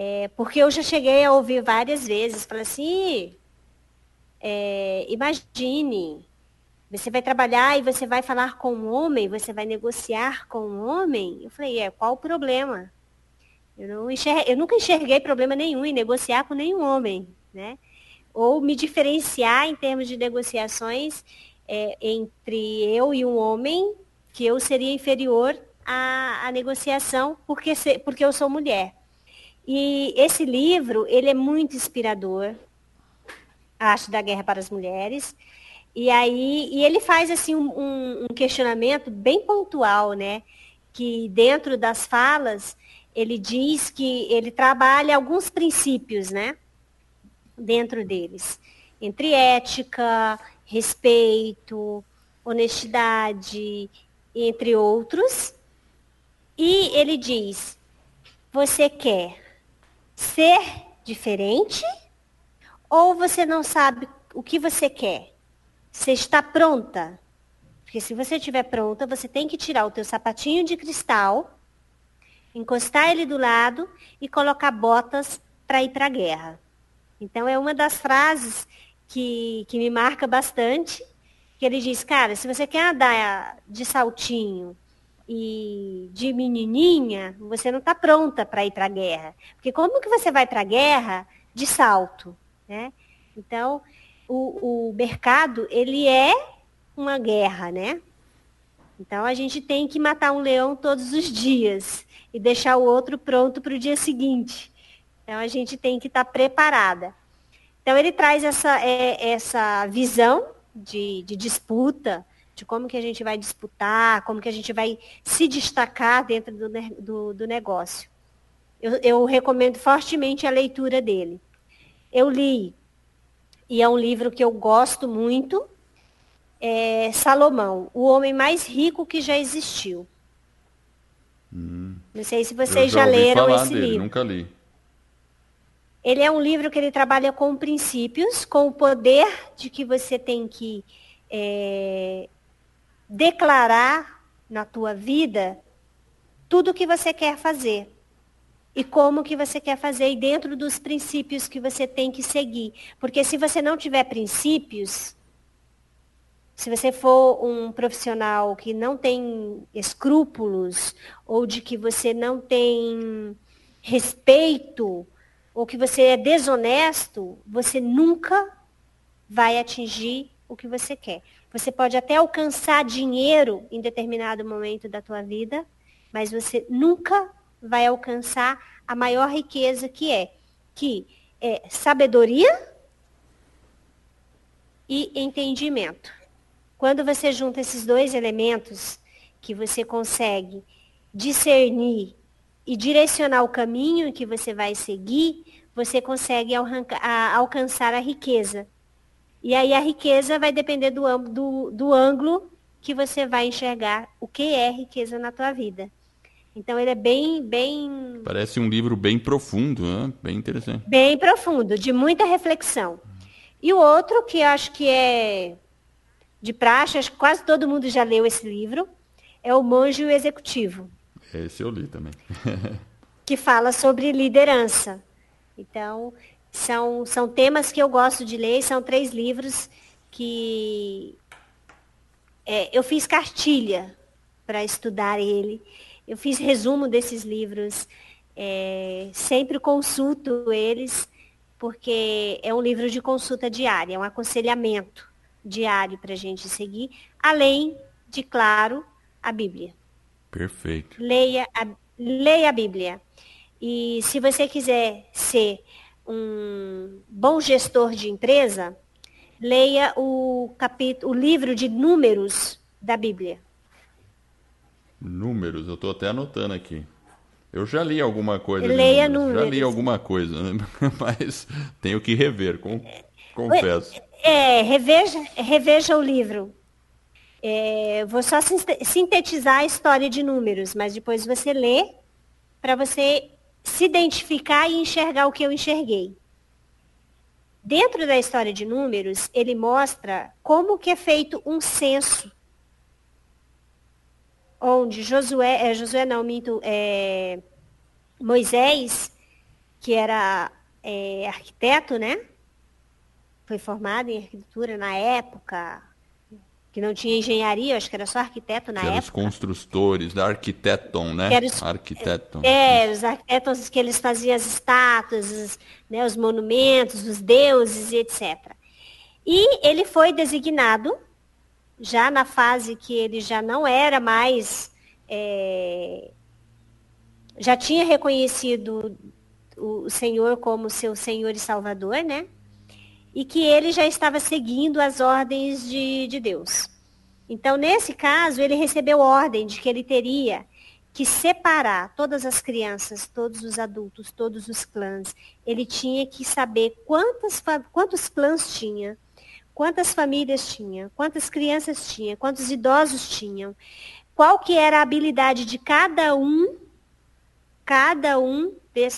É, 0.00 0.28
porque 0.36 0.60
eu 0.60 0.70
já 0.70 0.80
cheguei 0.80 1.24
a 1.24 1.32
ouvir 1.32 1.60
várias 1.60 2.06
vezes, 2.06 2.46
falar 2.46 2.60
assim, 2.60 3.36
é, 4.40 5.04
imagine, 5.08 6.24
você 6.88 7.10
vai 7.10 7.20
trabalhar 7.20 7.76
e 7.76 7.82
você 7.82 8.06
vai 8.06 8.22
falar 8.22 8.58
com 8.58 8.72
um 8.72 8.92
homem, 8.92 9.28
você 9.28 9.52
vai 9.52 9.66
negociar 9.66 10.46
com 10.46 10.60
um 10.60 10.86
homem? 10.86 11.40
Eu 11.42 11.50
falei, 11.50 11.80
é, 11.80 11.90
qual 11.90 12.12
o 12.12 12.16
problema? 12.16 12.92
Eu, 13.76 14.08
eu 14.46 14.56
nunca 14.56 14.76
enxerguei 14.76 15.18
problema 15.18 15.56
nenhum 15.56 15.84
em 15.84 15.92
negociar 15.92 16.44
com 16.44 16.54
nenhum 16.54 16.80
homem, 16.80 17.26
né? 17.52 17.76
Ou 18.32 18.60
me 18.60 18.76
diferenciar 18.76 19.66
em 19.66 19.74
termos 19.74 20.06
de 20.06 20.16
negociações 20.16 21.24
é, 21.66 21.98
entre 22.00 22.84
eu 22.94 23.12
e 23.12 23.24
um 23.24 23.36
homem, 23.36 23.96
que 24.32 24.46
eu 24.46 24.60
seria 24.60 24.94
inferior 24.94 25.58
à, 25.84 26.46
à 26.46 26.52
negociação 26.52 27.36
porque, 27.48 27.74
se, 27.74 27.98
porque 27.98 28.24
eu 28.24 28.32
sou 28.32 28.48
mulher. 28.48 28.97
E 29.70 30.14
esse 30.16 30.46
livro, 30.46 31.04
ele 31.10 31.28
é 31.28 31.34
muito 31.34 31.76
inspirador, 31.76 32.54
a 33.78 33.88
Arte 33.88 34.10
da 34.10 34.22
Guerra 34.22 34.42
para 34.42 34.58
as 34.58 34.70
Mulheres. 34.70 35.36
E 35.94 36.08
aí, 36.08 36.70
e 36.72 36.82
ele 36.82 37.00
faz 37.00 37.30
assim 37.30 37.54
um, 37.54 38.24
um 38.24 38.34
questionamento 38.34 39.10
bem 39.10 39.42
pontual, 39.44 40.14
né? 40.14 40.42
Que 40.90 41.28
dentro 41.28 41.76
das 41.76 42.06
falas 42.06 42.78
ele 43.14 43.36
diz 43.36 43.90
que 43.90 44.32
ele 44.32 44.50
trabalha 44.50 45.14
alguns 45.14 45.50
princípios, 45.50 46.30
né? 46.30 46.56
Dentro 47.54 48.06
deles, 48.06 48.58
entre 48.98 49.34
ética, 49.34 50.40
respeito, 50.64 52.02
honestidade, 52.42 53.90
entre 54.34 54.74
outros. 54.74 55.52
E 56.56 56.96
ele 56.96 57.18
diz: 57.18 57.76
você 58.50 58.88
quer 58.88 59.47
ser 60.18 60.60
diferente 61.04 61.84
ou 62.90 63.14
você 63.14 63.46
não 63.46 63.62
sabe 63.62 64.08
o 64.34 64.42
que 64.42 64.58
você 64.58 64.90
quer? 64.90 65.32
Você 65.92 66.10
está 66.10 66.42
pronta? 66.42 67.20
Porque 67.84 68.00
se 68.00 68.14
você 68.14 68.34
estiver 68.34 68.64
pronta, 68.64 69.06
você 69.06 69.28
tem 69.28 69.46
que 69.46 69.56
tirar 69.56 69.86
o 69.86 69.92
teu 69.92 70.04
sapatinho 70.04 70.64
de 70.64 70.76
cristal, 70.76 71.56
encostar 72.52 73.10
ele 73.10 73.24
do 73.24 73.38
lado 73.38 73.88
e 74.20 74.28
colocar 74.28 74.72
botas 74.72 75.40
para 75.68 75.84
ir 75.84 75.90
para 75.90 76.06
a 76.06 76.10
guerra. 76.10 76.60
Então 77.20 77.48
é 77.48 77.56
uma 77.56 77.72
das 77.72 77.96
frases 77.96 78.66
que, 79.06 79.64
que 79.68 79.78
me 79.78 79.88
marca 79.88 80.26
bastante, 80.26 81.00
que 81.60 81.64
ele 81.64 81.80
diz, 81.80 82.02
cara, 82.02 82.34
se 82.34 82.48
você 82.48 82.66
quer 82.66 82.90
andar 82.90 83.58
de 83.68 83.84
saltinho 83.84 84.76
e 85.28 86.08
de 86.12 86.32
menininha, 86.32 87.36
você 87.38 87.70
não 87.70 87.80
está 87.80 87.94
pronta 87.94 88.46
para 88.46 88.64
ir 88.64 88.70
para 88.70 88.86
a 88.86 88.88
guerra. 88.88 89.34
Porque 89.54 89.70
como 89.70 90.00
que 90.00 90.08
você 90.08 90.32
vai 90.32 90.46
para 90.46 90.62
a 90.62 90.64
guerra 90.64 91.28
de 91.54 91.66
salto? 91.66 92.34
Né? 92.66 92.92
Então, 93.36 93.82
o, 94.26 94.88
o 94.88 94.92
mercado, 94.94 95.66
ele 95.70 96.08
é 96.08 96.32
uma 96.96 97.18
guerra, 97.18 97.70
né? 97.70 98.00
Então 98.98 99.24
a 99.24 99.32
gente 99.34 99.60
tem 99.60 99.86
que 99.86 99.98
matar 99.98 100.32
um 100.32 100.40
leão 100.40 100.74
todos 100.74 101.12
os 101.12 101.30
dias 101.30 102.04
e 102.32 102.40
deixar 102.40 102.76
o 102.76 102.84
outro 102.84 103.16
pronto 103.16 103.60
para 103.60 103.74
o 103.74 103.78
dia 103.78 103.96
seguinte. 103.96 104.72
Então 105.22 105.36
a 105.36 105.46
gente 105.46 105.76
tem 105.76 106.00
que 106.00 106.08
estar 106.08 106.24
tá 106.24 106.30
preparada. 106.30 107.14
Então 107.82 107.96
ele 107.96 108.10
traz 108.10 108.42
essa, 108.42 108.80
é, 108.84 109.30
essa 109.30 109.86
visão 109.86 110.44
de, 110.74 111.22
de 111.22 111.36
disputa, 111.36 112.26
de 112.58 112.64
como 112.64 112.88
que 112.88 112.96
a 112.96 113.00
gente 113.00 113.22
vai 113.22 113.38
disputar, 113.38 114.24
como 114.24 114.40
que 114.40 114.48
a 114.48 114.52
gente 114.52 114.72
vai 114.72 114.98
se 115.22 115.46
destacar 115.46 116.26
dentro 116.26 116.52
do, 116.52 116.68
do, 116.98 117.34
do 117.34 117.46
negócio. 117.46 118.10
Eu, 118.82 118.96
eu, 118.96 119.24
recomendo 119.24 119.78
fortemente 119.78 120.44
a 120.44 120.50
leitura 120.50 121.00
dele. 121.00 121.40
Eu 122.12 122.28
li, 122.28 122.74
e 123.70 123.80
é 123.80 123.88
um 123.88 123.96
livro 123.96 124.30
que 124.30 124.42
eu 124.42 124.50
gosto 124.50 125.06
muito, 125.06 125.64
é 126.60 127.12
Salomão, 127.12 127.90
o 127.94 128.04
homem 128.04 128.32
mais 128.32 128.66
rico 128.66 129.06
que 129.06 129.20
já 129.20 129.38
existiu. 129.38 130.04
Hum. 131.52 131.96
Não 132.12 132.24
sei 132.24 132.44
se 132.44 132.54
vocês 132.54 132.90
já, 132.90 133.04
já 133.04 133.10
leram 133.10 133.54
esse 133.54 133.72
dele, 133.72 133.86
livro. 133.86 134.02
Nunca 134.02 134.22
li. 134.24 134.46
Ele 136.02 136.22
é 136.22 136.30
um 136.30 136.40
livro 136.40 136.70
que 136.70 136.78
ele 136.78 136.90
trabalha 136.90 137.32
com 137.32 137.54
princípios, 137.56 138.44
com 138.44 138.66
o 138.66 138.72
poder 138.72 139.28
de 139.56 139.70
que 139.70 139.84
você 139.84 140.18
tem 140.18 140.48
que 140.48 140.84
é, 141.30 142.28
declarar 143.08 144.22
na 144.48 144.64
tua 144.64 144.94
vida 144.94 145.58
tudo 146.48 146.70
o 146.70 146.74
que 146.74 146.86
você 146.86 147.12
quer 147.12 147.36
fazer 147.36 147.88
e 148.74 148.84
como 148.84 149.24
que 149.24 149.36
você 149.36 149.60
quer 149.60 149.76
fazer 149.76 150.10
e 150.10 150.16
dentro 150.16 150.56
dos 150.56 150.78
princípios 150.78 151.48
que 151.48 151.58
você 151.58 151.86
tem 151.86 152.12
que 152.12 152.22
seguir. 152.22 152.72
Porque 153.00 153.24
se 153.24 153.36
você 153.36 153.60
não 153.60 153.76
tiver 153.76 154.04
princípios, 154.04 155.16
se 156.54 156.70
você 156.70 156.92
for 156.92 157.44
um 157.44 157.72
profissional 157.72 158.54
que 158.54 158.74
não 158.74 158.96
tem 158.96 159.66
escrúpulos 159.74 160.94
ou 161.26 161.46
de 161.46 161.60
que 161.60 161.76
você 161.76 162.12
não 162.12 162.40
tem 162.40 163.36
respeito 163.80 165.06
ou 165.54 165.66
que 165.66 165.76
você 165.76 166.02
é 166.02 166.16
desonesto, 166.16 167.38
você 167.46 167.80
nunca 167.80 168.56
vai 169.28 169.58
atingir 169.58 170.30
o 170.48 170.56
que 170.56 170.68
você 170.68 170.94
quer. 170.94 171.22
Você 171.58 171.72
pode 171.72 171.96
até 171.96 172.14
alcançar 172.14 172.84
dinheiro 172.84 173.66
em 173.68 173.80
determinado 173.80 174.44
momento 174.44 174.88
da 174.88 175.02
tua 175.02 175.22
vida, 175.22 175.66
mas 176.12 176.30
você 176.30 176.64
nunca 176.70 177.28
vai 177.60 177.84
alcançar 177.84 178.80
a 178.86 178.94
maior 178.94 179.28
riqueza 179.28 179.88
que 179.88 180.12
é, 180.12 180.32
que 180.72 181.04
é 181.40 181.60
sabedoria 181.68 182.48
e 184.88 185.10
entendimento. 185.20 186.12
Quando 186.78 187.04
você 187.04 187.32
junta 187.32 187.60
esses 187.60 187.84
dois 187.84 188.14
elementos, 188.14 189.00
que 189.40 189.52
você 189.52 189.84
consegue 189.84 190.62
discernir 191.12 192.14
e 192.64 192.76
direcionar 192.76 193.42
o 193.42 193.48
caminho 193.48 194.12
que 194.12 194.24
você 194.24 194.54
vai 194.54 194.76
seguir, 194.76 195.64
você 195.74 196.00
consegue 196.00 196.54
alcançar 196.54 197.94
a 197.94 197.98
riqueza. 197.98 198.68
E 199.48 199.54
aí 199.54 199.72
a 199.72 199.80
riqueza 199.80 200.38
vai 200.38 200.52
depender 200.52 200.90
do, 200.90 201.16
do, 201.20 201.70
do 201.70 201.94
ângulo 201.94 202.52
que 202.82 202.92
você 202.92 203.26
vai 203.26 203.46
enxergar 203.46 204.06
o 204.20 204.28
que 204.28 204.42
é 204.54 204.70
riqueza 204.70 205.18
na 205.18 205.32
tua 205.32 205.52
vida. 205.52 205.90
Então 206.54 206.78
ele 206.78 206.90
é 206.90 206.94
bem, 206.94 207.42
bem. 207.42 208.20
Parece 208.22 208.60
um 208.60 208.68
livro 208.68 208.94
bem 208.94 209.18
profundo, 209.18 209.86
né? 209.86 210.12
bem 210.22 210.36
interessante. 210.36 210.86
Bem 210.86 211.16
profundo, 211.16 211.78
de 211.78 211.94
muita 211.94 212.26
reflexão. 212.26 213.00
E 213.62 213.72
o 213.72 213.78
outro 213.78 214.22
que 214.24 214.40
eu 214.40 214.48
acho 214.48 214.70
que 214.70 214.86
é 214.86 215.56
de 216.42 216.52
praxe, 216.52 216.98
acho 216.98 217.12
que 217.12 217.16
quase 217.16 217.42
todo 217.42 217.66
mundo 217.66 217.88
já 217.88 218.02
leu 218.02 218.26
esse 218.26 218.46
livro, 218.46 218.86
é 219.42 219.54
o 219.54 219.62
Monge 219.62 220.02
e 220.02 220.04
o 220.04 220.10
Executivo. 220.10 220.90
Esse 221.32 221.62
eu 221.62 221.70
li 221.70 221.86
também. 221.86 222.12
que 223.24 223.34
fala 223.34 223.72
sobre 223.72 224.12
liderança. 224.12 225.02
Então, 225.56 226.12
são, 226.58 227.06
são 227.06 227.28
temas 227.28 227.70
que 227.70 227.80
eu 227.80 227.88
gosto 227.88 228.24
de 228.24 228.36
ler, 228.36 228.62
são 228.62 228.82
três 228.82 229.10
livros 229.10 229.70
que 230.10 231.16
é, 232.44 232.76
eu 232.76 232.82
fiz 232.82 233.06
cartilha 233.06 233.96
para 234.44 234.64
estudar 234.64 235.20
ele. 235.20 235.62
Eu 236.06 236.16
fiz 236.16 236.38
resumo 236.38 236.88
desses 236.88 237.22
livros, 237.22 237.86
é, 238.34 239.08
sempre 239.12 239.60
consulto 239.60 240.50
eles, 240.52 241.08
porque 241.58 242.40
é 242.42 242.52
um 242.52 242.60
livro 242.60 242.90
de 242.90 243.00
consulta 243.00 243.48
diária, 243.48 243.94
é 243.94 243.98
um 243.98 244.02
aconselhamento 244.02 245.08
diário 245.44 245.98
para 245.98 246.14
a 246.14 246.16
gente 246.16 246.48
seguir, 246.48 246.90
além 247.22 247.76
de, 248.08 248.22
claro, 248.22 248.84
a 249.22 249.30
Bíblia. 249.30 249.72
Perfeito. 250.30 250.96
Leia 250.98 251.46
a, 251.54 251.66
leia 251.98 252.48
a 252.48 252.52
Bíblia. 252.52 253.00
E 253.60 254.00
se 254.02 254.20
você 254.20 254.48
quiser 254.48 255.08
ser 255.12 255.60
um 256.08 257.00
bom 257.08 257.40
gestor 257.40 257.90
de 257.90 258.08
empresa, 258.08 258.74
leia 259.40 259.92
o 259.96 260.54
capítulo, 260.56 261.12
o 261.12 261.14
livro 261.14 261.54
de 261.54 261.68
números 261.68 262.58
da 262.80 262.96
Bíblia. 262.96 263.38
Números, 265.00 265.68
eu 265.68 265.74
estou 265.74 265.90
até 265.90 266.08
anotando 266.08 266.54
aqui. 266.54 266.84
Eu 267.52 267.64
já 267.66 267.84
li 267.84 268.00
alguma 268.00 268.38
coisa. 268.40 268.66
Leia 268.66 269.08
números. 269.08 269.28
números. 269.28 269.42
Já 269.44 269.50
li 269.50 269.62
alguma 269.62 269.98
coisa, 269.98 270.34
mas 270.98 271.46
tenho 271.80 272.00
que 272.00 272.14
rever, 272.14 272.58
com, 272.58 272.80
confesso. 273.34 274.00
É, 274.22 274.62
reveja, 274.62 275.18
reveja 275.36 275.96
o 275.96 276.02
livro. 276.02 276.54
É, 277.40 278.04
vou 278.06 278.22
só 278.22 278.38
sintetizar 278.82 279.58
a 279.58 279.64
história 279.64 280.10
de 280.10 280.22
números, 280.22 280.74
mas 280.74 280.92
depois 280.92 281.24
você 281.24 281.52
lê 281.52 281.94
para 282.60 282.74
você 282.74 283.30
se 283.62 283.84
identificar 283.84 284.68
e 284.68 284.80
enxergar 284.80 285.26
o 285.26 285.32
que 285.32 285.42
eu 285.42 285.52
enxerguei. 285.52 286.16
Dentro 287.62 288.06
da 288.06 288.16
história 288.18 288.52
de 288.52 288.64
números, 288.64 289.28
ele 289.34 289.54
mostra 289.54 290.32
como 290.42 290.78
que 290.78 290.90
é 290.90 290.96
feito 290.96 291.42
um 291.44 291.60
censo 291.60 292.30
onde 294.60 295.02
Josué, 295.02 295.70
é, 295.70 295.74
Josué 295.74 296.04
não, 296.04 296.22
minto, 296.24 296.60
é, 296.62 297.40
Moisés, 298.20 299.12
que 299.80 299.94
era 299.94 300.50
é, 300.82 301.26
arquiteto, 301.28 301.98
né? 301.98 302.20
Foi 303.46 303.58
formado 303.58 304.10
em 304.10 304.18
arquitetura 304.18 304.76
na 304.76 304.94
época, 304.94 305.82
que 306.72 306.80
não 306.80 306.92
tinha 306.92 307.18
engenharia, 307.18 307.76
acho 307.76 307.88
que 307.88 307.96
era 307.96 308.06
só 308.06 308.18
arquiteto 308.18 308.72
na 308.72 308.80
que 308.80 308.86
época. 308.86 309.02
Os 309.02 309.10
construtores 309.10 310.12
da 310.12 310.26
Arquiteton, 310.26 311.14
né? 311.14 311.30
Os, 311.42 311.62
Arquiteton. 311.62 312.40
É, 312.42 312.90
os 312.90 313.02
arquitetos 313.02 313.68
que 313.68 313.78
eles 313.78 313.98
faziam 313.98 314.36
as 314.36 314.46
estátuas, 314.46 315.30
os, 315.30 315.58
né, 315.88 316.04
os 316.04 316.16
monumentos, 316.16 317.06
os 317.06 317.20
deuses 317.20 317.92
e 317.92 317.96
etc. 317.96 318.52
E 319.26 319.66
ele 319.66 319.84
foi 319.84 320.12
designado 320.12 320.94
já 321.80 322.10
na 322.10 322.24
fase 322.24 322.76
que 322.76 322.94
ele 322.94 323.20
já 323.20 323.40
não 323.40 323.66
era 323.66 324.00
mais. 324.00 324.70
É, 325.08 326.10
já 327.38 327.56
tinha 327.56 327.84
reconhecido 327.84 328.96
o 329.56 329.88
Senhor 329.88 330.36
como 330.36 330.68
seu 330.68 330.94
Senhor 330.94 331.30
e 331.30 331.38
Salvador, 331.38 332.02
né? 332.04 332.26
E 333.14 333.24
que 333.24 333.42
ele 333.42 333.72
já 333.72 333.86
estava 333.86 334.20
seguindo 334.20 334.80
as 334.80 335.00
ordens 335.00 335.68
de, 335.68 336.06
de 336.06 336.20
Deus. 336.20 336.68
Então, 337.28 337.56
nesse 337.56 337.92
caso, 337.92 338.40
ele 338.40 338.54
recebeu 338.54 339.00
ordem 339.00 339.46
de 339.46 339.60
que 339.60 339.68
ele 339.68 339.84
teria 339.84 340.46
que 340.92 341.04
separar 341.04 341.94
todas 341.94 342.24
as 342.24 342.40
crianças, 342.40 343.06
todos 343.06 343.42
os 343.42 343.58
adultos, 343.58 344.10
todos 344.10 344.48
os 344.48 344.64
clãs. 344.64 345.14
Ele 345.46 345.64
tinha 345.64 346.06
que 346.06 346.24
saber 346.24 346.74
quantas, 346.86 347.42
quantos 347.70 348.08
clãs 348.08 348.58
tinha, 348.58 348.98
quantas 349.54 349.92
famílias 349.92 350.54
tinha, 350.54 350.90
quantas 350.96 351.28
crianças 351.28 351.92
tinha, 351.92 352.16
quantos 352.16 352.50
idosos 352.50 353.10
tinham, 353.10 353.54
qual 354.14 354.38
que 354.38 354.56
era 354.56 354.78
a 354.78 354.82
habilidade 354.82 355.44
de 355.44 355.58
cada 355.58 356.16
um, 356.16 356.56
cada 357.64 358.18
um 358.18 358.52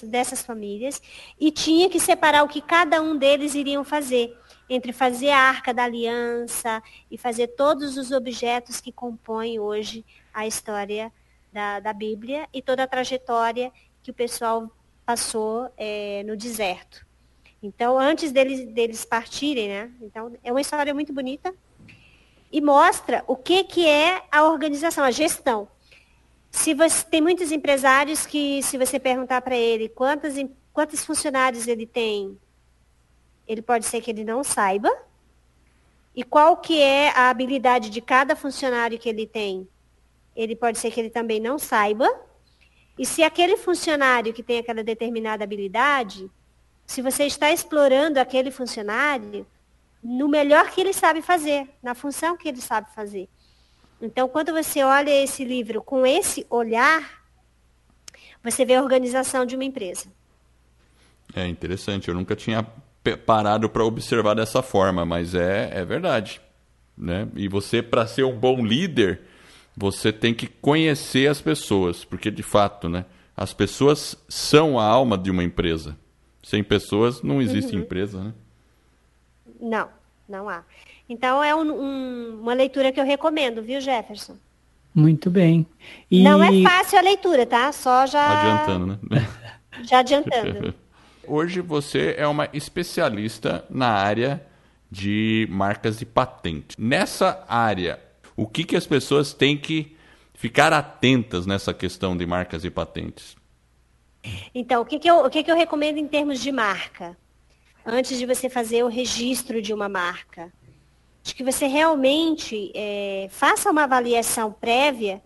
dessas 0.04 0.42
famílias, 0.42 1.00
e 1.38 1.50
tinha 1.50 1.88
que 1.88 1.98
separar 1.98 2.42
o 2.42 2.48
que 2.48 2.60
cada 2.60 3.00
um 3.00 3.16
deles 3.16 3.54
iriam 3.54 3.84
fazer, 3.84 4.36
entre 4.68 4.92
fazer 4.92 5.30
a 5.30 5.38
arca 5.38 5.72
da 5.72 5.84
aliança 5.84 6.82
e 7.10 7.16
fazer 7.16 7.48
todos 7.48 7.96
os 7.96 8.12
objetos 8.12 8.80
que 8.80 8.92
compõem 8.92 9.58
hoje 9.58 10.04
a 10.32 10.46
história 10.46 11.12
da, 11.52 11.80
da 11.80 11.92
Bíblia 11.92 12.48
e 12.52 12.62
toda 12.62 12.84
a 12.84 12.86
trajetória 12.86 13.72
que 14.02 14.10
o 14.10 14.14
pessoal 14.14 14.70
passou 15.04 15.72
é, 15.76 16.22
no 16.24 16.36
deserto. 16.36 17.04
Então, 17.62 17.98
antes 17.98 18.32
deles, 18.32 18.64
deles 18.72 19.04
partirem, 19.04 19.68
né? 19.68 19.90
Então, 20.00 20.32
é 20.42 20.50
uma 20.50 20.60
história 20.60 20.94
muito 20.94 21.12
bonita 21.12 21.54
e 22.50 22.60
mostra 22.60 23.22
o 23.26 23.36
que, 23.36 23.64
que 23.64 23.86
é 23.86 24.22
a 24.30 24.44
organização, 24.44 25.04
a 25.04 25.10
gestão. 25.10 25.68
Se 26.50 26.74
você 26.74 27.04
tem 27.04 27.20
muitos 27.20 27.52
empresários 27.52 28.26
que, 28.26 28.62
se 28.62 28.76
você 28.76 28.98
perguntar 28.98 29.40
para 29.40 29.56
ele 29.56 29.88
quantos, 29.88 30.34
quantos 30.72 31.04
funcionários 31.04 31.68
ele 31.68 31.86
tem, 31.86 32.38
ele 33.46 33.62
pode 33.62 33.86
ser 33.86 34.00
que 34.00 34.10
ele 34.10 34.24
não 34.24 34.42
saiba. 34.42 34.90
E 36.14 36.24
qual 36.24 36.56
que 36.56 36.80
é 36.80 37.10
a 37.10 37.30
habilidade 37.30 37.88
de 37.88 38.00
cada 38.00 38.34
funcionário 38.34 38.98
que 38.98 39.08
ele 39.08 39.26
tem, 39.26 39.68
ele 40.34 40.56
pode 40.56 40.78
ser 40.78 40.90
que 40.90 41.00
ele 41.00 41.10
também 41.10 41.40
não 41.40 41.58
saiba. 41.58 42.08
E 42.98 43.06
se 43.06 43.22
aquele 43.22 43.56
funcionário 43.56 44.32
que 44.32 44.42
tem 44.42 44.58
aquela 44.58 44.82
determinada 44.82 45.44
habilidade, 45.44 46.30
se 46.84 47.00
você 47.00 47.24
está 47.24 47.52
explorando 47.52 48.18
aquele 48.18 48.50
funcionário 48.50 49.46
no 50.02 50.28
melhor 50.28 50.70
que 50.70 50.80
ele 50.80 50.92
sabe 50.92 51.22
fazer, 51.22 51.68
na 51.82 51.94
função 51.94 52.36
que 52.36 52.48
ele 52.48 52.60
sabe 52.60 52.92
fazer. 52.92 53.28
Então, 54.00 54.28
quando 54.28 54.52
você 54.52 54.82
olha 54.82 55.10
esse 55.10 55.44
livro 55.44 55.82
com 55.82 56.06
esse 56.06 56.46
olhar, 56.48 57.22
você 58.42 58.64
vê 58.64 58.74
a 58.74 58.82
organização 58.82 59.44
de 59.44 59.54
uma 59.54 59.64
empresa. 59.64 60.08
É 61.34 61.46
interessante, 61.46 62.08
eu 62.08 62.14
nunca 62.14 62.34
tinha 62.34 62.66
parado 63.26 63.68
para 63.68 63.84
observar 63.84 64.34
dessa 64.34 64.62
forma, 64.62 65.04
mas 65.04 65.34
é, 65.34 65.70
é 65.72 65.84
verdade. 65.84 66.40
Né? 66.96 67.28
E 67.34 67.48
você, 67.48 67.82
para 67.82 68.06
ser 68.06 68.24
um 68.24 68.36
bom 68.36 68.64
líder, 68.64 69.20
você 69.76 70.12
tem 70.12 70.34
que 70.34 70.46
conhecer 70.46 71.28
as 71.28 71.40
pessoas, 71.40 72.04
porque 72.04 72.30
de 72.30 72.42
fato, 72.42 72.88
né, 72.88 73.04
as 73.36 73.54
pessoas 73.54 74.16
são 74.28 74.78
a 74.78 74.84
alma 74.84 75.16
de 75.16 75.30
uma 75.30 75.44
empresa. 75.44 75.96
Sem 76.42 76.64
pessoas 76.64 77.22
não 77.22 77.40
existe 77.40 77.74
uhum. 77.74 77.82
empresa, 77.82 78.22
né? 78.24 78.34
Não, 79.60 79.88
não 80.28 80.48
há. 80.48 80.64
Então 81.10 81.42
é 81.42 81.52
um, 81.52 81.72
um, 81.72 82.40
uma 82.40 82.54
leitura 82.54 82.92
que 82.92 83.00
eu 83.00 83.04
recomendo, 83.04 83.60
viu, 83.60 83.80
Jefferson? 83.80 84.36
Muito 84.94 85.28
bem. 85.28 85.66
E... 86.08 86.22
Não 86.22 86.40
é 86.40 86.62
fácil 86.62 87.00
a 87.00 87.02
leitura, 87.02 87.44
tá? 87.44 87.72
Só 87.72 88.06
já. 88.06 88.40
Adiantando, 88.40 88.98
né? 89.10 89.28
Já 89.82 90.00
adiantando. 90.00 90.74
Hoje 91.26 91.60
você 91.60 92.14
é 92.18 92.26
uma 92.26 92.48
especialista 92.52 93.64
na 93.70 93.88
área 93.88 94.44
de 94.90 95.46
marcas 95.48 96.02
e 96.02 96.04
patentes. 96.04 96.76
Nessa 96.76 97.44
área, 97.48 98.00
o 98.36 98.46
que, 98.46 98.64
que 98.64 98.76
as 98.76 98.86
pessoas 98.86 99.32
têm 99.32 99.56
que 99.56 99.96
ficar 100.34 100.72
atentas 100.72 101.46
nessa 101.46 101.72
questão 101.72 102.16
de 102.16 102.26
marcas 102.26 102.64
e 102.64 102.70
patentes? 102.70 103.36
Então, 104.54 104.82
o 104.82 104.84
que, 104.84 104.98
que, 104.98 105.08
eu, 105.08 105.24
o 105.24 105.30
que, 105.30 105.42
que 105.42 105.50
eu 105.50 105.56
recomendo 105.56 105.98
em 105.98 106.06
termos 106.06 106.40
de 106.40 106.52
marca? 106.52 107.16
Antes 107.86 108.18
de 108.18 108.26
você 108.26 108.50
fazer 108.50 108.84
o 108.84 108.88
registro 108.88 109.62
de 109.62 109.72
uma 109.72 109.88
marca, 109.88 110.52
de 111.22 111.34
que 111.34 111.44
você 111.44 111.66
realmente 111.66 112.72
é, 112.74 113.28
faça 113.30 113.70
uma 113.70 113.84
avaliação 113.84 114.52
prévia 114.52 115.22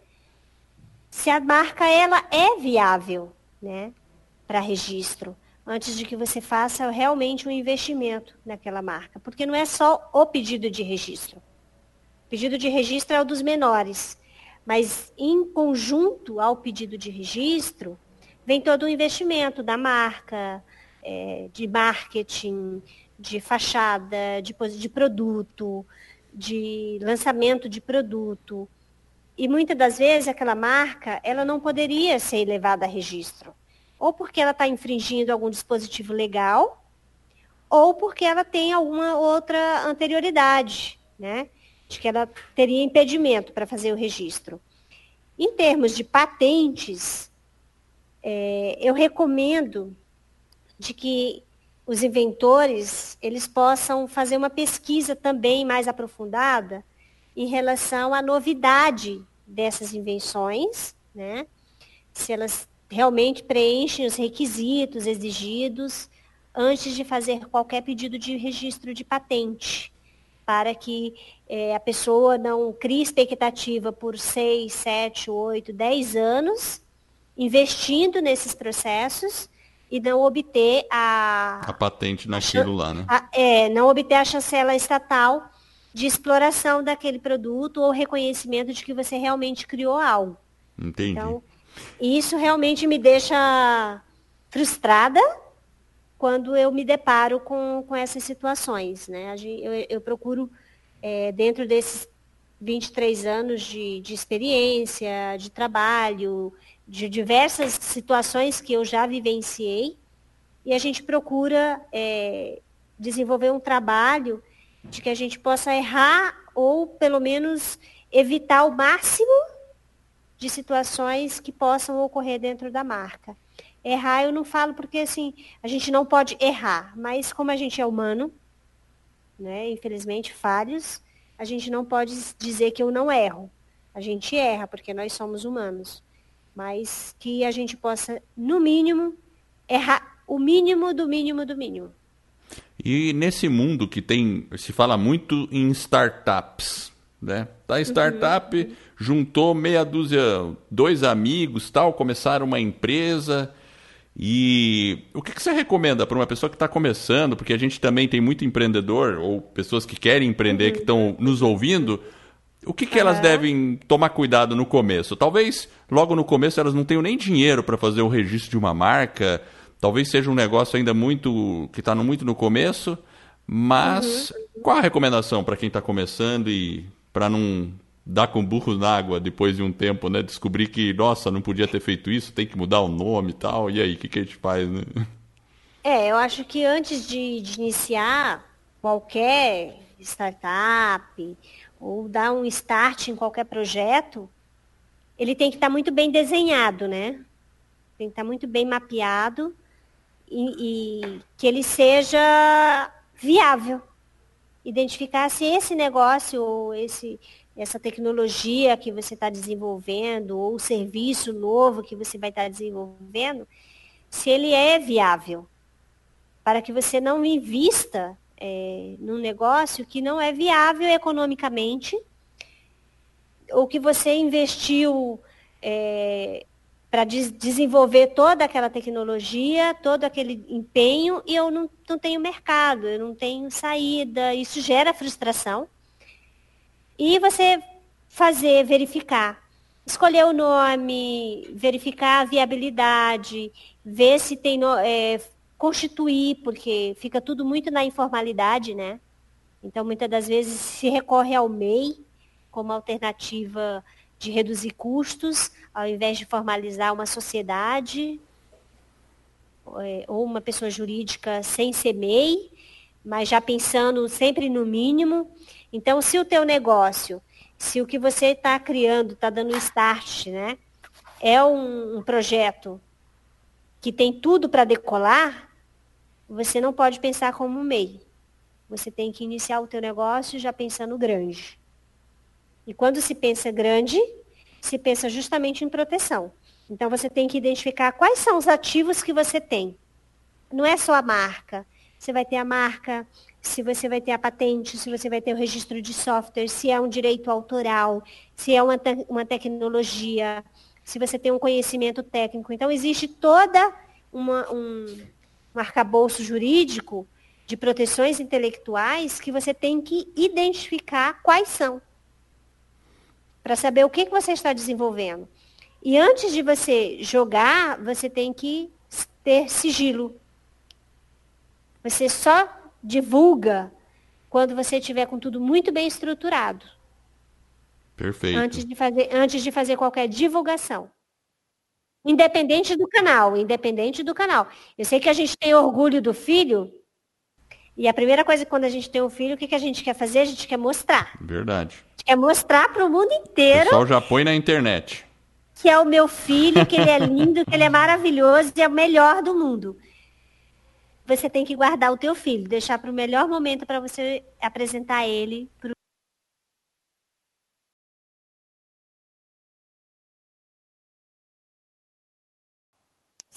se 1.11 1.31
a 1.31 1.39
marca 1.39 1.87
ela 1.87 2.25
é 2.31 2.59
viável, 2.59 3.33
né, 3.63 3.93
para 4.47 4.61
registro 4.61 5.37
antes 5.67 5.97
de 5.97 6.05
que 6.05 6.17
você 6.17 6.41
faça 6.41 6.91
realmente 6.91 7.49
um 7.49 7.51
investimento 7.51 8.37
naquela 8.45 8.83
marca. 8.83 9.19
Porque 9.19 9.47
não 9.47 9.55
é 9.55 9.65
só 9.65 10.11
o 10.13 10.27
pedido 10.27 10.71
de 10.71 10.83
registro. 10.83 11.39
O 11.39 12.29
pedido 12.29 12.59
de 12.59 12.69
registro 12.69 13.17
é 13.17 13.21
o 13.21 13.25
dos 13.25 13.41
menores. 13.41 14.19
Mas 14.67 15.13
em 15.17 15.45
conjunto 15.53 16.41
ao 16.41 16.57
pedido 16.57 16.99
de 16.99 17.11
registro, 17.11 17.99
vem 18.45 18.61
todo 18.61 18.85
o 18.85 18.89
investimento 18.89 19.63
da 19.63 19.77
marca, 19.77 20.63
é, 21.03 21.49
de 21.53 21.67
marketing, 21.67 22.83
de 23.19 23.41
fachada, 23.41 24.43
de, 24.43 24.55
de 24.79 24.89
produto, 24.89 25.87
de 26.33 26.99
lançamento 27.03 27.69
de 27.69 27.81
produto. 27.81 28.69
E 29.37 29.49
muitas 29.49 29.77
das 29.77 29.99
vezes 29.99 30.29
aquela 30.29 30.55
marca, 30.55 31.21
ela 31.23 31.45
não 31.45 31.59
poderia 31.59 32.19
ser 32.19 32.45
levada 32.45 32.85
a 32.85 32.89
registro 32.89 33.55
ou 34.05 34.13
porque 34.13 34.39
ela 34.39 34.51
está 34.51 34.67
infringindo 34.67 35.33
algum 35.33 35.49
dispositivo 35.49 36.13
legal, 36.13 36.85
ou 37.71 37.95
porque 37.95 38.25
ela 38.25 38.45
tem 38.45 38.71
alguma 38.71 39.17
outra 39.17 39.87
anterioridade, 39.87 41.01
né? 41.19 41.49
De 41.89 41.99
que 41.99 42.07
ela 42.07 42.29
teria 42.55 42.85
impedimento 42.85 43.53
para 43.53 43.67
fazer 43.67 43.93
o 43.93 43.97
registro. 43.97 44.61
Em 45.39 45.53
termos 45.53 45.97
de 45.97 46.05
patentes, 46.05 47.31
é, 48.23 48.77
eu 48.79 48.93
recomendo 48.93 49.97
de 50.79 50.93
que 50.93 51.43
os 51.87 52.03
inventores 52.03 53.19
eles 53.21 53.47
possam 53.47 54.09
fazer 54.09 54.37
uma 54.37 54.51
pesquisa 54.51 55.15
também 55.15 55.65
mais 55.65 55.87
aprofundada 55.87 56.85
em 57.37 57.47
relação 57.47 58.15
à 58.15 58.23
novidade 58.23 59.23
dessas 59.47 59.93
invenções, 59.93 60.95
né? 61.15 61.47
Se 62.13 62.33
elas 62.33 62.69
realmente 62.91 63.43
preenchem 63.43 64.07
os 64.07 64.17
requisitos 64.17 65.07
exigidos 65.07 66.09
antes 66.55 66.95
de 66.95 67.05
fazer 67.05 67.47
qualquer 67.47 67.83
pedido 67.83 68.19
de 68.19 68.37
registro 68.37 68.95
de 68.95 69.05
patente, 69.05 69.93
para 70.47 70.75
que 70.75 71.15
é, 71.49 71.75
a 71.75 71.81
pessoa 71.81 72.39
não 72.39 72.73
crie 72.73 73.03
expectativa 73.03 73.93
por 73.93 74.17
6, 74.17 74.73
7, 74.73 75.31
8, 75.31 75.73
10 75.73 76.17
anos, 76.17 76.83
investindo 77.37 78.23
nesses 78.23 78.55
processos 78.55 79.49
e 79.91 80.01
não 80.01 80.23
obter 80.23 80.87
a... 80.91 81.61
A 81.65 81.73
patente 81.73 82.29
naquilo 82.29 82.75
lá, 82.75 82.95
né? 82.95 83.05
A, 83.09 83.29
é, 83.33 83.69
não 83.69 83.89
obter 83.89 84.15
a 84.15 84.25
chancela 84.25 84.75
estatal 84.75 85.51
de 85.93 86.07
exploração 86.07 86.83
daquele 86.83 87.19
produto 87.19 87.81
ou 87.81 87.93
reconhecimento 87.93 88.73
de 88.73 88.85
que 88.85 88.93
você 88.93 89.17
realmente 89.17 89.67
criou 89.67 89.97
algo. 89.97 90.37
Entendi. 90.77 91.13
Então, 91.13 91.43
isso 92.01 92.37
realmente 92.37 92.87
me 92.87 92.99
deixa 92.99 94.03
frustrada 94.51 95.21
quando 96.19 96.57
eu 96.57 96.73
me 96.73 96.85
deparo 96.85 97.39
com, 97.39 97.85
com 97.87 97.95
essas 97.95 98.25
situações. 98.25 99.09
Né? 99.09 99.35
Eu, 99.63 99.73
eu 99.89 100.01
procuro, 100.01 100.51
é, 101.01 101.31
dentro 101.31 101.67
desses 101.67 102.09
23 102.61 103.27
anos 103.27 103.63
de, 103.63 104.01
de 104.01 104.15
experiência, 104.15 105.37
de 105.39 105.51
trabalho, 105.51 106.53
de 106.87 107.09
diversas 107.09 107.73
situações 107.73 108.61
que 108.61 108.73
eu 108.73 108.85
já 108.85 109.07
vivenciei, 109.07 109.97
e 110.65 110.73
a 110.73 110.79
gente 110.79 111.03
procura 111.03 111.81
é, 111.93 112.61
desenvolver 112.99 113.53
um 113.53 113.61
trabalho 113.61 114.43
de 114.83 115.03
que 115.03 115.09
a 115.09 115.15
gente 115.15 115.39
possa 115.39 115.75
errar 115.75 116.35
ou 116.55 116.87
pelo 116.87 117.21
menos 117.21 117.79
evitar 118.11 118.65
o 118.65 118.75
máximo 118.75 119.33
de 120.39 120.49
situações 120.49 121.41
que 121.41 121.53
possam 121.53 122.01
ocorrer 122.01 122.39
dentro 122.39 122.71
da 122.71 122.85
marca. 122.85 123.37
Errar 123.83 124.25
eu 124.25 124.33
não 124.33 124.45
falo 124.45 124.73
porque 124.75 124.99
assim, 124.99 125.35
a 125.63 125.69
gente 125.69 125.91
não 125.91 126.07
pode 126.07 126.37
errar, 126.41 126.95
mas 126.97 127.33
como 127.33 127.51
a 127.51 127.57
gente 127.57 127.81
é 127.81 127.87
humano, 127.87 128.33
né, 129.39 129.69
infelizmente 129.71 130.33
falhos, 130.33 131.03
a 131.37 131.45
gente 131.45 131.71
não 131.71 131.85
pode 131.85 132.15
dizer 132.39 132.71
que 132.71 132.83
eu 132.83 132.91
não 132.91 133.11
erro. 133.11 133.51
A 133.95 134.01
gente 134.01 134.37
erra 134.37 134.67
porque 134.67 134.95
nós 134.95 135.13
somos 135.13 135.45
humanos. 135.45 136.03
Mas 136.55 137.15
que 137.19 137.45
a 137.45 137.51
gente 137.51 137.77
possa, 137.77 138.23
no 138.37 138.61
mínimo, 138.61 139.15
errar 139.69 140.19
o 140.27 140.39
mínimo 140.39 140.95
do 140.95 141.07
mínimo 141.09 141.45
do 141.45 141.57
mínimo. 141.57 141.91
E 142.83 143.13
nesse 143.13 143.49
mundo 143.49 143.89
que 143.89 144.03
tem, 144.03 144.47
se 144.57 144.73
fala 144.73 144.97
muito 144.97 145.49
em 145.51 145.71
startups, 145.71 146.93
né? 147.21 147.49
Tá 147.67 147.81
startup, 147.81 148.57
uhum. 148.57 148.73
juntou 148.97 149.55
meia 149.55 149.85
dúzia, 149.85 150.21
dois 150.71 151.03
amigos, 151.03 151.71
tal, 151.71 151.93
começaram 151.95 152.45
uma 152.45 152.61
empresa. 152.61 153.53
E 154.17 154.99
o 155.13 155.23
que, 155.23 155.33
que 155.33 155.43
você 155.43 155.53
recomenda 155.53 156.07
para 156.07 156.17
uma 156.17 156.27
pessoa 156.27 156.51
que 156.51 156.57
está 156.57 156.69
começando? 156.69 157.37
Porque 157.37 157.53
a 157.53 157.59
gente 157.59 157.81
também 157.81 158.07
tem 158.07 158.21
muito 158.21 158.45
empreendedor 158.45 159.19
ou 159.19 159.41
pessoas 159.41 159.87
que 159.87 159.97
querem 159.97 160.29
empreender 160.29 160.67
uhum. 160.67 160.73
que 160.73 160.81
estão 160.81 161.17
nos 161.19 161.43
ouvindo. 161.43 162.01
O 162.67 162.73
que, 162.73 162.87
que 162.87 162.99
elas 162.99 163.21
devem 163.21 163.79
tomar 163.89 164.11
cuidado 164.11 164.57
no 164.57 164.65
começo? 164.67 165.17
Talvez 165.17 165.69
logo 165.91 166.15
no 166.15 166.25
começo 166.25 166.61
elas 166.61 166.75
não 166.75 166.85
tenham 166.85 167.03
nem 167.03 167.17
dinheiro 167.17 167.63
para 167.63 167.77
fazer 167.77 168.03
o 168.03 168.09
registro 168.09 168.51
de 168.51 168.59
uma 168.59 168.75
marca. 168.75 169.43
Talvez 169.81 170.11
seja 170.11 170.31
um 170.31 170.35
negócio 170.35 170.77
ainda 170.77 170.95
muito 170.95 171.69
que 171.73 171.81
está 171.81 171.95
muito 171.95 172.25
no 172.25 172.35
começo. 172.35 172.97
Mas 173.47 174.31
uhum. 174.31 174.63
qual 174.63 174.79
a 174.79 174.81
recomendação 174.81 175.45
para 175.45 175.57
quem 175.57 175.67
está 175.67 175.81
começando 175.81 176.49
e 176.49 176.87
para 177.13 177.29
não 177.29 177.71
dar 178.07 178.27
com 178.29 178.45
burro 178.45 178.77
na 178.77 178.97
água 178.97 179.19
depois 179.19 179.57
de 179.57 179.63
um 179.63 179.73
tempo, 179.73 180.09
né? 180.09 180.23
Descobrir 180.23 180.69
que, 180.69 180.93
nossa, 180.93 181.31
não 181.31 181.41
podia 181.41 181.67
ter 181.67 181.81
feito 181.81 182.11
isso, 182.11 182.33
tem 182.33 182.47
que 182.47 182.57
mudar 182.57 182.81
o 182.81 182.89
nome 182.89 183.31
e 183.31 183.35
tal. 183.35 183.71
E 183.71 183.81
aí, 183.81 183.95
o 183.95 183.97
que, 183.97 184.09
que 184.09 184.19
a 184.19 184.23
gente 184.23 184.37
faz, 184.37 184.69
né? 184.69 184.83
É, 185.83 186.11
eu 186.11 186.17
acho 186.17 186.45
que 186.45 186.65
antes 186.65 187.07
de, 187.07 187.41
de 187.41 187.61
iniciar 187.61 188.43
qualquer 188.81 189.81
startup 190.01 191.37
ou 191.81 192.09
dar 192.09 192.33
um 192.33 192.45
start 192.45 193.09
em 193.09 193.17
qualquer 193.17 193.45
projeto, 193.45 194.29
ele 195.19 195.35
tem 195.35 195.51
que 195.51 195.57
estar 195.57 195.67
tá 195.67 195.73
muito 195.73 195.93
bem 195.93 196.11
desenhado, 196.11 196.89
né? 196.89 197.25
Tem 197.97 198.09
que 198.09 198.13
estar 198.13 198.23
tá 198.23 198.27
muito 198.27 198.47
bem 198.47 198.65
mapeado 198.65 199.55
e, 200.29 201.03
e 201.07 201.21
que 201.37 201.47
ele 201.47 201.63
seja 201.63 202.93
viável 203.15 203.81
identificar 204.65 205.29
se 205.29 205.45
esse 205.45 205.75
negócio 205.75 206.43
ou 206.43 206.75
esse, 206.75 207.21
essa 207.57 207.79
tecnologia 207.79 208.77
que 208.77 208.91
você 208.91 209.15
está 209.15 209.29
desenvolvendo 209.29 210.39
ou 210.39 210.55
o 210.55 210.59
serviço 210.59 211.33
novo 211.33 211.83
que 211.83 211.95
você 211.95 212.17
vai 212.17 212.31
estar 212.31 212.45
tá 212.45 212.49
desenvolvendo, 212.49 213.47
se 214.09 214.31
ele 214.31 214.53
é 214.53 214.79
viável, 214.79 215.47
para 216.43 216.63
que 216.63 216.73
você 216.73 217.01
não 217.01 217.25
invista 217.25 218.17
é, 218.37 218.97
num 218.99 219.19
negócio 219.19 219.87
que 219.87 220.01
não 220.01 220.21
é 220.21 220.33
viável 220.33 220.89
economicamente, 220.89 221.97
ou 223.53 223.67
que 223.67 223.79
você 223.79 224.15
investiu 224.15 225.21
é, 225.63 226.47
para 226.91 227.05
des 227.05 227.33
desenvolver 227.33 228.09
toda 228.09 228.45
aquela 228.45 228.71
tecnologia, 228.71 229.75
todo 229.75 230.05
aquele 230.05 230.45
empenho, 230.49 231.23
e 231.27 231.35
eu 231.35 231.51
não, 231.51 231.69
não 231.89 231.99
tenho 231.99 232.21
mercado, 232.21 232.87
eu 232.87 232.99
não 232.99 233.15
tenho 233.15 233.51
saída, 233.51 234.35
isso 234.35 234.61
gera 234.61 234.95
frustração. 234.95 235.69
E 236.99 237.19
você 237.19 237.61
fazer, 238.09 238.65
verificar, 238.65 239.43
escolher 239.85 240.25
o 240.25 240.33
nome, 240.33 241.51
verificar 241.53 242.21
a 242.21 242.25
viabilidade, 242.25 243.51
ver 243.85 244.21
se 244.21 244.37
tem 244.37 244.61
é, 244.85 245.21
constituir, 245.65 246.35
porque 246.45 246.95
fica 246.99 247.23
tudo 247.23 247.43
muito 247.43 247.71
na 247.71 247.83
informalidade, 247.83 248.75
né? 248.75 249.01
Então, 249.63 249.83
muitas 249.83 250.11
das 250.11 250.29
vezes 250.29 250.61
se 250.61 250.91
recorre 250.91 251.35
ao 251.35 251.49
MEI 251.49 252.05
como 252.51 252.71
alternativa 252.71 253.83
de 254.19 254.31
reduzir 254.31 254.73
custos, 254.73 255.51
ao 255.73 255.87
invés 255.87 256.19
de 256.19 256.27
formalizar 256.27 256.93
uma 256.93 257.07
sociedade 257.07 258.21
é, 259.79 260.05
ou 260.07 260.23
uma 260.23 260.43
pessoa 260.43 260.71
jurídica 260.71 261.43
sem 261.43 261.73
ser 261.73 261.95
MEI, 261.95 262.51
mas 263.03 263.31
já 263.31 263.41
pensando 263.41 264.07
sempre 264.07 264.51
no 264.51 264.67
mínimo. 264.67 265.31
Então, 265.73 266.03
se 266.03 266.19
o 266.19 266.27
teu 266.27 266.45
negócio, 266.45 267.23
se 267.57 267.81
o 267.81 267.87
que 267.87 267.99
você 267.99 268.27
está 268.27 268.61
criando, 268.61 269.15
está 269.15 269.31
dando 269.31 269.57
start, 269.57 270.27
né, 270.27 270.59
é 271.23 271.43
um, 271.43 271.97
um 271.97 272.03
projeto 272.03 272.79
que 273.81 273.91
tem 273.91 274.13
tudo 274.13 274.47
para 274.47 274.65
decolar, 274.65 275.54
você 276.29 276.61
não 276.61 276.73
pode 276.73 277.01
pensar 277.01 277.33
como 277.33 277.63
MEI. 277.63 278.01
Você 278.69 278.91
tem 278.91 279.13
que 279.13 279.25
iniciar 279.25 279.61
o 279.61 279.67
teu 279.67 279.81
negócio 279.81 280.39
já 280.39 280.53
pensando 280.53 280.97
grande. 280.97 281.59
E 282.67 282.73
quando 282.73 283.01
se 283.01 283.15
pensa 283.15 283.51
grande, 283.51 283.99
se 284.61 284.79
pensa 284.79 285.09
justamente 285.09 285.65
em 285.65 285.69
proteção. 285.69 286.33
Então 286.69 286.89
você 286.89 287.11
tem 287.11 287.29
que 287.29 287.37
identificar 287.37 287.93
quais 287.93 288.19
são 288.19 288.39
os 288.39 288.49
ativos 288.49 289.03
que 289.03 289.13
você 289.13 289.41
tem. 289.41 289.77
Não 290.53 290.65
é 290.65 290.77
só 290.77 290.95
a 290.95 291.03
marca. 291.03 291.67
Você 291.99 292.13
vai 292.13 292.25
ter 292.25 292.37
a 292.37 292.45
marca, 292.45 293.07
se 293.41 293.63
você 293.63 293.89
vai 293.89 294.01
ter 294.01 294.13
a 294.13 294.19
patente, 294.19 294.77
se 294.77 294.91
você 294.91 295.09
vai 295.09 295.21
ter 295.21 295.35
o 295.35 295.37
registro 295.37 295.81
de 295.81 295.93
software, 295.93 296.49
se 296.49 296.71
é 296.71 296.81
um 296.81 296.89
direito 296.89 297.31
autoral, 297.31 298.03
se 298.35 298.55
é 298.55 298.63
uma, 298.63 298.77
te 298.77 299.07
uma 299.09 299.25
tecnologia, 299.25 300.45
se 300.83 300.99
você 300.99 301.19
tem 301.19 301.33
um 301.33 301.39
conhecimento 301.39 302.03
técnico. 302.03 302.53
Então 302.53 302.71
existe 302.71 303.09
toda 303.09 303.75
uma, 304.13 304.51
um, 304.53 304.87
um 305.55 305.59
arcabouço 305.61 306.23
jurídico 306.23 307.07
de 307.47 307.57
proteções 307.57 308.21
intelectuais 308.21 309.21
que 309.21 309.31
você 309.31 309.53
tem 309.53 309.81
que 309.81 310.11
identificar 310.17 311.23
quais 311.23 311.49
são 311.49 311.81
para 313.43 313.57
saber 313.57 313.85
o 313.85 313.91
que, 313.91 314.07
que 314.07 314.11
você 314.11 314.33
está 314.33 314.53
desenvolvendo. 314.55 315.29
E 315.83 315.99
antes 315.99 316.33
de 316.33 316.41
você 316.41 317.03
jogar, 317.03 317.79
você 317.79 318.09
tem 318.09 318.33
que 318.33 318.73
ter 319.23 319.51
sigilo. 319.51 320.19
Você 321.83 322.09
só 322.09 322.49
divulga 322.83 323.71
quando 324.31 324.57
você 324.57 324.81
tiver 324.81 325.07
com 325.07 325.19
tudo 325.19 325.39
muito 325.39 325.71
bem 325.71 325.87
estruturado. 325.87 326.65
Perfeito. 327.95 328.39
Antes 328.39 328.65
de 328.65 328.75
fazer, 328.75 329.09
antes 329.13 329.43
de 329.43 329.53
fazer 329.53 329.77
qualquer 329.77 330.09
divulgação. 330.09 330.91
Independente 332.05 332.77
do 332.77 332.87
canal, 332.87 333.37
independente 333.37 334.03
do 334.03 334.15
canal. 334.15 334.47
Eu 334.77 334.85
sei 334.85 335.01
que 335.01 335.09
a 335.09 335.13
gente 335.13 335.37
tem 335.39 335.55
orgulho 335.55 336.03
do 336.03 336.13
filho, 336.13 336.71
e 337.77 337.89
a 337.89 337.95
primeira 337.95 338.25
coisa 338.25 338.47
quando 338.47 338.65
a 338.65 338.69
gente 338.69 338.89
tem 338.89 339.03
um 339.03 339.11
filho, 339.11 339.35
o 339.35 339.39
que, 339.39 339.49
que 339.49 339.55
a 339.55 339.59
gente 339.59 339.83
quer 339.83 339.95
fazer? 339.95 340.21
A 340.21 340.25
gente 340.25 340.47
quer 340.47 340.57
mostrar. 340.57 341.13
Verdade. 341.21 341.77
A 341.77 341.91
gente 341.91 342.05
quer 342.05 342.17
mostrar 342.17 342.73
para 342.73 342.85
o 342.85 342.91
mundo 342.91 343.13
inteiro. 343.13 343.63
O 343.63 343.65
pessoal 343.65 343.87
já 343.87 344.01
põe 344.01 344.23
na 344.23 344.35
internet. 344.35 345.05
Que 345.61 345.69
é 345.69 345.79
o 345.79 345.85
meu 345.85 346.07
filho, 346.07 346.65
que 346.67 346.77
ele 346.77 346.91
é 346.91 346.99
lindo, 346.99 347.45
que 347.45 347.55
ele 347.55 347.65
é 347.65 347.69
maravilhoso 347.69 348.53
e 348.55 348.63
é 348.63 348.69
o 348.69 348.71
melhor 348.71 349.23
do 349.23 349.35
mundo. 349.35 349.77
Você 351.07 351.29
tem 351.29 351.45
que 351.45 351.57
guardar 351.57 351.93
o 351.93 351.99
teu 351.99 352.15
filho, 352.15 352.49
deixar 352.49 352.79
para 352.79 352.91
o 352.91 352.95
melhor 352.95 353.29
momento 353.29 353.67
para 353.67 353.81
você 353.81 354.25
apresentar 354.41 355.07
ele 355.07 355.51
para 355.61 355.73